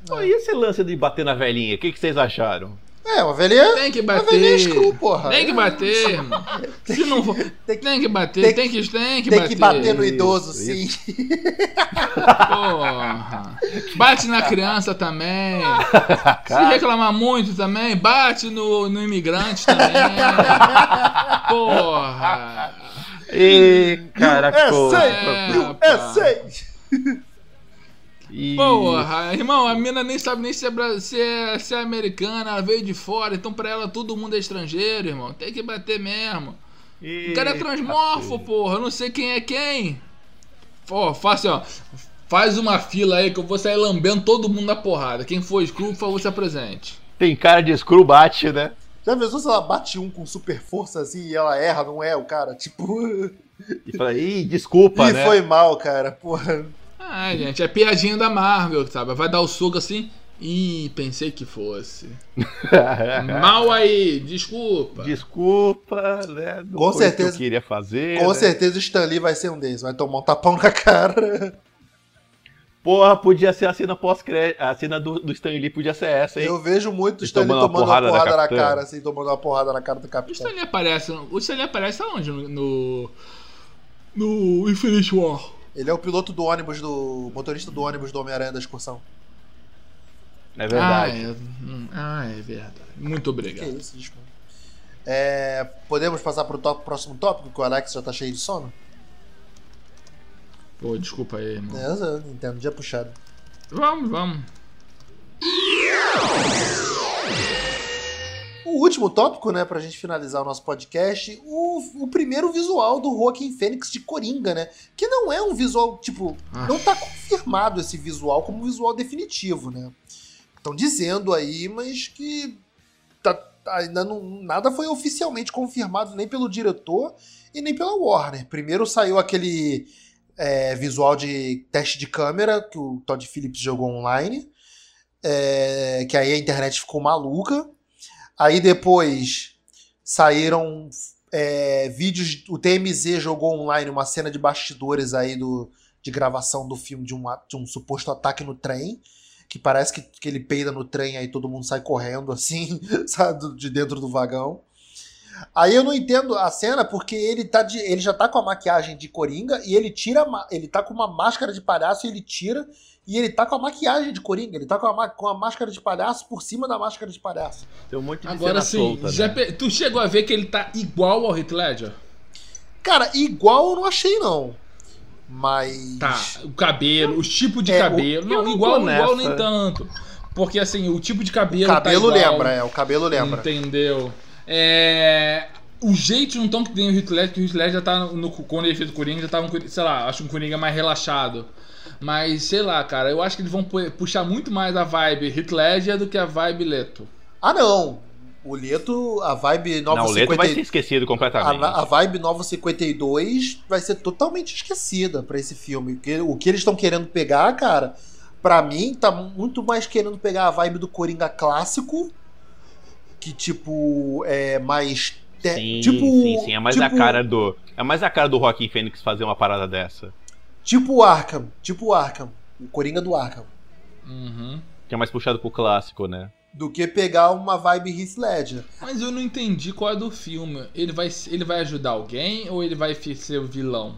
Pô, 0.06 0.22
e 0.22 0.30
esse 0.30 0.52
lance 0.54 0.84
de 0.84 0.96
bater 0.96 1.24
na 1.26 1.34
velhinha? 1.34 1.76
O 1.76 1.78
que, 1.78 1.92
que 1.92 2.00
vocês 2.00 2.18
acharam? 2.18 2.78
É, 3.16 3.24
uma 3.24 3.34
velhinha. 3.34 3.74
Tem 3.76 3.92
que 3.92 4.02
bater. 4.02 4.56
Skrull, 4.60 4.94
porra. 4.96 5.30
Tem 5.30 5.46
que 5.46 5.54
bater, 5.54 6.10
irmão. 6.10 6.44
Se 6.84 7.06
não 7.06 7.24
for, 7.24 7.36
Tem 7.66 7.78
tem 7.78 7.94
que- 7.96 8.00
que 8.02 8.08
bater, 8.08 8.42
tem 8.44 8.54
tem 8.54 8.70
que, 8.70 8.90
tem 8.90 9.24
que 9.24 9.30
Tem 9.30 9.40
bater. 9.40 9.50
que 9.50 9.56
bater 9.56 9.94
no 9.96 10.04
idoso, 10.04 10.52
Isso, 10.52 11.00
sim. 11.06 11.30
Porra. 12.16 13.58
Bate 13.96 14.28
na 14.28 14.42
criança 14.42 14.94
também. 14.94 15.62
Se 16.48 16.64
reclamar 16.66 17.14
muito 17.14 17.54
também, 17.56 17.96
bate 17.96 18.50
no, 18.50 18.90
no 18.90 19.02
imigrante 19.02 19.66
também. 19.66 19.88
Porra. 21.50 22.74
Ê, 23.30 24.00
caraca, 24.14 24.58
É, 24.58 24.70
pô. 24.70 24.90
sei. 24.90 25.00
É, 25.00 25.50
É, 25.82 25.98
pá. 25.98 27.27
E- 28.40 28.56
Porra, 28.56 29.34
irmão, 29.34 29.68
a 29.68 29.74
mina 29.74 30.04
nem 30.04 30.20
sabe 30.20 30.44
nem 30.44 30.54
se 30.54 30.68
é, 30.68 31.00
se 31.00 31.20
é, 31.20 31.58
se 31.58 31.74
é 31.74 31.82
americana, 31.82 32.52
ela 32.52 32.62
veio 32.62 32.84
de 32.84 32.94
fora, 32.94 33.34
então 33.34 33.52
pra 33.52 33.68
ela 33.68 33.88
todo 33.88 34.16
mundo 34.16 34.36
é 34.36 34.40
estrangeiro, 34.40 35.08
irmão. 35.08 35.34
Tem 35.34 35.52
que 35.52 35.64
bater 35.64 36.00
mesmo. 36.00 36.56
O 37.02 37.34
cara 37.34 37.50
é 37.50 37.54
Eita, 37.54 37.66
transmorfo, 37.66 38.38
porra. 38.38 38.76
Eu 38.76 38.82
não 38.82 38.92
sei 38.92 39.10
quem 39.10 39.32
é 39.32 39.42
quem. 39.42 40.00
Ó, 40.88 41.16
faz 41.16 41.40
assim, 41.40 41.48
ó. 41.48 41.62
Faz 42.28 42.60
uma 42.60 42.78
fila 42.78 43.18
aí 43.18 43.32
que 43.32 43.40
eu 43.40 43.44
vou 43.44 43.58
sair 43.58 43.76
lambendo 43.76 44.22
todo 44.22 44.48
mundo 44.50 44.66
na 44.68 44.76
porrada. 44.76 45.26
Quem 45.26 45.42
for 45.42 45.66
Screw, 45.66 45.88
por 45.90 45.96
favor, 45.96 46.22
se 46.22 46.28
apresente. 46.28 47.00
Tem 47.18 47.36
cara 47.36 47.62
de 47.62 47.76
screw 47.76 48.04
bate, 48.04 48.52
né? 48.52 48.72
Já 49.04 49.16
pensou 49.18 49.40
se 49.40 49.48
ela 49.48 49.62
bate 49.62 49.98
um 49.98 50.12
com 50.12 50.26
super 50.28 50.62
força 50.62 51.02
assim 51.02 51.28
e 51.30 51.36
ela 51.36 51.58
erra, 51.58 51.86
não 51.86 52.04
é 52.04 52.16
o 52.16 52.24
cara? 52.26 52.54
Tipo. 52.54 53.32
E 53.86 53.98
fala, 53.98 54.14
ih, 54.14 54.44
desculpa, 54.46 55.10
Ih, 55.10 55.14
né? 55.14 55.26
foi 55.26 55.42
mal, 55.42 55.76
cara. 55.78 56.12
Porra. 56.12 56.68
Ah, 57.00 57.36
gente, 57.36 57.62
é 57.62 57.68
piadinha 57.68 58.18
da 58.18 58.30
Marvel, 58.30 58.86
sabe? 58.88 59.14
Vai 59.14 59.30
dar 59.30 59.42
o 59.42 59.48
soco 59.48 59.78
assim. 59.78 60.10
Ih, 60.40 60.92
pensei 60.96 61.32
que 61.32 61.46
fosse. 61.46 62.10
Mal 63.42 63.72
aí, 63.72 64.20
desculpa. 64.20 65.04
Desculpa, 65.04 66.20
né? 66.28 66.64
Não 66.64 66.78
Com 66.78 66.94
foi 66.94 67.04
certeza. 67.06 67.30
que 67.30 67.36
eu 67.36 67.40
queria 67.40 67.62
fazer. 67.62 68.20
Com 68.20 68.28
né? 68.28 68.34
certeza 68.36 68.76
o 68.76 68.80
Stan 68.80 69.06
Lee 69.06 69.20
vai 69.20 69.34
ser 69.34 69.50
um 69.50 69.60
deles. 69.60 69.82
Vai 69.82 69.96
tomar 69.96 70.20
um 70.20 70.22
tapão 70.22 70.56
na 70.56 70.70
cara. 70.70 71.60
Porra, 72.84 73.18
podia 73.18 73.52
ser 73.52 73.66
a 73.66 73.74
cena 73.74 73.96
pós-crédito. 73.96 74.62
A 74.62 74.76
cena 74.76 75.00
do, 75.00 75.20
do 75.20 75.32
Stan 75.32 75.50
Lee 75.50 75.72
podia 75.72 75.94
ser 75.94 76.06
essa, 76.06 76.40
hein? 76.40 76.46
Eu 76.46 76.62
vejo 76.62 76.92
muito 76.92 77.22
o 77.22 77.26
Stan 77.26 77.42
Lee 77.42 77.48
tomando 77.50 77.62
uma 77.64 77.68
tomando 77.68 77.80
uma 77.80 77.88
porrada 77.88 78.06
da 78.06 78.12
porrada 78.12 78.38
na 78.38 78.48
cara, 78.48 78.82
assim, 78.82 79.02
tomando 79.02 79.28
uma 79.28 79.38
porrada 79.38 79.74
na 79.74 79.82
cara 79.82 80.00
do 80.00 80.06
O 80.06 80.10
capitão. 80.10 80.34
Stanley 80.34 80.62
aparece. 80.62 81.12
O 81.12 81.38
Stanley 81.40 81.64
aparece 81.64 82.02
aonde? 82.04 82.32
No. 82.32 82.48
No, 82.48 83.10
no 84.16 84.70
Infinite 84.70 85.16
War. 85.16 85.57
Ele 85.78 85.90
é 85.90 85.94
o 85.94 85.98
piloto 85.98 86.34
do 86.34 86.44
ônibus 86.44 86.82
do. 86.82 87.32
motorista 87.34 87.72
do 87.72 87.82
ônibus 87.82 88.12
do 88.12 88.20
Homem-Aranha 88.20 88.52
da 88.52 88.60
excursão. 88.60 89.00
É 90.58 90.64
Ah, 90.66 90.68
verdade. 90.68 91.24
é, 91.24 91.30
hum, 91.64 91.88
ah, 91.94 92.26
é 92.26 92.42
verdade. 92.42 92.74
Muito 92.98 93.22
Que 93.24 93.30
obrigado. 93.30 93.78
isso, 93.80 93.96
desculpa. 93.96 94.28
É, 95.06 95.64
podemos 95.88 96.20
passar 96.20 96.44
pro 96.46 96.58
top- 96.58 96.84
próximo 96.84 97.16
tópico, 97.16 97.52
que 97.52 97.62
o 97.62 97.64
Alex 97.64 97.94
já 97.94 98.02
tá 98.02 98.12
cheio 98.12 98.32
de 98.34 98.40
sono? 98.40 98.74
Pô, 100.80 100.98
desculpa 100.98 101.38
aí, 101.38 101.56
irmão. 101.56 101.78
É, 101.80 101.86
eu 101.88 102.18
entendo, 102.32 102.60
dia 102.60 102.72
puxado. 102.72 103.12
Vamos, 103.72 104.10
vamos. 104.10 104.42
O 108.70 108.82
último 108.84 109.10
tópico, 109.10 109.52
né, 109.52 109.64
pra 109.64 109.80
gente 109.80 109.98
finalizar 109.98 110.42
o 110.42 110.46
nosso 110.46 110.64
podcast, 110.64 111.42
o, 111.46 112.04
o 112.04 112.08
primeiro 112.08 112.52
visual 112.52 113.00
do 113.00 113.10
Joaquin 113.18 113.58
Fênix 113.58 113.90
de 113.92 114.00
Coringa, 114.02 114.54
né? 114.54 114.70
Que 114.96 115.08
não 115.08 115.32
é 115.32 115.42
um 115.42 115.54
visual, 115.56 115.98
tipo, 116.00 116.36
Ah. 116.54 116.68
não 116.68 116.78
tá 116.78 116.96
confirmado 116.96 117.80
esse 117.80 117.96
visual 117.98 118.44
como 118.44 118.64
visual 118.66 118.94
definitivo, 118.94 119.72
né? 119.72 119.92
Estão 120.58 120.76
dizendo 120.76 121.34
aí, 121.34 121.70
mas 121.70 122.10
que 122.10 122.58
tá- 123.24 123.42
ainda 123.68 124.04
não, 124.04 124.22
nada 124.44 124.70
foi 124.72 124.88
oficialmente 124.88 125.52
confirmado 125.52 126.14
nem 126.16 126.28
pelo 126.28 126.50
diretor 126.50 127.14
e 127.54 127.62
nem 127.62 127.74
pela 127.74 127.96
Warner. 127.96 128.48
Primeiro 128.48 128.86
saiu 128.86 129.18
aquele 129.18 129.88
é, 130.38 130.76
visual 130.76 131.16
de 131.16 131.66
teste 131.72 131.98
de 131.98 132.06
câmera 132.06 132.62
que 132.62 132.78
o 132.78 133.02
Todd 133.06 133.26
Phillips 133.28 133.60
jogou 133.60 133.90
online, 133.90 134.52
é, 135.24 136.06
que 136.10 136.16
aí 136.18 136.34
a 136.34 136.38
internet 136.38 136.82
ficou 136.82 137.02
maluca. 137.02 137.70
Aí 138.38 138.60
depois 138.60 139.56
saíram 140.04 140.90
é, 141.32 141.90
vídeos. 141.90 142.44
O 142.50 142.58
TMZ 142.58 143.20
jogou 143.20 143.60
online 143.60 143.90
uma 143.90 144.06
cena 144.06 144.30
de 144.30 144.38
bastidores 144.38 145.14
aí 145.14 145.36
do, 145.36 145.72
de 146.02 146.12
gravação 146.12 146.68
do 146.68 146.76
filme 146.76 147.06
de 147.06 147.16
um, 147.16 147.24
de 147.50 147.58
um 147.58 147.66
suposto 147.66 148.12
ataque 148.12 148.44
no 148.44 148.56
trem. 148.56 149.02
Que 149.50 149.58
parece 149.58 149.94
que, 149.94 150.02
que 150.02 150.28
ele 150.28 150.42
peida 150.42 150.72
no 150.72 150.84
trem 150.84 151.18
aí 151.18 151.30
todo 151.30 151.48
mundo 151.48 151.66
sai 151.66 151.80
correndo 151.82 152.34
assim, 152.34 152.82
sabe, 153.08 153.56
de 153.56 153.70
dentro 153.70 154.00
do 154.00 154.10
vagão. 154.10 154.62
Aí 155.54 155.76
eu 155.76 155.84
não 155.84 155.94
entendo 155.94 156.36
a 156.36 156.50
cena 156.50 156.84
porque 156.84 157.16
ele, 157.16 157.46
tá 157.46 157.64
de, 157.64 157.78
ele 157.78 158.02
já 158.02 158.14
tá 158.14 158.28
com 158.28 158.40
a 158.40 158.44
maquiagem 158.44 158.98
de 158.98 159.08
Coringa 159.08 159.62
e 159.66 159.76
ele 159.76 159.90
tira. 159.90 160.26
Ele 160.52 160.68
tá 160.68 160.82
com 160.84 160.94
uma 160.94 161.08
máscara 161.08 161.54
de 161.54 161.62
palhaço 161.62 162.06
e 162.06 162.10
ele 162.10 162.22
tira. 162.22 162.68
E 163.08 163.18
ele 163.18 163.30
tá 163.30 163.46
com 163.46 163.56
a 163.56 163.60
maquiagem 163.60 164.12
de 164.12 164.20
Coringa. 164.20 164.58
Ele 164.58 164.66
tá 164.66 164.78
com 164.78 164.86
a, 164.88 165.08
com 165.10 165.28
a 165.30 165.34
máscara 165.34 165.72
de 165.72 165.80
palhaço 165.80 166.28
por 166.28 166.42
cima 166.42 166.68
da 166.68 166.78
máscara 166.78 167.10
de 167.10 167.18
palhaço. 167.20 167.66
Tem 167.90 167.98
um 167.98 168.02
monte 168.02 168.22
de 168.24 168.28
Agora 168.28 168.60
sim, 168.62 169.00
né? 169.02 169.28
pe- 169.30 169.54
tu 169.54 169.72
chegou 169.72 170.02
a 170.02 170.08
ver 170.08 170.24
que 170.24 170.34
ele 170.34 170.46
tá 170.46 170.70
igual 170.76 171.26
ao 171.26 171.38
Heath 171.38 171.52
Ledger? 171.52 171.94
Cara, 172.84 173.10
igual 173.14 173.70
eu 173.70 173.76
não 173.78 173.86
achei, 173.86 174.20
não. 174.20 174.54
Mas. 175.30 175.98
Tá, 176.00 176.20
o 176.44 176.52
cabelo, 176.52 177.18
os 177.18 177.28
tipos 177.28 177.64
de 177.64 177.72
É, 177.72 177.78
o- 177.80 177.90
cabelo. 177.90 178.26
eu 178.26 178.30
Não, 178.38 178.44
não 178.44 178.52
igual, 178.54 178.82
igual 178.82 179.16
nem 179.16 179.36
tanto. 179.36 179.90
Porque 180.36 180.60
assim, 180.60 180.90
o 180.90 181.00
tipo 181.00 181.24
de 181.24 181.32
cabelo. 181.32 181.66
O 181.72 181.76
cabelo 181.76 182.12
tá 182.12 182.18
igual, 182.18 182.32
lembra, 182.34 182.52
é, 182.52 182.64
o 182.64 182.70
cabelo 182.70 183.08
lembra. 183.08 183.40
Entendeu? 183.40 184.12
É. 184.46 185.48
Os 185.82 185.98
jeitos 185.98 186.36
não 186.36 186.46
estão 186.46 186.64
que 186.64 186.72
tem 186.72 186.90
o 186.90 186.92
Heath 186.96 187.10
Ledger, 187.12 187.34
que 187.34 187.42
o 187.42 187.44
Heath 187.44 187.54
Ledger 187.54 187.74
já 187.74 187.82
tá 187.82 188.00
no, 188.00 188.14
no- 188.14 188.32
quando 188.32 188.66
ele 188.66 188.76
fez 188.76 188.90
o 188.90 188.94
Coringa, 188.94 189.22
já 189.22 189.28
tava 189.28 189.46
um, 189.48 189.68
sei 189.68 189.84
lá, 189.84 190.08
acho 190.08 190.24
um 190.24 190.28
Coringa 190.28 190.58
mais 190.58 190.74
relaxado. 190.74 191.46
Mas, 192.00 192.44
sei 192.44 192.62
lá, 192.62 192.84
cara, 192.84 193.10
eu 193.10 193.22
acho 193.22 193.36
que 193.36 193.42
eles 193.42 193.52
vão 193.52 193.64
pu- 193.64 193.92
puxar 193.92 194.24
muito 194.24 194.52
mais 194.52 194.76
a 194.76 194.84
vibe 194.84 195.28
Heath 195.38 195.52
Ledger 195.52 195.98
do 195.98 196.08
que 196.08 196.18
a 196.18 196.26
vibe 196.26 196.64
Leto. 196.64 197.08
Ah, 197.42 197.54
não. 197.54 198.00
O 198.44 198.56
Leto, 198.56 199.22
a 199.24 199.34
vibe 199.36 199.82
Nova 199.82 199.98
Não, 200.02 200.08
o 200.08 200.12
Leto 200.12 200.32
50 200.32 200.38
vai 200.38 200.54
ser 200.54 200.62
esquecido 200.62 201.06
completamente. 201.06 201.64
A, 201.64 201.82
a 201.82 201.86
vibe 201.86 202.18
Nova 202.20 202.44
52 202.44 203.60
vai 203.68 203.80
ser 203.82 203.96
totalmente 203.96 204.56
esquecida 204.56 205.22
pra 205.22 205.38
esse 205.38 205.54
filme. 205.54 205.94
O 205.94 206.00
que, 206.00 206.20
o 206.22 206.36
que 206.38 206.48
eles 206.50 206.62
estão 206.62 206.76
querendo 206.76 207.08
pegar, 207.08 207.52
cara, 207.58 207.94
pra 208.42 208.62
mim, 208.62 208.94
tá 208.94 209.12
muito 209.12 209.62
mais 209.62 209.86
querendo 209.86 210.18
pegar 210.18 210.48
a 210.48 210.52
vibe 210.52 210.80
do 210.80 210.88
Coringa 210.88 211.28
clássico, 211.28 212.10
que 213.20 213.34
tipo, 213.34 214.24
é 214.26 214.60
mais. 214.60 215.16
te- 215.42 215.54
Sim, 215.54 215.82
tipo, 215.82 216.00
sim, 216.06 216.38
sim. 216.46 216.54
É 216.54 216.60
mais 216.60 216.80
a 216.80 216.86
tipo- 216.86 216.98
cara 216.98 217.24
do. 217.24 217.56
É 217.76 217.84
mais 217.84 218.02
a 218.02 218.10
cara 218.10 218.30
do 218.30 218.40
Joaquim 218.40 218.70
Fênix 218.70 219.02
fazer 219.02 219.24
uma 219.24 219.36
parada 219.36 219.68
dessa. 219.68 220.14
Tipo 220.68 220.96
o 220.96 221.04
Arkham. 221.04 221.50
Tipo 221.62 221.86
o 221.86 221.94
Arkham. 221.94 222.30
O 222.60 222.68
Coringa 222.68 223.02
do 223.02 223.16
Arkham. 223.16 223.46
Uhum. 224.06 224.62
Que 224.86 224.96
é 224.96 224.98
mais 224.98 225.10
puxado 225.10 225.40
pro 225.40 225.50
clássico, 225.50 226.08
né? 226.10 226.30
Do 226.54 226.70
que 226.70 226.86
pegar 226.86 227.32
uma 227.32 227.58
vibe 227.58 228.02
Heath 228.02 228.18
Ledger. 228.18 228.66
Mas 228.82 229.02
eu 229.02 229.10
não 229.10 229.22
entendi 229.22 229.72
qual 229.72 229.94
é 229.94 229.96
do 229.96 230.12
filme. 230.12 230.68
Ele 230.76 230.92
vai, 230.92 231.08
ele 231.28 231.46
vai 231.46 231.62
ajudar 231.62 231.92
alguém 231.92 232.50
ou 232.50 232.62
ele 232.62 232.76
vai 232.76 232.94
ser 232.94 233.38
o 233.38 233.48
vilão? 233.48 233.98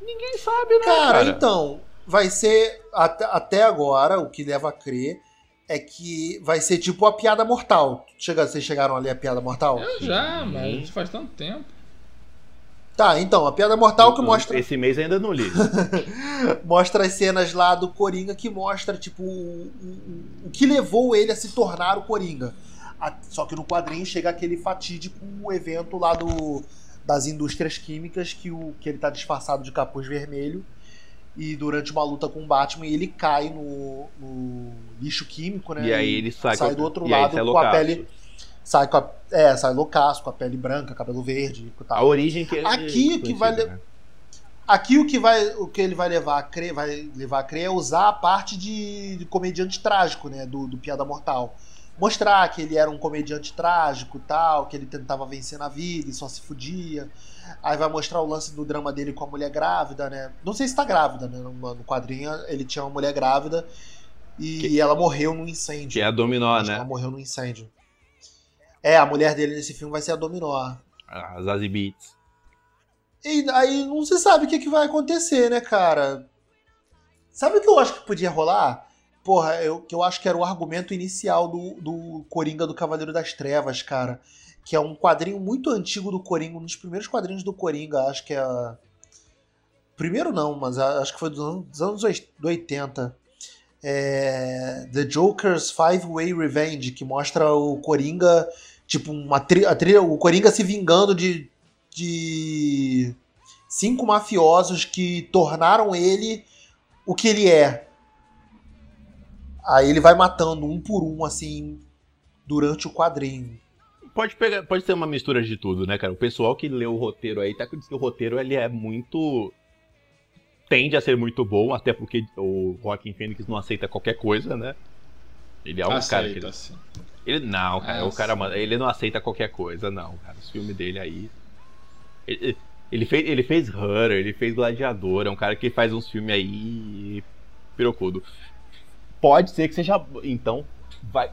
Ninguém 0.00 0.38
sabe, 0.38 0.76
né? 0.78 0.84
Cara, 0.84 1.24
então, 1.24 1.80
vai 2.04 2.28
ser. 2.28 2.82
Até, 2.92 3.24
até 3.26 3.62
agora, 3.62 4.18
o 4.18 4.28
que 4.28 4.42
leva 4.42 4.70
a 4.70 4.72
crer 4.72 5.20
é 5.68 5.78
que 5.78 6.40
vai 6.42 6.60
ser 6.60 6.78
tipo 6.78 7.06
a 7.06 7.12
piada 7.12 7.44
mortal. 7.44 8.06
Chega, 8.18 8.44
vocês 8.44 8.64
chegaram 8.64 8.96
ali 8.96 9.08
a 9.08 9.14
piada 9.14 9.40
mortal? 9.40 9.78
Eu 9.78 10.02
já, 10.02 10.44
mas 10.44 10.90
faz 10.90 11.08
tanto 11.10 11.30
tempo. 11.34 11.64
Tá, 12.96 13.18
então, 13.20 13.46
a 13.46 13.52
piada 13.52 13.74
mortal 13.76 14.14
que 14.14 14.20
mostra, 14.20 14.58
Esse 14.58 14.76
mês 14.76 14.98
ainda 14.98 15.18
não 15.18 15.32
li. 15.32 15.50
mostra 16.64 17.06
as 17.06 17.12
cenas 17.14 17.52
lá 17.52 17.74
do 17.74 17.88
Coringa 17.88 18.34
que 18.34 18.50
mostra, 18.50 18.96
tipo, 18.96 19.22
o, 19.22 19.72
o- 19.82 20.46
o 20.46 20.50
que 20.50 20.66
levou 20.66 21.16
ele 21.16 21.32
a 21.32 21.36
se 21.36 21.52
tornar 21.52 21.96
o 21.98 22.02
Coringa. 22.02 22.54
A- 23.00 23.14
só 23.30 23.46
que 23.46 23.54
no 23.56 23.64
quadrinho 23.64 24.04
chega 24.04 24.28
aquele 24.30 24.56
fatídico 24.56 25.16
evento 25.52 25.96
lá 25.98 26.14
do, 26.14 26.62
das 27.04 27.26
indústrias 27.26 27.78
químicas 27.78 28.32
que, 28.32 28.50
o, 28.50 28.74
que 28.80 28.88
ele 28.88 28.98
tá 28.98 29.10
disfarçado 29.10 29.62
de 29.62 29.72
capuz 29.72 30.06
vermelho. 30.06 30.64
E 31.34 31.56
durante 31.56 31.90
uma 31.92 32.04
luta 32.04 32.28
com 32.28 32.42
o 32.44 32.46
Batman, 32.46 32.84
ele 32.86 33.06
cai 33.06 33.48
no, 33.48 34.06
no 34.20 34.72
lixo 35.00 35.24
químico, 35.24 35.72
né? 35.72 35.86
E 35.88 35.94
aí 35.94 36.14
ele 36.16 36.30
sai, 36.30 36.56
sai 36.58 36.74
do 36.74 36.82
outro 36.82 37.06
lado 37.22 37.30
com 37.52 37.58
a 37.58 37.70
pele. 37.70 38.06
Sai 38.64 38.86
com 38.86 38.96
a. 38.96 39.10
É, 39.30 39.56
sai 39.56 39.72
loucaço, 39.74 40.22
com 40.22 40.30
a 40.30 40.32
pele 40.32 40.56
branca, 40.56 40.94
cabelo 40.94 41.22
verde 41.22 41.66
e 41.66 41.82
A 41.82 41.84
tal. 41.84 42.06
origem 42.06 42.44
que 42.46 42.58
Aqui 42.58 43.14
o 43.14 43.22
que 43.22 43.34
vai 43.34 43.54
né? 43.56 43.78
Aqui 44.66 44.96
o 44.98 45.06
que, 45.06 45.18
vai, 45.18 45.44
o 45.56 45.66
que 45.66 45.80
ele 45.80 45.94
vai 45.94 46.08
levar 46.08 46.38
a 46.38 46.42
crer, 46.42 46.72
vai 46.72 47.10
levar 47.16 47.40
a 47.40 47.42
crer 47.42 47.64
é 47.64 47.70
usar 47.70 48.08
a 48.08 48.12
parte 48.12 48.56
de, 48.56 49.16
de 49.16 49.24
comediante 49.26 49.80
trágico, 49.80 50.28
né? 50.28 50.46
Do, 50.46 50.68
do 50.68 50.78
Piada 50.78 51.04
Mortal. 51.04 51.56
Mostrar 51.98 52.48
que 52.48 52.62
ele 52.62 52.78
era 52.78 52.88
um 52.88 52.96
comediante 52.96 53.52
trágico 53.52 54.18
tal, 54.20 54.66
que 54.66 54.76
ele 54.76 54.86
tentava 54.86 55.26
vencer 55.26 55.58
na 55.58 55.68
vida 55.68 56.08
e 56.08 56.12
só 56.12 56.28
se 56.28 56.40
fudia. 56.40 57.10
Aí 57.62 57.76
vai 57.76 57.88
mostrar 57.88 58.20
o 58.22 58.26
lance 58.26 58.54
do 58.54 58.64
drama 58.64 58.92
dele 58.92 59.12
com 59.12 59.24
a 59.24 59.26
mulher 59.26 59.50
grávida, 59.50 60.08
né? 60.08 60.32
Não 60.44 60.54
sei 60.54 60.68
se 60.68 60.74
tá 60.76 60.84
grávida, 60.84 61.26
né? 61.26 61.38
No, 61.38 61.52
no 61.52 61.84
quadrinho 61.84 62.30
ele 62.46 62.64
tinha 62.64 62.84
uma 62.84 62.90
mulher 62.90 63.12
grávida 63.12 63.66
e 64.38 64.58
Que- 64.60 64.80
ela 64.80 64.94
morreu 64.94 65.34
num 65.34 65.46
incêndio. 65.46 65.90
Que 65.90 66.00
é 66.00 66.04
a 66.06 66.10
Dominó, 66.10 66.62
que 66.62 66.70
Ela 66.70 66.78
né? 66.78 66.84
morreu 66.84 67.10
num 67.10 67.18
incêndio. 67.18 67.68
É, 68.82 68.96
a 68.96 69.06
mulher 69.06 69.34
dele 69.34 69.54
nesse 69.54 69.74
filme 69.74 69.92
vai 69.92 70.02
ser 70.02 70.12
a 70.12 70.16
Dominó. 70.16 70.74
A 71.08 71.42
Zazie 71.42 71.68
Beats. 71.68 72.16
E 73.24 73.48
aí 73.50 73.84
não 73.86 74.04
se 74.04 74.18
sabe 74.18 74.46
o 74.46 74.48
que, 74.48 74.58
que 74.58 74.68
vai 74.68 74.86
acontecer, 74.86 75.48
né, 75.50 75.60
cara? 75.60 76.28
Sabe 77.30 77.58
o 77.58 77.60
que 77.60 77.68
eu 77.68 77.78
acho 77.78 77.94
que 77.94 78.06
podia 78.06 78.30
rolar? 78.30 78.86
Porra, 79.22 79.54
eu, 79.62 79.80
que 79.80 79.94
eu 79.94 80.02
acho 80.02 80.20
que 80.20 80.28
era 80.28 80.36
o 80.36 80.44
argumento 80.44 80.92
inicial 80.92 81.46
do, 81.46 81.74
do 81.80 82.24
Coringa 82.28 82.66
do 82.66 82.74
Cavaleiro 82.74 83.12
das 83.12 83.32
Trevas, 83.32 83.80
cara. 83.80 84.20
Que 84.64 84.74
é 84.74 84.80
um 84.80 84.96
quadrinho 84.96 85.38
muito 85.38 85.70
antigo 85.70 86.10
do 86.10 86.20
Coringa, 86.20 86.58
um 86.58 86.64
dos 86.64 86.74
primeiros 86.76 87.06
quadrinhos 87.06 87.44
do 87.44 87.52
Coringa, 87.52 88.00
acho 88.06 88.24
que 88.24 88.34
é. 88.34 88.44
Primeiro 89.96 90.32
não, 90.32 90.58
mas 90.58 90.78
acho 90.78 91.12
que 91.12 91.20
foi 91.20 91.30
dos 91.30 91.38
anos, 91.38 91.64
dos 91.66 91.82
anos 91.82 92.04
oit- 92.04 92.28
do 92.38 92.48
80. 92.48 93.16
É, 93.84 94.88
The 94.92 95.04
Joker's 95.04 95.70
Five 95.70 96.06
Way 96.06 96.34
Revenge, 96.34 96.92
que 96.92 97.04
mostra 97.04 97.52
o 97.52 97.78
Coringa, 97.80 98.48
tipo, 98.92 99.10
uma 99.10 99.40
tri, 99.40 99.64
a 99.64 99.74
trilha, 99.74 100.02
o 100.02 100.18
Coringa 100.18 100.50
se 100.50 100.62
vingando 100.62 101.14
de, 101.14 101.48
de 101.88 103.14
cinco 103.66 104.04
mafiosos 104.04 104.84
que 104.84 105.22
tornaram 105.32 105.94
ele 105.94 106.44
o 107.06 107.14
que 107.14 107.28
ele 107.28 107.48
é. 107.48 107.88
Aí 109.66 109.88
ele 109.88 110.00
vai 110.00 110.14
matando 110.14 110.66
um 110.66 110.78
por 110.78 111.02
um, 111.02 111.24
assim, 111.24 111.80
durante 112.46 112.86
o 112.86 112.92
quadrinho. 112.92 113.58
Pode, 114.14 114.36
pegar, 114.36 114.62
pode 114.64 114.84
ser 114.84 114.92
uma 114.92 115.06
mistura 115.06 115.42
de 115.42 115.56
tudo, 115.56 115.86
né, 115.86 115.96
cara? 115.96 116.12
O 116.12 116.16
pessoal 116.16 116.54
que 116.54 116.68
leu 116.68 116.92
o 116.92 116.98
roteiro 116.98 117.40
aí 117.40 117.56
tá 117.56 117.64
dizendo 117.64 117.88
que 117.88 117.94
o 117.94 117.98
roteiro 117.98 118.38
ele 118.38 118.54
é 118.54 118.68
muito. 118.68 119.50
tende 120.68 120.96
a 120.98 121.00
ser 121.00 121.16
muito 121.16 121.46
bom, 121.46 121.72
até 121.72 121.94
porque 121.94 122.26
o 122.36 122.76
Joaquim 122.82 123.14
Fênix 123.14 123.46
não 123.46 123.56
aceita 123.56 123.88
qualquer 123.88 124.18
coisa, 124.18 124.54
né? 124.54 124.74
Ele 125.64 125.80
é 125.80 125.86
um 125.86 125.98
cara 126.00 126.28
que. 126.28 126.44
Aceita, 126.44 126.48
assim. 126.48 126.74
Ele 127.24 127.46
não, 127.46 127.80
cara. 127.80 127.98
É, 127.98 128.02
o 128.02 128.10
cara, 128.10 128.34
mano, 128.34 128.54
ele 128.54 128.76
não 128.76 128.86
aceita 128.86 129.20
qualquer 129.20 129.48
coisa, 129.48 129.90
não, 129.90 130.16
cara. 130.18 130.36
Os 130.38 130.50
filmes 130.50 130.76
dele 130.76 130.98
aí. 130.98 131.30
Ele, 132.26 132.56
ele 132.90 133.06
fez, 133.06 133.28
ele 133.28 133.42
fez 133.42 133.68
Her, 133.68 134.10
ele 134.10 134.32
fez 134.32 134.54
Gladiador, 134.54 135.26
é 135.26 135.30
um 135.30 135.36
cara 135.36 135.56
que 135.56 135.70
faz 135.70 135.92
uns 135.92 136.08
filmes 136.08 136.34
aí. 136.34 137.22
pirocudo. 137.76 138.22
Pode 139.20 139.50
ser 139.52 139.68
que 139.68 139.74
seja. 139.74 139.94
Então, 140.24 140.64
vai. 141.02 141.30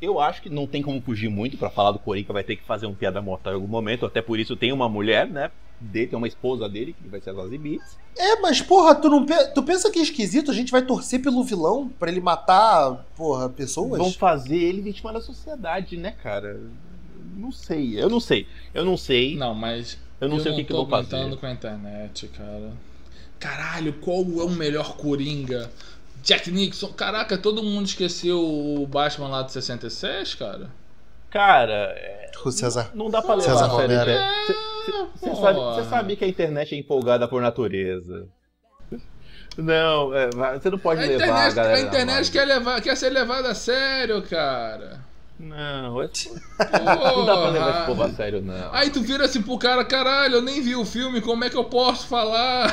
Eu 0.00 0.18
acho 0.18 0.42
que 0.42 0.50
não 0.50 0.66
tem 0.66 0.82
como 0.82 1.00
fugir 1.00 1.28
muito 1.28 1.56
pra 1.56 1.70
falar 1.70 1.92
do 1.92 1.98
Coringa, 1.98 2.32
vai 2.32 2.42
ter 2.42 2.56
que 2.56 2.64
fazer 2.64 2.86
um 2.86 2.94
piada 2.94 3.22
mortal 3.22 3.52
em 3.52 3.56
algum 3.56 3.68
momento, 3.68 4.06
até 4.06 4.20
por 4.20 4.38
isso 4.38 4.56
tem 4.56 4.72
uma 4.72 4.88
mulher, 4.88 5.28
né? 5.28 5.50
Dele, 5.82 6.06
tem 6.08 6.16
uma 6.16 6.28
esposa 6.28 6.68
dele, 6.68 6.94
que 7.00 7.08
vai 7.08 7.20
ser 7.20 7.30
a 7.30 7.34
Zazie 7.34 7.58
Beetz. 7.58 7.98
É, 8.16 8.36
mas 8.40 8.60
porra, 8.62 8.94
tu, 8.94 9.08
não, 9.08 9.24
pe- 9.26 9.48
tu 9.54 9.62
pensa 9.62 9.90
que 9.90 9.98
é 9.98 10.02
esquisito? 10.02 10.50
A 10.50 10.54
gente 10.54 10.70
vai 10.70 10.82
torcer 10.82 11.20
pelo 11.22 11.42
vilão 11.42 11.88
pra 11.98 12.10
ele 12.10 12.20
matar, 12.20 13.04
porra, 13.16 13.48
pessoas? 13.48 13.98
Vão 13.98 14.12
fazer 14.12 14.56
ele 14.56 14.80
vítima 14.82 15.12
da 15.12 15.20
sociedade, 15.20 15.96
né, 15.96 16.12
cara? 16.22 16.60
Não 17.36 17.50
sei, 17.50 18.00
eu 18.00 18.08
não 18.10 18.20
sei. 18.20 18.46
Eu 18.74 18.84
não 18.84 18.96
sei. 18.96 19.36
Não, 19.36 19.54
mas. 19.54 19.98
Eu 20.20 20.28
não 20.28 20.38
sei 20.38 20.52
o 20.52 20.56
que, 20.56 20.64
que 20.64 20.72
tô 20.72 20.82
vão 20.84 20.90
fazer. 20.90 21.16
aguentando 21.16 21.36
com 21.38 21.46
a 21.46 21.50
internet, 21.52 22.28
cara. 22.28 22.70
Caralho, 23.40 23.92
qual 23.94 24.20
é 24.20 24.44
o 24.44 24.50
melhor 24.50 24.96
Coringa? 24.96 25.70
Jack 26.22 26.48
Nixon? 26.50 26.88
Caraca, 26.92 27.36
todo 27.36 27.62
mundo 27.62 27.86
esqueceu 27.86 28.38
o 28.40 28.86
Batman 28.86 29.28
lá 29.28 29.42
de 29.42 29.50
66, 29.50 30.34
cara? 30.36 30.70
Cara, 31.30 31.92
é, 31.96 32.30
O 32.44 32.50
César. 32.52 32.90
não 32.94 33.10
dá 33.10 33.20
pra 33.22 33.34
levar 33.34 33.52
César 33.54 33.66
a 33.66 33.76
sério. 33.76 33.98
Romero. 33.98 34.20
Você 35.14 35.30
porra. 35.30 35.54
sabe, 35.54 35.74
cê 35.84 35.90
sabe 35.90 36.16
que 36.16 36.24
a 36.24 36.28
internet 36.28 36.74
é 36.74 36.78
empolgada 36.78 37.26
por 37.28 37.40
natureza. 37.42 38.26
Não, 39.56 40.14
é, 40.14 40.30
você 40.58 40.70
não 40.70 40.78
pode 40.78 41.02
A 41.02 41.06
levar 41.06 41.24
a 41.24 41.26
internet, 41.26 41.54
galera. 41.54 41.76
a 41.76 41.80
internet 41.80 42.30
quer, 42.30 42.44
levar, 42.46 42.80
quer 42.80 42.96
ser 42.96 43.10
levada 43.10 43.50
a 43.50 43.54
sério, 43.54 44.22
cara. 44.22 45.00
Não, 45.38 45.94
não 45.94 47.26
dá 47.26 47.36
pra 47.36 47.50
levar 47.50 47.70
esse 47.76 47.86
povo 47.86 48.02
a 48.02 48.08
sério, 48.10 48.40
não. 48.40 48.72
Aí 48.72 48.88
tu 48.90 49.02
vira 49.02 49.24
assim 49.26 49.42
pro 49.42 49.58
cara, 49.58 49.84
caralho, 49.84 50.36
eu 50.36 50.42
nem 50.42 50.62
vi 50.62 50.74
o 50.76 50.84
filme, 50.84 51.20
como 51.20 51.44
é 51.44 51.50
que 51.50 51.56
eu 51.56 51.64
posso 51.64 52.06
falar? 52.06 52.72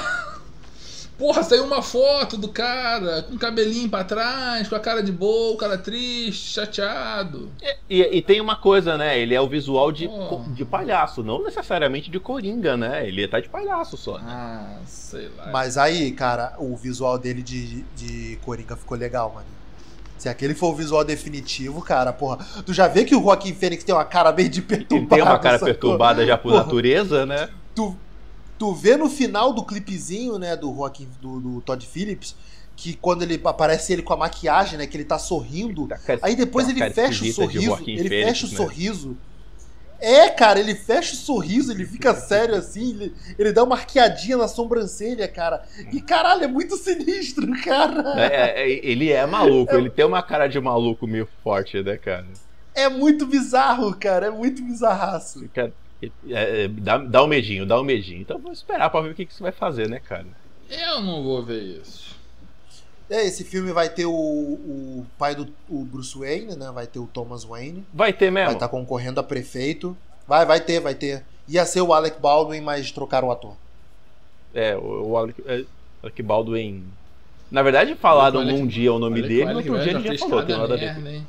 Porra, 1.20 1.44
saiu 1.44 1.66
uma 1.66 1.82
foto 1.82 2.38
do 2.38 2.48
cara 2.48 3.24
com 3.24 3.36
o 3.36 3.38
cabelinho 3.38 3.90
pra 3.90 4.04
trás, 4.06 4.68
com 4.70 4.76
a 4.76 4.80
cara 4.80 5.04
de 5.04 5.12
boa, 5.12 5.54
o 5.54 5.58
cara 5.58 5.78
triste, 5.78 6.54
chateado. 6.54 7.52
E, 7.90 8.02
e 8.18 8.22
tem 8.22 8.40
uma 8.40 8.56
coisa, 8.56 8.98
né? 8.98 9.20
Ele 9.20 9.36
é 9.36 9.42
o 9.42 9.48
visual 9.48 9.92
de, 9.92 10.08
Oh. 10.08 10.42
de 10.56 10.64
palhaço, 10.64 11.22
não 11.22 11.44
necessariamente 11.44 12.10
de 12.10 12.20
coringa, 12.20 12.78
né? 12.78 13.06
Ele 13.08 13.28
tá 13.28 13.40
de 13.42 13.50
palhaço 13.50 13.98
só. 13.98 14.18
Ah, 14.22 14.78
sei 14.86 15.30
lá. 15.38 15.50
Mas 15.52 15.78
aí, 15.78 16.12
cara, 16.14 16.56
o 16.58 16.76
visual 16.78 17.18
dele 17.20 17.44
de, 17.44 17.84
de 17.98 18.38
Coringa 18.46 18.76
ficou 18.78 18.98
legal, 18.98 19.32
mano. 19.36 19.46
Se 20.18 20.28
aquele 20.30 20.54
for 20.56 20.70
o 20.72 20.76
visual 20.76 21.04
definitivo, 21.04 21.82
cara, 21.82 22.12
porra. 22.14 22.38
Tu 22.66 22.74
já 22.74 22.88
vê 22.88 23.04
que 23.06 23.16
o 23.16 23.22
Joaquim 23.22 23.54
Fênix 23.54 23.84
tem 23.84 23.94
uma 23.96 24.04
cara 24.06 24.32
meio 24.32 24.50
de 24.50 24.60
Ele 24.60 24.68
perturbada. 24.68 25.16
tem 25.16 25.22
uma 25.24 25.40
cara 25.40 25.58
sacou? 25.60 25.74
perturbada 25.74 26.26
já 26.26 26.38
por 26.38 26.52
Porra. 26.52 26.64
natureza, 26.64 27.26
né? 27.26 27.50
Tu, 27.76 27.96
tu 28.60 28.74
vê 28.74 28.98
no 28.98 29.10
final 29.10 29.54
do 29.54 29.64
clipezinho, 29.64 30.38
né, 30.38 30.56
do 30.56 30.72
Joaquim, 30.76 31.08
do, 31.22 31.40
do 31.40 31.62
Todd 31.62 31.84
Phillips, 31.88 32.36
que 32.76 32.94
quando 32.94 33.24
ele 33.24 33.40
aparece 33.44 33.94
ele 33.94 34.02
com 34.04 34.14
a 34.14 34.18
maquiagem, 34.18 34.78
né, 34.78 34.86
que 34.86 34.96
ele 34.98 35.06
tá 35.06 35.18
sorrindo. 35.18 35.88
Tá 35.88 35.98
cara- 35.98 36.20
Aí 36.22 36.36
depois 36.36 36.66
tá 36.66 36.72
ele 36.72 36.80
cara 36.80 36.94
fecha 36.94 37.24
o 37.24 37.34
sorriso, 37.34 37.78
ele 37.88 38.10
fecha 38.10 38.46
o 38.46 38.50
né? 38.50 38.58
sorriso. 38.58 39.18
É, 40.02 40.30
cara, 40.30 40.60
ele 40.62 40.76
fecha 40.76 41.14
o 41.14 41.18
sorriso, 41.18 41.72
ele 41.74 41.86
fica 41.86 42.14
sério 42.16 42.56
assim, 42.56 42.92
ele, 42.92 43.14
ele 43.38 43.52
dá 43.52 43.64
uma 43.64 43.76
arqueadinha 43.76 44.38
na 44.38 44.48
sobrancelha, 44.48 45.28
cara. 45.28 45.62
E 45.92 46.00
caralho, 46.02 46.44
é 46.44 46.48
muito 46.48 46.78
sinistro, 46.78 47.50
cara. 47.64 48.14
É, 48.22 48.26
é, 48.26 48.62
é, 48.64 48.86
ele 48.86 49.10
é 49.12 49.26
maluco, 49.26 49.74
ele 49.76 49.90
tem 49.90 50.06
uma 50.06 50.22
cara 50.24 50.48
de 50.48 50.60
maluco 50.60 51.06
meio 51.08 51.28
forte, 51.44 51.82
né, 51.84 51.98
cara? 51.98 52.26
É 52.74 52.88
muito 52.88 53.26
bizarro, 53.26 53.94
cara, 53.96 54.28
é 54.28 54.32
muito 54.32 54.62
bizarraço. 54.64 55.42
Fica- 55.42 55.74
é, 56.02 56.64
é, 56.64 56.68
dá, 56.68 56.98
dá 56.98 57.24
um 57.24 57.28
medinho, 57.28 57.66
dá 57.66 57.80
um 57.80 57.84
medinho. 57.84 58.22
Então 58.22 58.40
vamos 58.40 58.60
esperar 58.60 58.90
pra 58.90 59.02
ver 59.02 59.12
o 59.12 59.16
que, 59.16 59.26
que 59.26 59.34
você 59.34 59.44
vai 59.44 59.52
fazer, 59.52 59.90
né, 59.90 60.00
cara? 60.00 60.26
Eu 60.70 61.02
não 61.02 61.24
vou 61.24 61.44
ver 61.44 61.62
isso. 61.82 62.10
É, 63.10 63.26
esse 63.26 63.44
filme 63.44 63.72
vai 63.72 63.90
ter 63.90 64.06
o, 64.06 64.12
o 64.12 65.06
pai 65.18 65.34
do 65.34 65.48
o 65.68 65.84
Bruce 65.84 66.16
Wayne, 66.18 66.56
né? 66.56 66.70
Vai 66.72 66.86
ter 66.86 67.00
o 67.00 67.08
Thomas 67.08 67.44
Wayne. 67.44 67.84
Vai 67.94 68.14
ter 68.14 68.32
Vai 68.32 68.44
mesmo? 68.44 68.54
estar 68.54 68.68
concorrendo 68.68 69.20
a 69.20 69.24
prefeito. 69.24 69.98
Vai, 70.28 70.46
vai 70.46 70.60
ter, 70.62 70.80
vai 70.80 70.94
ter. 70.94 71.24
Ia 71.48 71.66
ser 71.66 71.82
o 71.82 71.92
Alec 71.92 72.20
Baldwin, 72.22 72.62
mas 72.62 72.92
trocaram 72.92 73.30
o 73.30 73.32
ator. 73.32 73.56
É, 74.54 74.76
o, 74.78 75.08
o 75.10 75.18
Alec, 75.18 75.42
é, 75.48 75.64
Alec 76.04 76.22
Baldwin. 76.22 76.84
Na 77.50 77.64
verdade, 77.64 77.96
falaram 77.96 78.46
que- 78.46 78.52
num 78.52 78.68
dia 78.68 78.94
o 78.94 79.00
nome 79.00 79.22
Olha 79.22 79.28
dele, 79.28 79.46
que- 79.46 79.52
no 79.52 79.58
outro 79.58 79.80
dia 79.80 79.92
ele 79.94 80.18
já 80.18 80.28
falou. 80.28 80.46
Tem 80.46 80.56
nada 80.56 80.74
a 80.76 80.78
ver. 80.78 81.22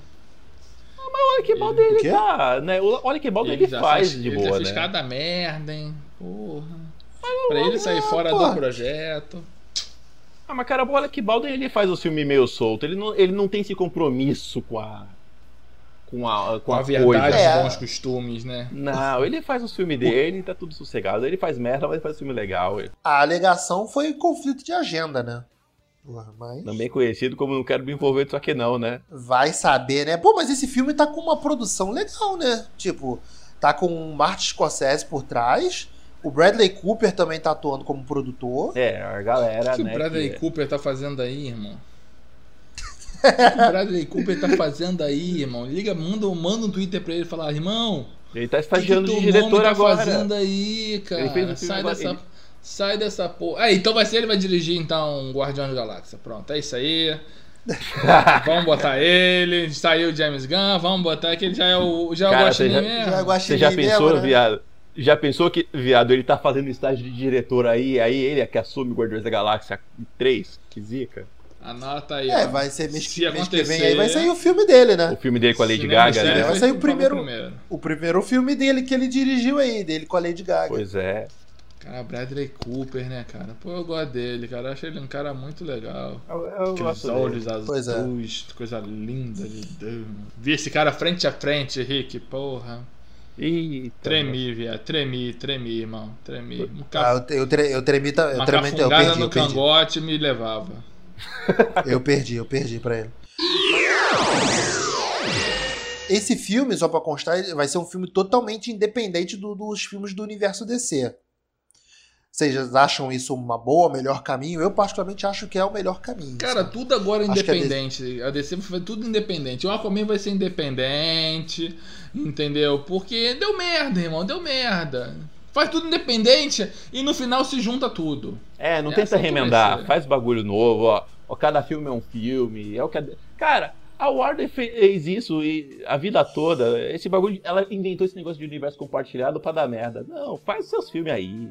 Merda, 1.42 1.52
hein? 1.52 1.58
O 1.58 1.58
Alec 1.58 1.58
Baldwin, 1.58 1.82
O 1.82 1.86
ele 1.98 2.10
tá. 2.10 2.60
Né, 2.60 2.80
o 2.80 3.08
Alec 3.08 3.30
Baldwin 3.30 3.52
ele, 3.54 3.66
já 3.66 3.80
faz 3.80 4.10
fez- 4.10 4.22
de 4.22 4.28
ele 4.28 4.36
boa, 4.36 4.48
já 4.50 4.56
fez 4.56 4.68
né? 4.68 4.74
cada 4.74 5.02
merda, 5.02 5.72
hein? 5.74 5.94
Porra. 6.18 6.90
Pra 7.48 7.60
ele 7.60 7.78
sair 7.78 8.02
fora 8.02 8.30
porra. 8.30 8.48
do 8.50 8.56
projeto. 8.56 9.42
Ah, 10.48 10.54
mas 10.54 10.66
cara, 10.66 10.84
o 10.84 10.96
Alec 10.96 11.20
Baldwin 11.20 11.50
ele 11.52 11.68
faz 11.68 11.88
o 11.90 11.96
filme 11.96 12.24
meio 12.24 12.46
solto. 12.46 12.84
Ele 12.84 12.96
não, 12.96 13.14
ele 13.14 13.32
não 13.32 13.46
tem 13.46 13.60
esse 13.60 13.74
compromisso 13.74 14.60
com 14.62 14.78
a. 14.80 15.06
Com 16.10 16.26
a, 16.28 16.58
com 16.58 16.60
Com 16.60 16.72
a, 16.72 16.78
a 16.80 16.82
verdade. 16.82 17.36
É. 17.36 17.62
bons 17.62 17.76
costumes, 17.76 18.44
né? 18.44 18.66
Não, 18.72 19.24
ele 19.24 19.40
faz 19.40 19.62
os 19.62 19.74
filmes 19.76 19.96
dele, 19.96 20.42
tá 20.42 20.52
tudo 20.52 20.74
sossegado. 20.74 21.24
Ele 21.24 21.36
faz 21.36 21.56
merda, 21.56 21.86
mas 21.86 22.02
faz 22.02 22.18
filme 22.18 22.32
legal. 22.32 22.80
Ele- 22.80 22.90
A 23.04 23.20
alegação 23.20 23.86
foi 23.86 24.12
conflito 24.14 24.64
de 24.64 24.72
agenda, 24.72 25.22
né? 25.22 25.44
Porra, 26.04 26.32
mas. 26.38 26.64
Também 26.64 26.88
conhecido 26.88 27.36
como 27.36 27.54
não 27.54 27.62
quero 27.64 27.84
me 27.84 27.92
envolver 27.92 28.24
disso 28.24 28.36
aqui, 28.36 28.54
não, 28.54 28.78
né? 28.78 29.00
Vai 29.10 29.52
saber, 29.52 30.06
né? 30.06 30.16
Pô, 30.16 30.34
mas 30.34 30.48
esse 30.50 30.66
filme 30.66 30.94
tá 30.94 31.06
com 31.06 31.20
uma 31.20 31.36
produção 31.38 31.90
legal, 31.90 32.36
né? 32.36 32.66
Tipo, 32.76 33.18
tá 33.60 33.72
com 33.74 33.86
o 33.86 34.14
Martin 34.16 34.48
Scorsese 34.48 35.04
por 35.06 35.22
trás. 35.22 35.88
O 36.22 36.30
Bradley 36.30 36.68
Cooper 36.70 37.12
também 37.14 37.38
tá 37.40 37.50
atuando 37.52 37.84
como 37.84 38.04
produtor. 38.04 38.76
É, 38.76 39.00
a 39.00 39.22
galera, 39.22 39.72
O 39.72 39.76
que 39.76 39.82
né? 39.84 39.90
o 39.90 39.94
Bradley 39.94 40.30
que- 40.30 40.38
Cooper 40.38 40.68
tá 40.68 40.78
fazendo 40.78 41.20
aí, 41.22 41.48
irmão? 41.48 41.76
O 43.22 43.22
que 43.22 43.42
o 43.62 43.70
Bradley 43.70 44.06
Cooper 44.06 44.40
tá 44.40 44.48
fazendo 44.56 45.02
aí, 45.02 45.40
irmão? 45.42 45.66
Liga, 45.66 45.94
manda, 45.94 46.26
manda 46.34 46.66
um 46.66 46.70
Twitter 46.70 47.02
pra 47.02 47.12
ele 47.14 47.22
e 47.24 47.26
fala, 47.26 47.52
irmão, 47.52 48.06
Ele 48.34 48.48
tá 48.48 48.58
o 48.58 48.60
que, 48.62 48.68
que 48.68 48.74
estagiando 48.76 49.08
de 49.14 49.20
diretor 49.20 49.62
tá 49.62 49.70
agora. 49.70 49.96
fazendo 49.98 50.32
aí, 50.34 51.02
cara? 51.06 51.20
Ele 51.22 51.30
fez 51.30 51.50
um 51.50 51.56
filme 51.56 51.74
sai, 51.74 51.82
dessa, 51.82 52.08
ele- 52.08 52.18
sai 52.62 52.96
dessa 52.98 53.28
porra. 53.28 53.64
Ah, 53.64 53.72
então 53.72 53.92
vai 53.94 54.04
ser 54.06 54.18
ele 54.18 54.26
vai 54.26 54.36
dirigir 54.36 54.76
então 54.76 55.32
Guardião 55.32 55.68
da 55.68 55.74
Galáxia. 55.74 56.18
Pronto, 56.22 56.52
é 56.52 56.58
isso 56.58 56.76
aí. 56.76 57.18
vamos 58.46 58.64
botar 58.64 58.98
ele, 58.98 59.72
saiu 59.72 60.10
o 60.10 60.16
James 60.16 60.46
Gunn, 60.46 60.78
vamos 60.80 61.02
botar 61.02 61.36
que 61.36 61.44
ele 61.44 61.54
já 61.54 61.66
é 61.66 61.76
o, 61.76 62.14
já 62.14 62.32
é 62.32 62.44
o 62.44 62.52
você 62.52 62.70
já- 62.70 62.80
mesmo. 62.80 63.10
Já 63.10 63.18
é 63.18 63.38
Você 63.38 63.58
já 63.58 63.70
pensou, 63.70 64.00
mesmo, 64.06 64.16
né? 64.16 64.22
viado? 64.22 64.62
Já 64.96 65.16
pensou 65.16 65.50
que, 65.50 65.68
viado, 65.72 66.12
ele 66.12 66.22
tá 66.22 66.36
fazendo 66.36 66.68
estágio 66.68 67.04
de 67.04 67.10
diretor 67.10 67.66
aí, 67.66 68.00
aí 68.00 68.16
ele 68.16 68.40
é 68.40 68.46
que 68.46 68.58
assume 68.58 68.92
Guardiões 68.92 69.22
da 69.22 69.30
Galáxia 69.30 69.78
3? 70.18 70.58
Que 70.68 70.80
zica. 70.80 71.26
Anota 71.62 72.16
aí. 72.16 72.30
É, 72.30 72.46
ó. 72.46 72.48
vai 72.48 72.70
ser 72.70 72.90
mês, 72.90 73.06
Se 73.06 73.30
mês 73.30 73.46
que 73.46 73.62
vem 73.62 73.82
aí. 73.82 73.94
Vai 73.94 74.08
sair 74.08 74.30
o 74.30 74.34
filme 74.34 74.66
dele, 74.66 74.94
O 74.94 74.96
né? 74.96 75.18
filme 75.20 75.38
dele 75.38 75.54
com 75.54 75.62
a 75.62 75.66
Lady 75.66 75.82
Cinema 75.82 76.04
Gaga, 76.10 76.24
né? 76.24 76.42
Vai 76.42 76.56
sair 76.56 76.72
o 76.72 76.78
primeiro. 76.78 77.52
O 77.68 77.78
primeiro 77.78 78.22
filme 78.22 78.54
dele 78.54 78.82
que 78.82 78.94
ele 78.94 79.06
dirigiu 79.06 79.58
aí, 79.58 79.84
dele 79.84 80.06
com 80.06 80.16
a 80.16 80.20
Lady 80.20 80.42
Gaga. 80.42 80.68
Pois 80.68 80.94
é. 80.94 81.28
Cara, 81.80 82.02
Bradley 82.02 82.48
Cooper, 82.48 83.08
né, 83.08 83.24
cara? 83.32 83.56
Pô, 83.60 83.70
eu 83.72 83.84
gosto 83.84 84.10
dele, 84.12 84.46
cara. 84.46 84.68
Eu 84.68 84.72
acho 84.72 84.84
ele 84.84 85.00
um 85.00 85.06
cara 85.06 85.32
muito 85.32 85.64
legal. 85.64 86.20
Eu, 86.28 86.36
eu 86.46 86.72
Aqueles 86.74 87.02
dele. 87.02 87.14
olhos 87.14 87.44
Pois 87.66 87.88
é. 87.88 87.94
azuis, 87.94 88.46
coisa 88.54 88.78
linda 88.80 89.48
de 89.48 89.62
Deus. 89.66 90.06
Vi 90.36 90.52
esse 90.52 90.70
cara 90.70 90.92
frente 90.92 91.26
a 91.26 91.32
frente, 91.32 91.82
Rick, 91.82 92.20
porra. 92.20 92.86
Eita, 93.38 93.94
Tremi, 94.02 94.52
viado. 94.52 94.78
Tremi, 94.80 95.32
tremi, 95.32 95.78
irmão. 95.80 96.10
Tremi. 96.22 96.64
Um 96.64 96.80
Ah, 96.82 96.84
ca... 96.90 97.26
eu, 97.30 97.38
eu, 97.38 97.46
tre- 97.46 97.74
eu 97.74 97.82
tremi, 97.82 98.12
ta- 98.12 98.30
eu 98.32 98.44
tremi, 98.44 98.68
eu 98.78 98.88
perdi, 98.90 99.18
no 99.18 99.24
eu 99.24 99.30
perdi. 99.30 99.48
cangote 99.48 100.00
me 100.02 100.18
levava. 100.18 100.90
Eu 101.86 102.00
perdi, 102.00 102.36
eu 102.36 102.44
perdi 102.46 102.78
pra 102.78 102.98
ele. 103.00 103.10
Esse 106.08 106.34
filme, 106.36 106.76
só 106.76 106.88
pra 106.88 107.00
constar, 107.00 107.42
vai 107.54 107.68
ser 107.68 107.78
um 107.78 107.84
filme 107.86 108.10
totalmente 108.10 108.70
independente 108.70 109.36
do- 109.36 109.54
dos 109.54 109.84
filmes 109.84 110.12
do 110.14 110.22
universo 110.22 110.64
DC. 110.66 111.14
Vocês 112.32 112.74
acham 112.74 113.10
isso 113.10 113.34
uma 113.34 113.58
boa, 113.58 113.92
melhor 113.92 114.22
caminho? 114.22 114.60
Eu 114.60 114.70
particularmente 114.70 115.26
acho 115.26 115.48
que 115.48 115.58
é 115.58 115.64
o 115.64 115.72
melhor 115.72 116.00
caminho. 116.00 116.38
Cara, 116.38 116.60
sabe? 116.60 116.72
tudo 116.72 116.94
agora 116.94 117.24
é 117.24 117.26
a 117.26 117.30
independente. 117.30 118.22
A 118.22 118.30
DC 118.30 118.56
vai 118.56 118.64
fazer 118.64 118.84
tudo 118.84 119.06
independente. 119.06 119.66
O 119.66 119.70
Aquaman 119.70 120.06
vai 120.06 120.18
ser 120.18 120.30
independente, 120.30 121.76
entendeu? 122.14 122.78
Porque 122.80 123.34
deu 123.34 123.58
merda, 123.58 124.00
irmão, 124.00 124.24
deu 124.24 124.40
merda. 124.40 125.16
Faz 125.52 125.68
tudo 125.68 125.88
independente 125.88 126.70
e 126.92 127.02
no 127.02 127.12
final 127.12 127.44
se 127.44 127.60
junta 127.60 127.90
tudo. 127.90 128.38
É, 128.56 128.80
não 128.80 128.92
É 128.92 128.94
tenta 128.94 129.16
assim 129.16 129.24
remendar, 129.24 129.84
faz 129.84 130.06
bagulho 130.06 130.44
novo, 130.44 130.84
ó. 130.84 131.04
ó. 131.28 131.34
Cada 131.34 131.62
filme 131.62 131.88
é 131.88 131.90
um 131.90 132.00
filme, 132.00 132.76
é 132.76 132.84
o 132.84 132.88
que 132.88 132.98
a... 132.98 133.04
Cara, 133.36 133.74
a 133.98 134.08
Warner 134.08 134.48
fez 134.48 135.08
isso 135.08 135.42
e 135.42 135.82
a 135.86 135.96
vida 135.96 136.24
toda, 136.24 136.80
esse 136.92 137.08
bagulho, 137.08 137.40
ela 137.42 137.66
inventou 137.70 138.06
esse 138.06 138.14
negócio 138.14 138.38
de 138.38 138.46
universo 138.46 138.78
compartilhado 138.78 139.40
pra 139.40 139.50
dar 139.50 139.68
merda. 139.68 140.06
Não, 140.08 140.36
faz 140.38 140.66
seus 140.66 140.88
filmes 140.88 141.12
aí. 141.12 141.48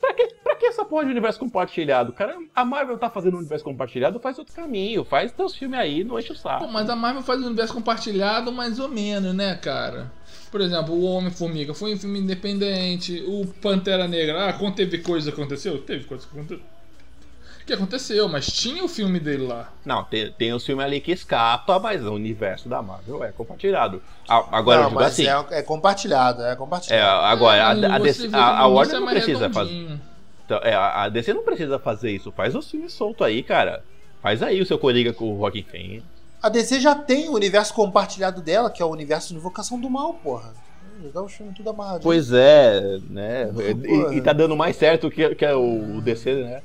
Pra 0.00 0.14
que, 0.14 0.26
pra 0.42 0.56
que 0.56 0.66
essa 0.66 0.84
porra 0.84 1.04
de 1.04 1.10
universo 1.10 1.38
compartilhado? 1.38 2.12
Cara, 2.12 2.36
a 2.54 2.64
Marvel 2.64 2.98
tá 2.98 3.10
fazendo 3.10 3.34
um 3.34 3.38
universo 3.38 3.64
compartilhado, 3.64 4.20
faz 4.20 4.38
outro 4.38 4.54
caminho, 4.54 5.04
faz 5.04 5.32
teus 5.32 5.54
filmes 5.54 5.78
aí, 5.78 6.04
não 6.04 6.18
enche 6.18 6.32
o 6.32 6.34
Pô, 6.34 6.40
saco. 6.40 6.68
mas 6.68 6.88
a 6.88 6.96
Marvel 6.96 7.22
faz 7.22 7.40
um 7.42 7.46
universo 7.46 7.74
compartilhado 7.74 8.52
mais 8.52 8.78
ou 8.78 8.88
menos, 8.88 9.34
né, 9.34 9.56
cara? 9.56 10.12
Por 10.50 10.60
exemplo, 10.60 10.94
o 10.94 11.02
Homem-Formiga 11.04 11.74
foi 11.74 11.94
um 11.94 11.98
filme 11.98 12.20
independente. 12.20 13.22
O 13.26 13.46
Pantera 13.60 14.06
Negra, 14.06 14.48
ah, 14.48 14.52
quando 14.52 14.74
teve 14.76 14.98
coisa 14.98 15.30
que 15.30 15.40
aconteceu? 15.40 15.82
Teve 15.82 16.04
coisa 16.04 16.26
que 16.26 16.32
aconteceu. 16.38 16.64
Que 17.66 17.72
aconteceu, 17.72 18.28
mas 18.28 18.46
tinha 18.46 18.84
o 18.84 18.88
filme 18.88 19.18
dele 19.18 19.44
lá. 19.44 19.72
Não, 19.84 20.04
tem, 20.04 20.30
tem 20.30 20.52
os 20.52 20.64
filmes 20.64 20.86
ali 20.86 21.00
que 21.00 21.10
escapa, 21.10 21.80
mas 21.80 22.04
o 22.04 22.12
universo 22.12 22.68
da 22.68 22.80
Marvel 22.80 23.24
é 23.24 23.32
compartilhado. 23.32 24.00
A- 24.28 24.56
Agora, 24.56 24.78
eu 24.78 24.82
não, 24.84 24.88
digo 24.90 25.00
mas 25.00 25.12
assim, 25.12 25.26
é, 25.26 25.58
é 25.58 25.62
compartilhado, 25.62 26.42
é 26.42 26.52
é, 26.52 26.56
compartilhado. 26.56 27.26
agora, 27.26 27.66
a, 27.70 27.74
Mas 27.74 27.84
a, 27.90 27.98
DC 27.98 28.28
a, 28.32 28.58
a 28.60 28.66
Warner 28.68 28.96
é 28.96 29.00
não 29.00 29.08
precisa 29.08 29.50
fazer. 29.50 29.98
Então, 30.44 30.60
é, 30.62 30.74
a 30.76 31.08
DC 31.08 31.34
não 31.34 31.42
precisa 31.42 31.76
fazer 31.80 32.12
isso. 32.12 32.30
Faz 32.30 32.54
os 32.54 32.70
filmes 32.70 32.92
soltos 32.92 33.26
aí, 33.26 33.42
cara. 33.42 33.82
Faz 34.22 34.44
aí 34.44 34.60
o 34.60 34.66
seu 34.66 34.78
Coringa 34.78 35.12
com 35.12 35.24
o 35.32 35.36
Rockin' 35.36 35.64
Fênix. 35.64 36.04
A 36.40 36.48
DC 36.48 36.78
já 36.78 36.94
tem 36.94 37.28
o 37.28 37.32
universo 37.32 37.74
compartilhado 37.74 38.40
dela, 38.40 38.70
que 38.70 38.80
é 38.80 38.84
o 38.84 38.90
universo 38.90 39.30
de 39.30 39.34
Invocação 39.34 39.80
do 39.80 39.90
Mal, 39.90 40.14
porra. 40.14 40.54
Dá 41.12 41.20
o 41.20 41.28
filme 41.28 41.52
tudo 41.52 41.68
amarrado. 41.70 42.00
Pois 42.00 42.32
é, 42.32 43.00
né? 43.10 43.46
Porra. 43.46 44.14
E, 44.14 44.18
e 44.18 44.20
tá 44.22 44.32
dando 44.32 44.56
mais 44.56 44.76
certo 44.76 45.10
que, 45.10 45.34
que 45.34 45.44
é 45.44 45.54
o, 45.54 45.96
o 45.96 46.00
DC, 46.00 46.32
né? 46.44 46.62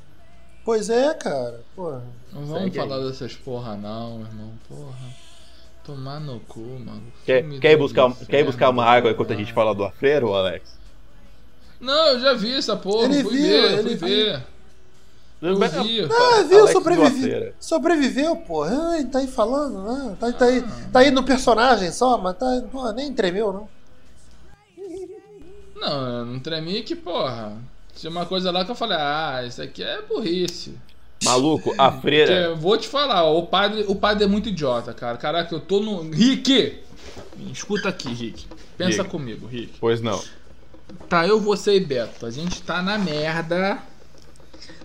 Pois 0.64 0.88
é, 0.88 1.12
cara. 1.14 1.60
Porra. 1.74 2.02
Não 2.32 2.46
vamos 2.46 2.62
Segue 2.64 2.76
falar 2.76 2.96
aí. 2.96 3.04
dessas 3.04 3.34
porra 3.34 3.76
não, 3.76 4.20
irmão. 4.20 4.52
Porra. 4.68 5.22
Tomar 5.84 6.20
no 6.20 6.38
cu, 6.40 6.60
mano. 6.60 7.02
Quer, 7.26 7.42
quer, 7.58 7.72
ir 7.72 7.76
buscar, 7.76 8.08
inferno, 8.08 8.26
quer 8.26 8.40
ir 8.40 8.44
buscar 8.44 8.70
uma 8.70 8.84
água 8.84 9.10
enquanto 9.10 9.32
a 9.32 9.36
gente 9.36 9.52
fala 9.52 9.74
do 9.74 9.82
Afreiro, 9.82 10.32
Alex? 10.32 10.78
Não, 11.80 12.08
eu 12.08 12.20
já 12.20 12.34
vi 12.34 12.54
essa 12.54 12.76
porra. 12.76 13.06
Ele 13.06 13.24
fui 13.24 13.36
viu, 13.36 13.42
ver, 13.42 13.78
ele 13.78 13.96
fui 13.96 14.08
viu. 14.08 14.08
ver. 14.08 14.42
Eu 15.42 15.58
vi. 15.58 15.64
Ah, 16.04 16.42
viu? 16.42 16.60
Alex 16.60 16.72
Sobrevive... 16.72 17.54
Sobreviveu, 17.58 18.36
porra. 18.36 18.92
Ai, 18.92 19.04
tá 19.06 19.18
aí 19.18 19.26
falando, 19.26 19.82
né? 19.82 20.16
Tá, 20.20 20.32
tá, 20.32 20.44
aí, 20.44 20.62
tá 20.92 21.00
aí 21.00 21.10
no 21.10 21.24
personagem 21.24 21.90
só, 21.90 22.16
mas 22.16 22.36
tá, 22.38 22.46
porra, 22.70 22.92
nem 22.92 23.12
tremeu, 23.12 23.52
não. 23.52 23.68
Não, 25.74 26.18
eu 26.18 26.26
não 26.26 26.38
tremi 26.38 26.84
que, 26.84 26.94
porra. 26.94 27.56
Tinha 27.96 28.10
uma 28.10 28.26
coisa 28.26 28.50
lá 28.50 28.64
que 28.64 28.70
eu 28.70 28.74
falei, 28.74 28.96
ah, 28.98 29.44
isso 29.46 29.62
aqui 29.62 29.82
é 29.82 30.02
burrice. 30.02 30.74
Maluco, 31.24 31.74
a 31.78 31.92
freira. 32.00 32.54
vou 32.54 32.76
te 32.76 32.88
falar, 32.88 33.24
o 33.30 33.46
padre, 33.46 33.84
o 33.86 33.94
padre 33.94 34.24
é 34.24 34.26
muito 34.26 34.48
idiota, 34.48 34.92
cara. 34.92 35.16
Caraca, 35.16 35.54
eu 35.54 35.60
tô 35.60 35.80
no. 35.80 36.10
Rick! 36.10 36.80
Escuta 37.52 37.88
aqui, 37.88 38.08
Rick. 38.08 38.46
Pensa 38.76 38.98
Diga. 38.98 39.04
comigo, 39.04 39.46
Rick. 39.46 39.74
Pois 39.80 40.00
não. 40.00 40.20
Tá, 41.08 41.26
eu, 41.26 41.40
você 41.40 41.76
e 41.76 41.80
Beto. 41.80 42.26
A 42.26 42.30
gente 42.30 42.62
tá 42.62 42.82
na 42.82 42.98
merda. 42.98 43.78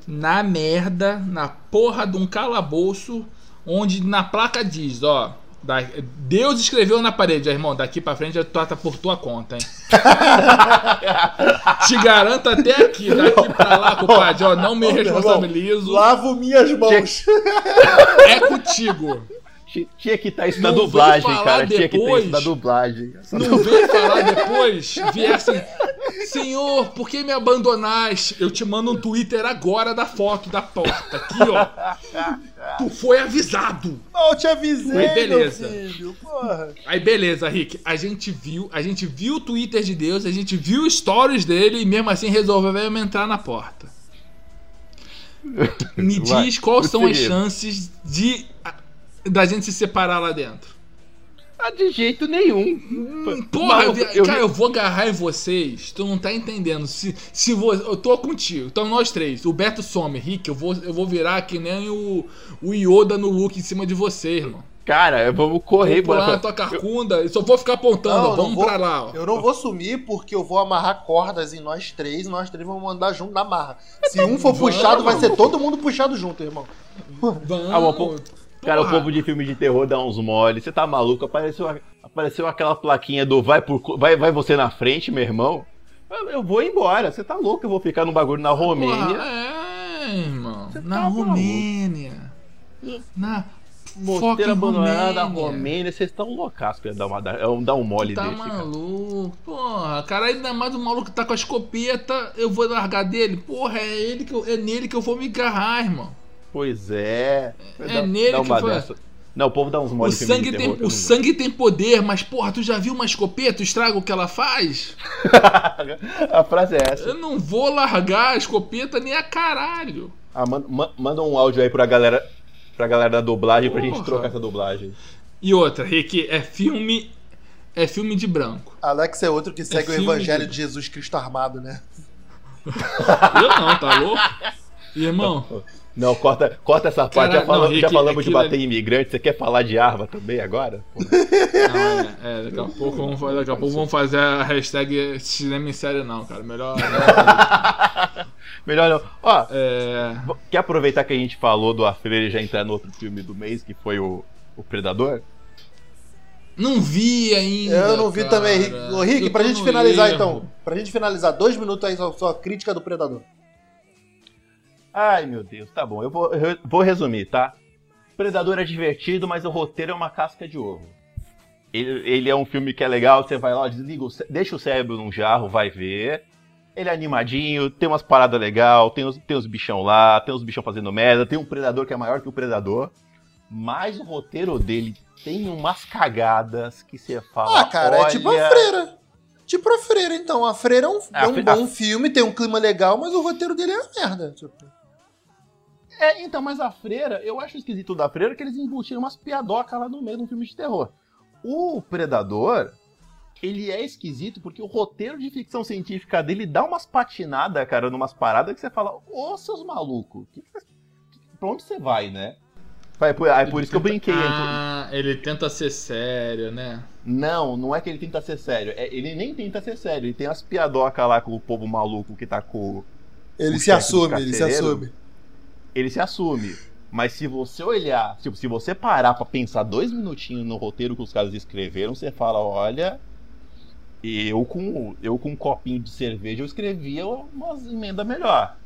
Na 0.05 0.41
merda, 0.41 1.19
na 1.19 1.49
porra 1.49 2.05
de 2.07 2.15
um 2.15 2.25
calabouço, 2.25 3.25
onde 3.65 4.01
na 4.01 4.23
placa 4.23 4.63
diz, 4.63 5.03
ó. 5.03 5.37
Da- 5.67 5.83
Deus 6.19 6.59
escreveu 6.61 7.01
na 7.01 7.11
parede, 7.11 7.49
irmão. 7.49 7.75
Daqui 7.75 7.99
pra 8.01 8.15
frente 8.15 8.39
é 8.39 8.43
torta 8.43 8.75
por 8.75 8.95
tua 8.97 9.17
conta, 9.17 9.55
hein? 9.55 9.61
Te 11.87 11.97
garanto 11.97 12.49
até 12.49 12.85
aqui, 12.85 13.13
daqui 13.13 13.53
pra 13.53 13.77
lá, 13.77 13.95
compadre, 13.97 14.43
ó. 14.45 14.55
Não 14.55 14.73
me 14.75 14.89
responsabilizo. 14.91 15.91
Lavo 15.91 16.35
minhas 16.35 16.71
mãos. 16.77 17.25
É 18.27 18.39
contigo. 18.39 19.21
Ti- 19.67 19.87
Tinha 19.97 20.17
que 20.17 20.29
estar 20.29 20.47
isso 20.47 20.61
na 20.61 20.71
dublagem, 20.71 21.29
cara. 21.43 21.67
Tinha 21.67 21.89
que 21.89 21.97
ter 21.97 21.99
depois. 21.99 22.23
isso 22.23 22.31
na 22.31 22.39
dublagem. 22.39 23.13
Não 23.33 23.57
veio 23.57 23.87
falar 23.87 24.21
depois, 24.21 24.95
viessem. 25.13 25.61
Senhor, 26.27 26.87
por 26.89 27.09
que 27.09 27.21
me 27.23 27.31
abandonaste? 27.33 28.37
Eu 28.39 28.49
te 28.49 28.63
mando 28.65 28.91
um 28.91 28.95
Twitter 28.99 29.45
agora 29.45 29.93
da 29.93 30.05
foto 30.05 30.49
da 30.49 30.61
porta. 30.61 31.17
Aqui, 31.17 31.35
ó. 31.49 31.67
Tu 32.77 32.89
foi 32.89 33.19
avisado. 33.19 33.99
Não, 34.13 34.29
eu 34.29 34.35
te 34.35 34.47
avisei, 34.47 35.07
Beleza. 35.09 35.67
meu 35.67 35.89
filho. 35.89 36.17
Aí 36.85 36.99
beleza, 36.99 37.47
Rick. 37.47 37.79
A 37.85 37.95
gente 37.95 38.31
viu, 38.31 38.69
a 38.73 38.81
gente 38.81 39.05
viu 39.05 39.35
o 39.35 39.39
Twitter 39.39 39.83
de 39.83 39.95
Deus, 39.95 40.25
a 40.25 40.31
gente 40.31 40.55
viu 40.57 40.89
stories 40.89 41.45
dele 41.45 41.81
e 41.81 41.85
mesmo 41.85 42.09
assim 42.09 42.29
resolvemos 42.29 43.01
entrar 43.01 43.27
na 43.27 43.37
porta. 43.37 43.87
Me 45.95 46.19
Vai, 46.19 46.43
diz 46.43 46.59
quais 46.59 46.89
são 46.89 47.05
as 47.05 47.17
chances 47.17 47.91
de 48.03 48.45
da 49.23 49.45
gente 49.45 49.65
se 49.65 49.73
separar 49.73 50.19
lá 50.19 50.31
dentro. 50.31 50.76
Ah, 51.59 51.71
de 51.71 51.89
jeito 51.91 52.27
nenhum. 52.27 52.79
Porra, 53.51 53.67
Maluco, 53.79 53.99
eu, 53.99 54.07
eu- 54.13 54.25
cara, 54.25 54.39
eu 54.39 54.47
vou 54.47 54.67
agarrar 54.67 55.07
em 55.07 55.11
vocês. 55.11 55.91
Tu 55.91 56.05
não 56.05 56.17
tá 56.17 56.31
entendendo. 56.31 56.85
Se, 56.85 57.15
se 57.33 57.53
vo, 57.53 57.73
eu 57.73 57.95
tô 57.97 58.15
contigo. 58.17 58.67
Então 58.67 58.87
nós 58.87 59.11
três. 59.11 59.43
O 59.45 59.51
Beto 59.51 59.81
some, 59.81 60.19
Rick. 60.19 60.47
Eu 60.49 60.55
vou, 60.55 60.73
eu 60.75 60.93
vou 60.93 61.07
virar 61.07 61.41
que 61.41 61.57
nem 61.57 61.89
o, 61.89 62.25
o 62.61 62.73
Yoda 62.73 63.17
no 63.17 63.29
look 63.29 63.57
em 63.57 63.61
cima 63.63 63.85
de 63.87 63.93
você, 63.95 64.37
irmão. 64.37 64.63
Cara, 64.85 65.33
vamos 65.33 65.61
correr, 65.65 65.95
Vou 65.95 66.03
pular 66.13 66.19
bora. 66.21 66.31
na 66.33 66.37
tua 66.39 66.53
carcunda 66.53 67.21
e 67.21 67.27
só 67.27 67.41
vou 67.41 67.57
ficar 67.57 67.73
apontando. 67.73 68.29
Não, 68.29 68.35
vamos 68.37 68.55
vou- 68.55 68.63
pra 68.63 68.77
lá, 68.77 69.05
ó. 69.07 69.11
Eu 69.13 69.25
não 69.25 69.41
vou 69.41 69.53
sumir 69.53 70.05
porque 70.05 70.33
eu 70.33 70.45
vou 70.45 70.59
amarrar 70.59 71.03
cordas 71.05 71.53
em 71.53 71.59
nós 71.59 71.91
três 71.91 72.25
e 72.25 72.29
nós 72.29 72.49
três 72.49 72.65
vamos 72.65 72.89
andar 72.89 73.11
junto 73.11 73.33
na 73.33 73.43
marra. 73.43 73.77
Se 74.05 74.21
um 74.23 74.37
for 74.37 74.53
Vamos. 74.53 74.75
puxado, 74.75 75.03
vai 75.03 75.19
ser 75.19 75.35
todo 75.35 75.59
mundo 75.59 75.77
puxado 75.77 76.15
junto, 76.15 76.41
irmão. 76.41 76.65
Vamos. 77.19 77.41
Ah, 77.69 77.81
mas, 77.81 78.21
Cara, 78.67 78.81
o 78.81 78.83
Porra. 78.83 78.97
povo 78.97 79.11
de 79.13 79.23
filme 79.23 79.45
de 79.45 79.55
terror 79.55 79.87
dá 79.87 79.97
uns 79.97 80.17
mole. 80.17 80.59
Você 80.59 80.73
tá 80.73 80.85
maluco? 80.85 81.23
Apareceu, 81.23 81.79
apareceu 82.03 82.45
aquela 82.45 82.75
plaquinha 82.75 83.25
do 83.25 83.41
vai, 83.41 83.61
por, 83.61 83.81
vai, 83.97 84.17
vai 84.17 84.29
você 84.29 84.57
na 84.57 84.69
frente, 84.69 85.09
meu 85.09 85.23
irmão. 85.23 85.65
Eu, 86.29 86.43
vou 86.43 86.61
embora. 86.61 87.09
Você 87.09 87.23
tá 87.23 87.35
louco? 87.37 87.65
Eu 87.65 87.69
vou 87.69 87.79
ficar 87.79 88.03
no 88.03 88.11
bagulho 88.11 88.41
na 88.41 88.49
Romênia. 88.51 88.97
Porra, 89.07 89.23
é, 89.23 90.17
irmão. 90.19 90.69
Você 90.69 90.81
Na 90.81 90.95
tá 90.97 91.01
maluco. 91.03 91.23
Romênia. 91.29 92.31
Na 93.15 93.45
Mosteiro 93.95 94.35
fucking 94.35 94.51
abandonado 94.51 95.15
da 95.15 95.23
Romênia. 95.23 95.47
Romênia. 95.47 95.91
Vocês 95.93 96.09
estão 96.09 96.27
loucos 96.35 96.79
pra 96.81 96.91
dar, 96.91 97.07
uma, 97.07 97.21
dar 97.21 97.49
um- 97.49 97.63
dar 97.63 97.73
um 97.75 97.83
mole 97.85 98.13
Tá 98.15 98.23
desse, 98.27 98.35
cara. 98.37 98.53
maluco, 98.53 99.37
porra, 99.45 100.03
cara, 100.03 100.25
ainda 100.25 100.53
mais 100.53 100.75
o 100.75 100.79
maluco 100.79 101.05
que 101.05 101.11
tá 101.11 101.23
com 101.23 101.31
a 101.31 101.35
escopeta, 101.35 102.33
eu 102.35 102.49
vou 102.49 102.67
largar 102.67 103.03
dele, 103.03 103.37
porra, 103.37 103.79
é 103.79 103.87
ele 103.97 104.25
que 104.25 104.33
eu- 104.33 104.45
é 104.45 104.57
nele 104.57 104.89
que 104.89 104.95
eu 104.95 105.01
vou 105.01 105.15
me 105.15 105.27
agarrar, 105.27 105.85
irmão. 105.85 106.11
Pois 106.57 106.89
é. 106.89 107.53
É 107.79 108.01
nele 108.01 108.31
dá 108.31 108.41
que 108.41 108.47
foi- 108.61 108.71
dessa. 108.73 108.95
Não, 109.35 109.45
o 109.45 109.51
povo 109.51 109.69
dá 109.69 109.79
uns 109.79 109.91
O 109.91 109.95
mole 109.95 110.11
filme 110.11 110.33
sangue, 110.33 110.51
tem, 110.51 110.73
terror. 110.73 110.87
o 110.87 110.89
sangue 110.89 111.33
tem 111.35 111.51
poder, 111.51 112.01
mas 112.01 112.23
porra, 112.23 112.51
tu 112.51 112.63
já 112.63 112.79
viu 112.79 112.93
uma 112.95 113.05
escopeta, 113.05 113.59
o 113.59 113.63
estrago 113.63 114.01
que 114.01 114.11
ela 114.11 114.27
faz? 114.27 114.97
a 116.33 116.43
frase 116.43 116.75
é 116.75 116.93
essa. 116.93 117.09
Eu 117.09 117.13
não 117.13 117.37
vou 117.37 117.71
largar 117.71 118.29
a 118.33 118.37
escopeta 118.37 118.99
nem 118.99 119.13
a 119.15 119.21
caralho. 119.21 120.11
Ah, 120.33 120.43
manda, 120.47 120.65
ma- 120.67 120.89
manda 120.97 121.21
um 121.21 121.37
áudio 121.37 121.61
aí 121.61 121.69
pra 121.69 121.85
galera, 121.85 122.27
pra 122.75 122.87
galera 122.87 123.11
da 123.11 123.21
dublagem 123.21 123.69
pra 123.69 123.79
gente 123.79 123.91
Porra. 123.93 124.05
trocar 124.05 124.27
essa 124.29 124.39
dublagem. 124.39 124.95
E 125.39 125.53
outra, 125.53 125.85
Rick, 125.85 126.25
é 126.27 126.41
filme. 126.41 127.11
É 127.75 127.85
filme 127.85 128.15
de 128.15 128.25
branco. 128.25 128.75
Alex 128.81 129.21
é 129.21 129.29
outro 129.29 129.53
que 129.53 129.63
segue 129.63 129.91
o 129.91 129.93
filme 129.93 130.03
evangelho 130.11 130.45
de- 130.45 130.49
de 130.49 130.57
Jesus 130.57 130.87
Cristo 130.87 131.15
armado, 131.15 131.61
né? 131.61 131.79
Eu 132.65 133.49
não, 133.61 133.77
tá 133.79 133.99
louco? 133.99 134.21
Irmão, 134.95 135.63
Não, 135.97 136.13
corta, 136.13 136.59
corta 136.63 136.89
essa 136.89 137.09
parte. 137.09 137.15
Cara, 137.15 137.31
já, 137.39 137.45
fala- 137.45 137.63
não, 137.63 137.69
Rick, 137.69 137.81
já 137.81 137.89
falamos 137.89 138.23
de 138.23 138.29
bater 138.29 138.59
em 138.59 138.63
imigrante. 138.63 139.09
Você 139.09 139.17
quer 139.17 139.35
falar 139.35 139.63
de 139.63 139.79
arma 139.79 140.05
também 140.05 140.39
agora? 140.39 140.83
Não, 140.95 141.99
é, 142.29 142.39
é, 142.39 142.43
daqui 142.43 142.59
a 142.59 142.63
pouco 142.77 142.97
vamos 142.97 143.19
fazer, 143.19 143.35
daqui 143.37 143.51
a 143.51 143.55
pouco 143.55 143.73
vamos 143.73 143.89
fazer 143.89 144.19
a 144.19 144.43
hashtag 144.43 145.19
cinema 145.19 145.67
em 145.69 145.73
série 145.73 146.03
não, 146.03 146.23
cara. 146.23 146.43
Melhor. 146.43 146.75
Melhor 148.65 148.89
não. 148.89 149.01
Ó, 149.23 149.47
É. 149.49 150.15
quer 150.51 150.57
aproveitar 150.59 151.03
que 151.03 151.13
a 151.13 151.17
gente 151.17 151.35
falou 151.37 151.73
do 151.73 151.85
A 151.85 151.93
Freire 151.93 152.27
e 152.27 152.29
já 152.29 152.41
entrar 152.41 152.63
no 152.63 152.73
outro 152.73 152.91
filme 152.91 153.21
do 153.21 153.33
mês, 153.33 153.63
que 153.63 153.73
foi 153.73 153.97
o, 153.99 154.23
o 154.55 154.63
Predador? 154.63 155.21
Não 156.55 156.81
vi 156.81 157.33
ainda. 157.35 157.75
Eu 157.75 157.97
não 157.97 158.09
vi 158.09 158.23
cara. 158.23 158.29
também, 158.37 158.59
Rick. 158.59 158.75
Ô, 158.93 159.01
Rick, 159.01 159.29
pra 159.29 159.43
gente 159.43 159.63
finalizar 159.63 160.07
erro. 160.07 160.15
então. 160.15 160.49
Pra 160.65 160.75
gente 160.75 160.91
finalizar, 160.91 161.31
dois 161.33 161.55
minutos 161.55 161.87
aí, 161.87 161.95
sua, 161.95 162.11
sua 162.13 162.33
crítica 162.33 162.73
do 162.73 162.81
Predador. 162.81 163.21
Ai, 164.99 165.27
meu 165.27 165.43
Deus, 165.43 165.69
tá 165.69 165.85
bom. 165.85 166.01
Eu 166.01 166.09
vou, 166.09 166.33
eu 166.33 166.57
vou 166.65 166.81
resumir, 166.81 167.25
tá? 167.25 167.53
Predador 168.15 168.57
é 168.57 168.63
divertido, 168.63 169.27
mas 169.27 169.45
o 169.45 169.49
roteiro 169.51 169.91
é 169.91 169.95
uma 169.95 170.09
casca 170.09 170.47
de 170.47 170.57
ovo. 170.57 170.87
Ele, 171.71 172.09
ele 172.09 172.29
é 172.31 172.35
um 172.35 172.45
filme 172.45 172.73
que 172.73 172.83
é 172.83 172.87
legal, 172.87 173.21
você 173.21 173.37
vai 173.37 173.53
lá, 173.53 173.67
desliga 173.67 174.03
o, 174.03 174.07
deixa 174.27 174.55
o 174.55 174.59
cérebro 174.59 174.97
num 174.97 175.11
jarro, 175.11 175.47
vai 175.47 175.69
ver. 175.69 176.23
Ele 176.75 176.89
é 176.89 176.93
animadinho, 176.93 177.69
tem 177.69 177.87
umas 177.87 178.01
paradas 178.01 178.39
legais, 178.39 178.91
tem 178.93 179.05
os, 179.05 179.17
tem 179.19 179.37
os 179.37 179.45
bichão 179.45 179.83
lá, 179.83 180.19
tem 180.21 180.33
os 180.33 180.43
bichão 180.43 180.63
fazendo 180.63 180.91
merda, 180.91 181.27
tem 181.27 181.37
um 181.37 181.45
predador 181.45 181.85
que 181.85 181.93
é 181.93 181.97
maior 181.97 182.19
que 182.21 182.29
o 182.29 182.31
predador. 182.31 182.89
Mas 183.51 183.99
o 183.99 184.03
roteiro 184.03 184.57
dele 184.57 184.95
tem 185.23 185.47
umas 185.47 185.85
cagadas 185.85 186.81
que 186.81 186.97
você 186.97 187.21
fala. 187.21 187.61
Ah, 187.61 187.65
cara, 187.65 187.99
é 187.99 188.05
tipo 188.05 188.27
a 188.29 188.31
"Olha, 188.31 188.49
freira. 188.49 188.97
Tipo 189.45 189.73
a 189.73 189.77
freira, 189.77 190.15
então. 190.15 190.43
A 190.43 190.53
freira 190.53 190.87
é 190.87 190.89
um, 190.89 190.99
A 191.13 191.23
é 191.23 191.27
um 191.27 191.33
Fre- 191.33 191.43
bom 191.43 191.63
a- 191.63 191.67
filme, 191.67 192.09
tem 192.09 192.23
um 192.23 192.33
clima 192.33 192.57
legal, 192.59 192.97
mas 192.97 193.13
o 193.13 193.21
roteiro 193.21 193.53
dele 193.55 193.71
é 193.73 193.79
uma 193.79 193.89
merda. 193.95 194.31
Tipo. 194.31 194.53
É, 195.99 196.23
então, 196.23 196.41
mas 196.41 196.59
a 196.59 196.71
freira, 196.71 197.21
eu 197.23 197.39
acho 197.39 197.57
esquisito 197.57 197.95
da 197.95 198.09
freira 198.09 198.35
que 198.35 198.43
eles 198.43 198.55
embutiram 198.55 198.99
umas 198.99 199.15
piadocas 199.15 199.79
lá 199.79 199.89
no 199.89 200.01
meio 200.01 200.17
de 200.17 200.23
um 200.23 200.27
filme 200.27 200.45
de 200.45 200.55
terror. 200.55 200.89
O 201.43 201.81
Predador, 201.81 202.71
ele 203.41 203.71
é 203.71 203.83
esquisito 203.83 204.41
porque 204.41 204.61
o 204.61 204.65
roteiro 204.65 205.17
de 205.17 205.29
ficção 205.29 205.63
científica 205.63 206.21
dele 206.21 206.45
dá 206.45 206.63
umas 206.63 206.85
patinadas, 206.85 207.67
cara, 207.67 207.89
numas 207.89 208.13
paradas 208.13 208.53
que 208.53 208.61
você 208.61 208.69
fala, 208.69 208.97
ô 209.07 209.37
seus 209.37 209.63
malucos, 209.63 210.25
que, 210.31 210.41
que, 210.41 211.19
pra 211.39 211.49
onde 211.49 211.63
você 211.63 211.79
vai, 211.79 212.09
né? 212.09 212.35
Vai, 212.99 213.13
por, 213.13 213.29
aí 213.29 213.49
por 213.49 213.61
isso 213.61 213.69
que 213.69 213.75
eu 213.75 213.81
brinquei. 213.81 214.13
Ah, 214.15 214.89
ele 214.91 215.15
tenta 215.17 215.49
ser 215.49 215.69
sério, 215.69 216.51
né? 216.51 216.83
Não, 217.05 217.55
não 217.55 217.75
é 217.75 217.79
que 217.79 217.89
ele 217.89 217.99
tenta 217.99 218.19
ser 218.21 218.37
sério, 218.37 218.73
é- 218.75 218.93
ele 218.93 219.13
nem 219.13 219.35
tenta 219.35 219.61
ser 219.61 219.77
sério, 219.77 220.07
ele 220.07 220.13
tem 220.15 220.27
as 220.27 220.41
piadocas 220.41 221.07
lá 221.07 221.21
com 221.21 221.35
o 221.35 221.39
povo 221.39 221.67
maluco 221.67 222.15
que 222.15 222.25
tá 222.25 222.41
com 222.41 222.83
Ele 223.37 223.57
O 223.57 223.59
se 223.59 223.71
assume, 223.71 224.19
ele 224.19 224.33
se 224.33 224.43
assume. 224.43 224.91
Ele 225.79 225.89
se 225.89 225.99
assume. 225.99 226.55
Mas 226.89 227.13
se 227.13 227.27
você 227.27 227.63
olhar, 227.63 228.17
tipo, 228.17 228.35
se 228.35 228.47
você 228.47 228.73
parar 228.73 229.13
pra 229.13 229.25
pensar 229.25 229.63
dois 229.63 229.91
minutinhos 229.91 230.45
no 230.45 230.55
roteiro 230.55 230.95
que 230.95 231.01
os 231.01 231.13
caras 231.13 231.33
escreveram, 231.33 231.93
você 231.93 232.11
fala, 232.11 232.39
olha, 232.39 232.99
eu 234.01 234.43
com, 234.45 234.95
eu 235.01 235.17
com 235.19 235.31
um 235.31 235.35
copinho 235.35 235.79
de 235.79 235.89
cerveja 235.89 236.41
eu 236.41 236.45
escrevia 236.45 237.05
umas 237.05 237.67
emendas 237.67 238.07
melhor. 238.07 238.57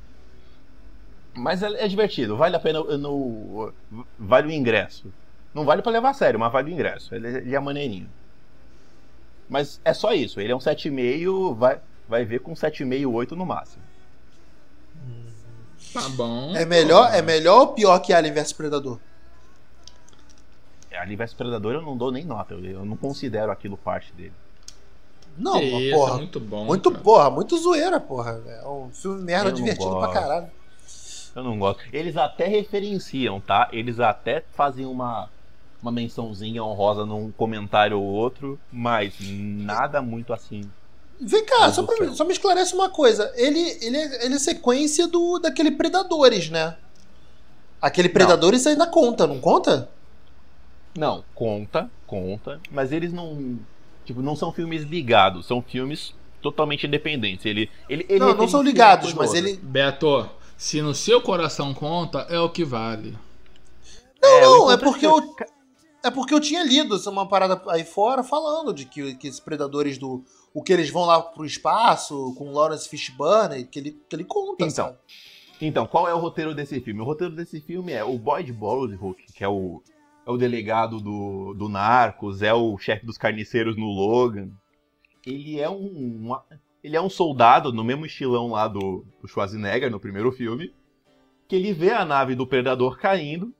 Mas 1.34 1.64
é, 1.64 1.86
é 1.86 1.88
divertido, 1.88 2.38
vale 2.38 2.56
a 2.56 2.60
pena 2.60 2.82
no, 2.98 3.74
vale 4.20 4.48
o 4.48 4.52
ingresso. 4.52 5.12
Não 5.54 5.66
vale 5.66 5.82
pra 5.82 5.92
levar 5.92 6.12
a 6.12 6.14
sério, 6.14 6.40
mas 6.40 6.52
vale 6.52 6.72
o 6.72 6.74
ingresso. 6.74 7.14
Ele, 7.14 7.28
ele 7.28 7.56
é 7.56 7.60
maneirinho. 7.60 8.10
Mas 9.50 9.82
é 9.84 9.94
só 9.94 10.14
isso, 10.14 10.40
ele 10.40 10.52
é 10.52 10.56
um 10.56 10.60
7,5, 10.60 11.56
vai, 11.56 11.82
vai 12.08 12.24
ver 12.24 12.40
com 12.40 12.54
7,5, 12.54 13.12
8 13.12 13.36
no 13.36 13.46
máximo. 13.46 13.84
Tá 15.94 16.08
bom. 16.10 16.56
É 16.56 16.66
melhor, 16.66 17.14
é 17.14 17.22
melhor 17.22 17.60
ou 17.60 17.68
pior 17.70 18.00
que 18.00 18.14
Alien 18.14 18.34
vs 18.34 18.54
Predador? 18.54 19.00
Alien 20.94 21.18
vs 21.18 21.34
Predador 21.34 21.74
eu 21.74 21.82
não 21.82 21.98
dou 21.98 22.12
nem 22.12 22.24
nota, 22.26 22.54
eu, 22.54 22.64
eu 22.64 22.86
não 22.86 22.96
considero 22.98 23.52
aquilo 23.52 23.78
parte 23.78 24.14
dele. 24.14 24.34
Não, 25.38 25.60
Que 25.60 25.72
mas, 25.72 25.82
isso, 25.84 25.96
porra. 25.96 26.14
é 26.14 26.18
muito 26.18 26.40
bom. 26.40 26.66
Muito, 26.66 26.92
cara. 26.92 27.04
porra, 27.04 27.30
muito 27.30 27.58
zoeira, 27.58 28.00
porra. 28.00 28.42
É 28.46 28.68
um 28.68 28.90
filme 28.92 29.22
merda 29.24 29.50
Eu 29.50 29.54
divertido 29.54 29.90
gosto. 29.90 30.12
pra 30.12 30.22
caralho. 30.22 30.48
Eu 31.34 31.44
não 31.44 31.58
gosto. 31.58 31.82
Eles 31.94 32.18
até 32.18 32.46
referenciam, 32.48 33.40
tá? 33.40 33.70
Eles 33.72 34.02
até 34.02 34.44
fazem 34.54 34.86
uma, 34.86 35.30
uma 35.82 35.92
mençãozinha 35.92 36.62
honrosa 36.62 37.06
num 37.06 37.32
comentário 37.32 37.98
ou 37.98 38.04
outro, 38.06 38.60
mas 38.70 39.16
nada 39.22 40.02
muito 40.02 40.34
assim. 40.34 40.70
Vem 41.24 41.46
cá, 41.46 41.72
só, 41.72 41.84
pra 41.84 42.04
mim- 42.04 42.16
só 42.16 42.26
me 42.26 42.32
esclarece 42.34 42.74
uma 42.74 42.90
coisa. 42.90 43.32
Ele, 43.36 43.60
ele, 43.82 43.96
é, 43.98 44.26
ele 44.26 44.36
é 44.36 44.40
sequência 44.40 45.08
do 45.08 45.38
daquele 45.38 45.70
Predadores, 45.72 46.50
né? 46.50 46.76
Aquele 47.80 48.10
Predadores 48.10 48.66
ainda 48.66 48.88
conta, 48.88 49.28
não 49.28 49.40
conta? 49.40 49.90
Não, 50.98 51.24
conta, 51.36 51.90
conta, 52.08 52.60
mas 52.72 52.92
eles 52.92 53.14
não. 53.14 53.60
Tipo, 54.04 54.22
não 54.22 54.36
são 54.36 54.52
filmes 54.52 54.84
ligados, 54.84 55.46
são 55.46 55.62
filmes 55.62 56.14
totalmente 56.42 56.88
independentes. 56.88 57.46
Ele, 57.46 57.70
ele, 57.88 58.06
ele 58.10 58.20
não, 58.20 58.34
não 58.34 58.48
são 58.48 58.64
ligados, 58.64 59.14
mas 59.14 59.34
ele. 59.34 59.58
Beto, 59.62 60.28
se 60.58 60.82
no 60.82 60.94
seu 60.94 61.22
coração 61.22 61.74
conta, 61.74 62.26
é 62.30 62.40
o 62.40 62.50
que 62.50 62.66
vale. 62.66 63.16
outra. 64.22 64.38
É, 64.38 64.42
Não, 64.42 64.72
é 64.72 64.74
encontro 64.76 64.92
porque 64.92 65.06
eu. 65.06 65.36
É 66.04 66.10
porque 66.10 66.34
eu 66.34 66.40
tinha 66.40 66.64
lido 66.64 66.96
essa 66.96 67.12
uma 67.12 67.28
parada 67.28 67.62
aí 67.68 67.84
fora 67.84 68.24
falando 68.24 68.74
de 68.74 68.86
que, 68.86 69.14
que 69.16 69.28
esses 69.28 69.40
predadores 69.40 70.00
do. 70.00 70.24
O 70.54 70.62
que 70.62 70.74
eles 70.74 70.90
vão 70.90 71.06
lá 71.06 71.22
pro 71.22 71.46
espaço 71.46 72.34
com 72.38 72.52
Lawrence 72.52 72.88
Fishburne, 72.90 73.66
que 73.66 73.80
ele, 73.80 73.92
que 74.10 74.16
ele 74.16 74.24
conta. 74.26 74.64
Então, 74.66 74.70
sabe? 74.70 74.98
Então, 75.62 75.86
qual 75.86 76.08
é 76.10 76.14
o 76.14 76.20
roteiro 76.20 76.54
desse 76.56 76.80
filme? 76.82 77.00
O 77.02 77.06
roteiro 77.06 77.36
desse 77.36 77.62
filme 77.62 77.92
é 77.92 78.04
o 78.04 78.18
Boyd 78.18 78.52
Bowleshook, 78.52 79.24
que 79.34 79.44
é 79.44 79.48
o, 79.48 79.82
é 80.26 80.32
o 80.32 80.38
delegado 80.38 81.00
do, 81.00 81.54
do 81.54 81.70
Narcos, 81.70 82.42
é 82.42 82.54
o 82.54 82.78
chefe 82.78 83.06
dos 83.06 83.18
carniceiros 83.18 83.78
no 83.78 83.86
Logan. 83.86 84.50
Ele 85.26 85.60
é 85.60 85.70
um, 85.70 86.20
uma- 86.26 86.44
ele 86.84 86.96
é 86.98 87.02
um 87.02 87.10
soldado 87.10 87.72
no 87.72 87.84
mesmo 87.84 88.06
estilão 88.08 88.48
lá 88.52 88.68
do, 88.68 89.06
do 89.22 89.28
Schwarzenegger 89.28 89.92
no 89.92 90.00
primeiro 90.00 90.32
filme, 90.32 90.74
que 91.48 91.56
ele 91.56 91.72
vê 91.74 91.92
a 91.92 92.04
nave 92.04 92.34
do 92.34 92.48
Predador 92.48 92.98
caindo, 92.98 93.54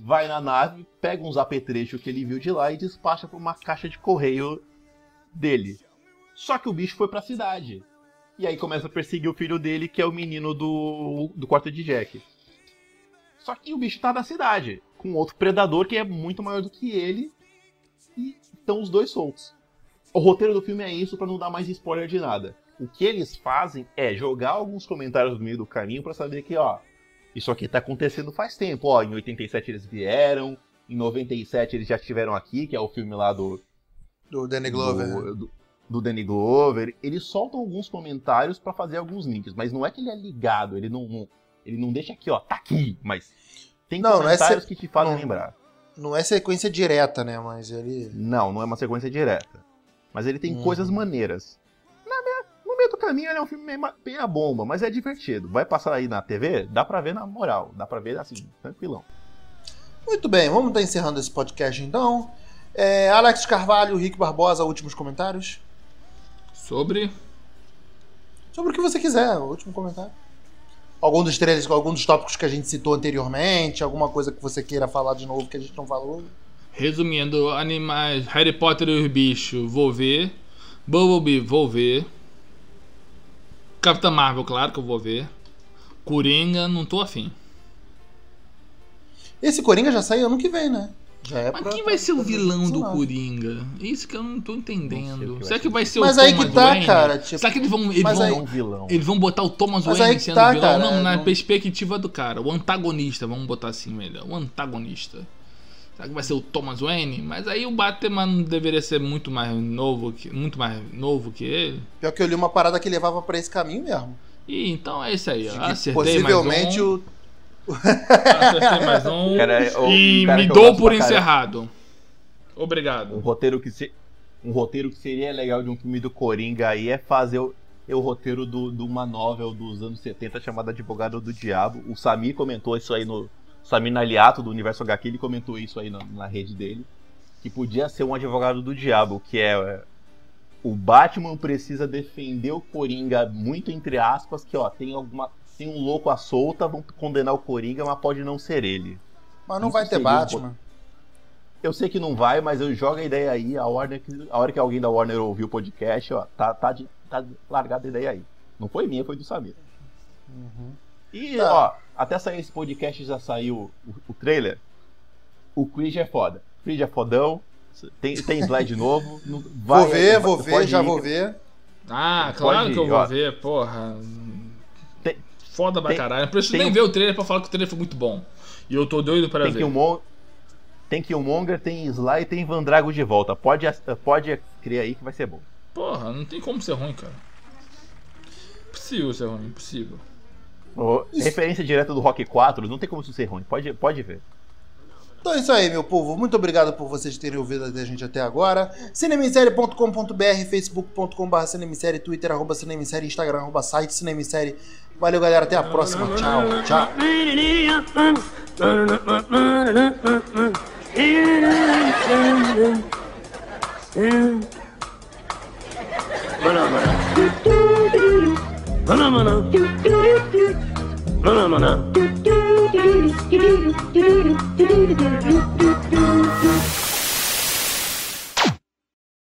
vai 0.00 0.26
na 0.26 0.40
nave, 0.40 0.86
pega 1.00 1.22
uns 1.22 1.36
apetrechos 1.36 2.00
que 2.00 2.08
ele 2.08 2.24
viu 2.24 2.38
de 2.38 2.50
lá 2.50 2.72
e 2.72 2.76
despacha 2.78 3.28
pra 3.28 3.36
uma 3.36 3.52
caixa 3.54 3.86
de 3.88 3.98
correio 3.98 4.62
dele. 5.34 5.78
Só 6.38 6.56
que 6.56 6.68
o 6.68 6.72
bicho 6.72 6.94
foi 6.94 7.08
pra 7.08 7.20
cidade. 7.20 7.84
E 8.38 8.46
aí 8.46 8.56
começa 8.56 8.86
a 8.86 8.90
perseguir 8.90 9.28
o 9.28 9.34
filho 9.34 9.58
dele, 9.58 9.88
que 9.88 10.00
é 10.00 10.06
o 10.06 10.12
menino 10.12 10.54
do, 10.54 11.32
do 11.34 11.48
quarto 11.48 11.68
de 11.68 11.82
Jack. 11.82 12.22
Só 13.40 13.56
que 13.56 13.74
o 13.74 13.78
bicho 13.78 13.98
tá 13.98 14.12
na 14.12 14.22
cidade, 14.22 14.80
com 14.96 15.14
outro 15.14 15.34
predador 15.34 15.88
que 15.88 15.96
é 15.96 16.04
muito 16.04 16.40
maior 16.40 16.62
do 16.62 16.70
que 16.70 16.92
ele. 16.92 17.32
E 18.16 18.36
estão 18.40 18.80
os 18.80 18.88
dois 18.88 19.10
soltos. 19.10 19.52
O 20.14 20.20
roteiro 20.20 20.54
do 20.54 20.62
filme 20.62 20.84
é 20.84 20.92
isso 20.94 21.18
pra 21.18 21.26
não 21.26 21.38
dar 21.38 21.50
mais 21.50 21.68
spoiler 21.68 22.06
de 22.06 22.20
nada. 22.20 22.56
O 22.78 22.86
que 22.86 23.04
eles 23.04 23.34
fazem 23.34 23.84
é 23.96 24.14
jogar 24.14 24.50
alguns 24.50 24.86
comentários 24.86 25.36
no 25.36 25.44
meio 25.44 25.58
do 25.58 25.66
caminho 25.66 26.04
pra 26.04 26.14
saber 26.14 26.42
que, 26.42 26.56
ó, 26.56 26.78
isso 27.34 27.50
aqui 27.50 27.66
tá 27.66 27.78
acontecendo 27.78 28.30
faz 28.30 28.56
tempo. 28.56 28.86
Ó, 28.86 29.02
em 29.02 29.12
87 29.12 29.72
eles 29.72 29.84
vieram, 29.84 30.56
em 30.88 30.94
97 30.94 31.74
eles 31.74 31.88
já 31.88 31.96
estiveram 31.96 32.32
aqui, 32.36 32.68
que 32.68 32.76
é 32.76 32.80
o 32.80 32.88
filme 32.88 33.12
lá 33.16 33.32
do, 33.32 33.60
Do 34.30 34.46
Danny 34.46 34.70
Glover. 34.70 35.08
do, 35.08 35.34
do, 35.34 35.57
do 35.88 36.00
Danny 36.00 36.24
Glover. 36.24 36.94
Eles 37.02 37.24
soltam 37.24 37.60
alguns 37.60 37.88
comentários 37.88 38.58
pra 38.58 38.72
fazer 38.72 38.96
alguns 38.98 39.26
links, 39.26 39.54
mas 39.54 39.72
não 39.72 39.84
é 39.86 39.90
que 39.90 40.00
ele 40.00 40.10
é 40.10 40.16
ligado, 40.16 40.76
ele 40.76 40.88
não, 40.88 41.28
ele 41.64 41.76
não 41.78 41.92
deixa 41.92 42.12
aqui, 42.12 42.30
ó, 42.30 42.38
tá 42.40 42.56
aqui, 42.56 42.98
mas 43.02 43.30
tem 43.88 44.00
Não, 44.00 44.10
não 44.10 44.16
é 44.28 44.36
comentários 44.36 44.62
se- 44.64 44.68
que 44.68 44.74
te 44.76 44.86
fazem 44.88 45.12
não. 45.14 45.20
lembrar. 45.20 45.54
Não 45.96 46.14
é 46.14 46.22
sequência 46.22 46.70
direta, 46.70 47.24
né? 47.24 47.40
Mas 47.40 47.70
ele. 47.70 48.10
Não, 48.14 48.52
não 48.52 48.62
é 48.62 48.64
uma 48.64 48.76
sequência 48.76 49.10
direta. 49.10 49.66
Mas 50.12 50.26
ele 50.26 50.38
tem 50.38 50.54
Uhum. 50.56 50.62
coisas 50.62 50.88
maneiras. 50.90 51.58
Me- 52.06 52.44
no 52.64 52.76
meio 52.76 52.90
do 52.90 52.96
caminho 52.96 53.30
ele 53.30 53.38
é 53.38 53.42
um 53.42 53.46
filme 53.46 53.64
meio, 53.64 53.80
meio 54.06 54.20
a 54.22 54.26
bomba, 54.26 54.64
mas 54.64 54.82
é 54.82 54.90
divertido. 54.90 55.48
Vai 55.48 55.64
passar 55.64 55.92
aí 55.94 56.06
na 56.06 56.22
TV, 56.22 56.66
dá 56.70 56.84
pra 56.84 57.00
ver 57.00 57.14
na 57.14 57.26
moral, 57.26 57.72
dá 57.74 57.84
pra 57.86 57.98
ver 57.98 58.16
assim, 58.18 58.34
tranquilão. 58.62 59.02
Muito 60.06 60.28
bem, 60.28 60.48
vamos 60.48 60.68
estar 60.68 60.82
encerrando 60.82 61.18
esse 61.18 61.30
podcast 61.30 61.82
então. 61.82 62.30
É, 62.74 63.10
Alex 63.10 63.44
Carvalho, 63.44 63.96
Rick 63.96 64.16
Barbosa, 64.16 64.64
últimos 64.64 64.94
comentários. 64.94 65.60
Sobre. 66.68 67.10
Sobre 68.52 68.72
o 68.72 68.74
que 68.74 68.80
você 68.82 69.00
quiser, 69.00 69.38
último 69.38 69.72
comentário. 69.72 70.12
Algum 71.00 71.24
dos 71.24 71.38
trailers, 71.38 71.70
algum 71.70 71.94
dos 71.94 72.04
tópicos 72.04 72.36
que 72.36 72.44
a 72.44 72.48
gente 72.48 72.68
citou 72.68 72.92
anteriormente, 72.92 73.82
alguma 73.82 74.10
coisa 74.10 74.30
que 74.30 74.42
você 74.42 74.62
queira 74.62 74.86
falar 74.86 75.14
de 75.14 75.24
novo 75.24 75.48
que 75.48 75.56
a 75.56 75.60
gente 75.60 75.74
não 75.74 75.86
falou. 75.86 76.22
Resumindo, 76.72 77.48
animais, 77.48 78.26
Harry 78.26 78.52
Potter 78.52 78.86
e 78.86 79.00
os 79.00 79.10
bichos, 79.10 79.72
vou 79.72 79.90
ver. 79.90 80.30
Bumblebee, 80.86 81.40
vou 81.40 81.66
ver. 81.66 82.04
Capitã 83.80 84.10
Marvel, 84.10 84.44
claro 84.44 84.70
que 84.70 84.78
eu 84.78 84.84
vou 84.84 84.98
ver. 84.98 85.26
Coringa, 86.04 86.68
não 86.68 86.84
tô 86.84 87.00
afim. 87.00 87.32
Esse 89.40 89.62
Coringa 89.62 89.90
já 89.90 90.02
sai 90.02 90.20
ano 90.20 90.36
que 90.36 90.50
vem, 90.50 90.68
né? 90.68 90.90
Já 91.28 91.38
é 91.40 91.52
Mas 91.52 91.62
pra- 91.62 91.72
quem 91.72 91.84
vai 91.84 91.98
ser 91.98 92.12
o 92.12 92.22
vilão 92.22 92.70
do 92.70 92.80
2019. 92.80 92.96
Coringa? 92.96 93.66
Isso 93.80 94.08
que 94.08 94.16
eu 94.16 94.22
não 94.22 94.40
tô 94.40 94.52
Não 94.52 94.58
entendendo. 94.58 95.18
que 95.20 95.26
vai 95.26 95.42
Será 95.44 95.58
que 95.58 95.62
ser. 95.64 95.68
vai 95.70 95.86
ser 95.86 96.00
Mas 96.00 96.16
o 96.16 96.20
aí 96.20 96.30
Thomas 96.32 96.46
que 96.48 96.52
tá, 96.54 96.64
Wayne? 96.68 96.86
cara, 96.86 97.18
tipo- 97.18 97.38
Será 97.38 97.52
que 97.52 97.58
eles 97.58 97.70
vão, 97.70 97.82
eles 97.92 98.02
Mas 98.02 98.18
vão, 98.18 98.26
aí- 98.40 98.46
vilão. 98.46 98.86
eles 98.88 99.06
vão 99.06 99.18
botar 99.18 99.42
o 99.42 99.50
Thomas 99.50 99.84
Mas 99.86 99.98
Wayne 99.98 100.14
aí 100.14 100.20
sendo 100.20 100.34
tá, 100.36 100.52
vilão? 100.52 100.62
cara, 100.66 100.78
não, 100.78 101.02
na 101.02 101.16
não- 101.16 101.24
perspectiva 101.24 101.98
do 101.98 102.08
cara. 102.08 102.40
O 102.40 102.50
antagonista, 102.50 103.26
vamos 103.26 103.46
botar 103.46 103.68
assim 103.68 103.90
melhor. 103.90 104.24
O 104.26 104.34
antagonista. 104.34 105.18
Será 105.96 106.08
que 106.08 106.14
vai 106.14 106.22
ser 106.22 106.32
o 106.34 106.40
Thomas 106.40 106.80
Wayne? 106.80 107.20
Mas 107.20 107.48
aí 107.48 107.66
o 107.66 107.70
Batman 107.72 108.24
não 108.24 108.42
deveria 108.42 108.80
ser 108.80 109.00
muito 109.00 109.30
mais 109.30 109.52
novo 109.54 110.12
que, 110.12 110.30
muito 110.34 110.58
mais 110.58 110.80
novo 110.92 111.30
que 111.32 111.44
ele. 111.44 111.82
Pior 112.00 112.12
que 112.12 112.22
eu 112.22 112.26
li 112.26 112.34
uma 112.36 112.48
parada 112.48 112.78
que 112.78 112.88
levava 112.88 113.20
pra 113.20 113.36
esse 113.38 113.50
caminho 113.50 113.82
mesmo. 113.84 114.16
E 114.46 114.70
então 114.70 115.02
é 115.04 115.12
isso 115.12 115.30
aí. 115.30 115.48
ó. 115.48 115.60
Acertei 115.60 115.92
possivelmente 115.94 116.64
mais 116.78 116.78
um. 116.78 116.94
o. 116.94 117.02
Acertei 117.74 118.86
mais 118.86 119.06
um. 119.06 119.36
Cara, 119.38 119.64
é 119.64 119.78
o 119.78 119.86
e 119.90 120.26
me 120.26 120.46
dou 120.46 120.76
por 120.76 120.92
encerrado. 120.92 121.68
Um 122.56 122.62
Obrigado. 122.62 123.18
roteiro 123.20 123.60
que 123.60 123.70
se... 123.70 123.92
um 124.44 124.50
roteiro 124.52 124.90
que 124.90 124.96
seria 124.96 125.32
legal 125.32 125.62
de 125.62 125.70
um 125.70 125.76
filme 125.76 126.00
do 126.00 126.10
Coringa 126.10 126.68
aí 126.68 126.88
é 126.88 126.98
fazer 126.98 127.38
o, 127.38 127.54
é 127.88 127.94
o 127.94 128.00
roteiro 128.00 128.44
do- 128.44 128.72
de 128.72 128.82
uma 128.82 129.06
novel 129.06 129.52
dos 129.54 129.82
anos 129.82 130.00
70 130.00 130.40
chamada 130.40 130.70
Advogado 130.70 131.20
do 131.20 131.32
Diabo. 131.32 131.82
O 131.88 131.94
Samir 131.96 132.34
comentou 132.34 132.76
isso 132.76 132.92
aí 132.94 133.04
no. 133.04 133.28
Samir 133.62 133.92
Naliato 133.92 134.42
do 134.42 134.50
Universo 134.50 134.82
HQ, 134.82 135.08
ele 135.08 135.18
comentou 135.18 135.58
isso 135.58 135.78
aí 135.78 135.90
na, 135.90 135.98
na 136.12 136.26
rede 136.26 136.54
dele. 136.54 136.84
Que 137.42 137.50
podia 137.50 137.88
ser 137.88 138.02
um 138.02 138.14
advogado 138.14 138.62
do 138.62 138.74
diabo, 138.74 139.22
que 139.28 139.38
é. 139.38 139.52
é, 139.52 139.82
O 140.64 140.74
Batman 140.74 141.36
precisa 141.36 141.86
defender 141.86 142.50
o 142.50 142.60
Coringa, 142.60 143.26
muito 143.26 143.70
entre 143.70 143.98
aspas, 143.98 144.44
que 144.44 144.56
ó, 144.56 144.68
tem 144.68 144.92
alguma. 144.94 145.30
Tem 145.58 145.68
um 145.68 145.78
louco 145.84 146.08
à 146.08 146.16
solta, 146.16 146.66
vão 146.68 146.82
condenar 146.96 147.34
o 147.34 147.38
Coringa, 147.38 147.84
mas 147.84 147.98
pode 147.98 148.22
não 148.22 148.38
ser 148.38 148.64
ele. 148.64 148.98
Mas 149.46 149.60
não 149.60 149.68
Isso 149.68 149.72
vai 149.74 149.82
ter 149.84 149.88
seria 149.96 150.00
um 150.08 150.10
Batman. 150.10 150.56
Eu 151.60 151.72
sei 151.72 151.88
que 151.88 151.98
não 151.98 152.14
vai, 152.14 152.40
mas 152.40 152.60
eu 152.60 152.72
jogo 152.74 152.96
a 152.98 153.02
ideia 153.04 153.32
aí. 153.32 153.58
A, 153.58 153.66
Warner, 153.66 154.00
a 154.30 154.38
hora 154.38 154.52
que 154.52 154.58
alguém 154.58 154.80
da 154.80 154.88
Warner 154.88 155.20
ouviu 155.20 155.46
o 155.46 155.48
podcast, 155.48 156.14
ó, 156.14 156.26
tá, 156.36 156.54
tá, 156.54 156.72
de, 156.72 156.86
tá 157.10 157.24
largada 157.50 157.88
a 157.88 157.90
ideia 157.90 158.10
aí. 158.10 158.22
Não 158.60 158.68
foi 158.68 158.86
minha, 158.86 159.04
foi 159.04 159.16
do 159.16 159.24
Samir. 159.24 159.54
E, 161.12 161.36
Tá. 161.36 161.52
ó, 161.52 161.74
até 161.96 162.18
sair 162.18 162.38
esse 162.38 162.52
podcast 162.52 163.04
já 163.04 163.18
saiu 163.18 163.70
o, 163.86 163.94
o 164.08 164.14
trailer. 164.14 164.58
O 165.56 165.66
Creed 165.66 165.96
é 165.96 166.04
foda. 166.06 166.40
Creed 166.62 166.80
é 166.80 166.86
fodão. 166.86 167.40
Tem, 168.00 168.14
tem 168.14 168.38
slide 168.40 168.76
novo. 168.76 169.20
vai- 169.64 169.80
vou 169.82 169.88
ver, 169.88 170.20
vou 170.20 170.36
ver, 170.38 170.66
já 170.68 170.80
ir. 170.82 170.86
vou 170.86 171.00
ver. 171.02 171.34
Ah, 171.90 172.26
Pode 172.26 172.38
claro 172.38 172.72
que 172.72 172.78
eu 172.78 172.86
vou 172.86 172.98
ó. 172.98 173.06
ver, 173.06 173.40
porra. 173.40 173.96
Foda 175.58 175.80
pra 175.82 175.88
tem- 175.88 175.98
caralho. 175.98 176.22
Não 176.22 176.30
preciso 176.30 176.52
tem 176.52 176.60
nem 176.60 176.70
um- 176.70 176.72
ver 176.72 176.82
o 176.82 176.88
trailer 176.88 177.14
pra 177.16 177.24
falar 177.24 177.40
que 177.40 177.48
o 177.48 177.50
trailer 177.50 177.68
foi 177.68 177.76
muito 177.78 177.96
bom. 177.96 178.24
E 178.70 178.74
eu 178.76 178.86
tô 178.86 179.02
doido 179.02 179.28
pra 179.28 179.42
Tem 179.42 179.52
ver. 179.52 179.58
Killmonger, 179.58 180.00
tem 180.88 181.02
Killmonger, 181.02 181.58
tem 181.58 181.86
Sly 181.86 182.20
e 182.20 182.24
tem 182.24 182.44
Vandrago 182.44 182.92
de 182.92 183.02
volta. 183.02 183.34
Pode, 183.34 183.66
pode 184.04 184.38
criar 184.62 184.82
aí 184.82 184.94
que 184.94 185.02
vai 185.02 185.12
ser 185.12 185.26
bom. 185.26 185.40
Porra, 185.74 186.12
não 186.12 186.24
tem 186.24 186.40
como 186.40 186.62
ser 186.62 186.74
ruim, 186.74 186.92
cara. 186.92 187.12
Impossível 188.68 189.12
ser 189.12 189.26
ruim, 189.26 189.46
impossível. 189.46 189.98
Ô, 190.76 191.04
Referência 191.12 191.64
direta 191.64 191.92
do 191.92 191.98
Rock 192.00 192.24
4, 192.24 192.68
não 192.68 192.78
tem 192.78 192.88
como 192.88 193.02
isso 193.02 193.12
ser 193.12 193.24
ruim. 193.24 193.42
Pode, 193.42 193.72
pode 193.72 194.00
ver. 194.02 194.20
Então 195.28 195.36
é 195.36 195.40
isso 195.42 195.52
aí, 195.52 195.68
meu 195.68 195.84
povo. 195.84 196.16
Muito 196.16 196.36
obrigado 196.36 196.72
por 196.72 196.88
vocês 196.88 197.18
terem 197.18 197.38
ouvido 197.38 197.62
a 197.64 197.84
gente 197.84 198.02
até 198.02 198.18
agora. 198.18 198.70
Cinemissérie.com.br, 198.94 200.48
facebook.com.br 200.48 201.46
cinemissérie, 201.46 202.00
twitter, 202.00 202.32
arroba 202.32 202.54
cinemissérie, 202.54 203.06
instagram, 203.06 203.40
arroba 203.40 203.62
site 203.62 203.92
cinemissérie. 203.92 204.56
Valeu, 204.98 205.20
galera. 205.20 205.44
Até 205.44 205.54
a 205.54 205.62
próxima. 205.62 206.06
Tchau, 206.16 206.62
tchau. 206.64 206.88
Do 219.54 219.68
do 220.30 220.87
No, 221.22 221.34
no, 221.34 221.48
no, 221.48 221.58
no. 221.58 221.98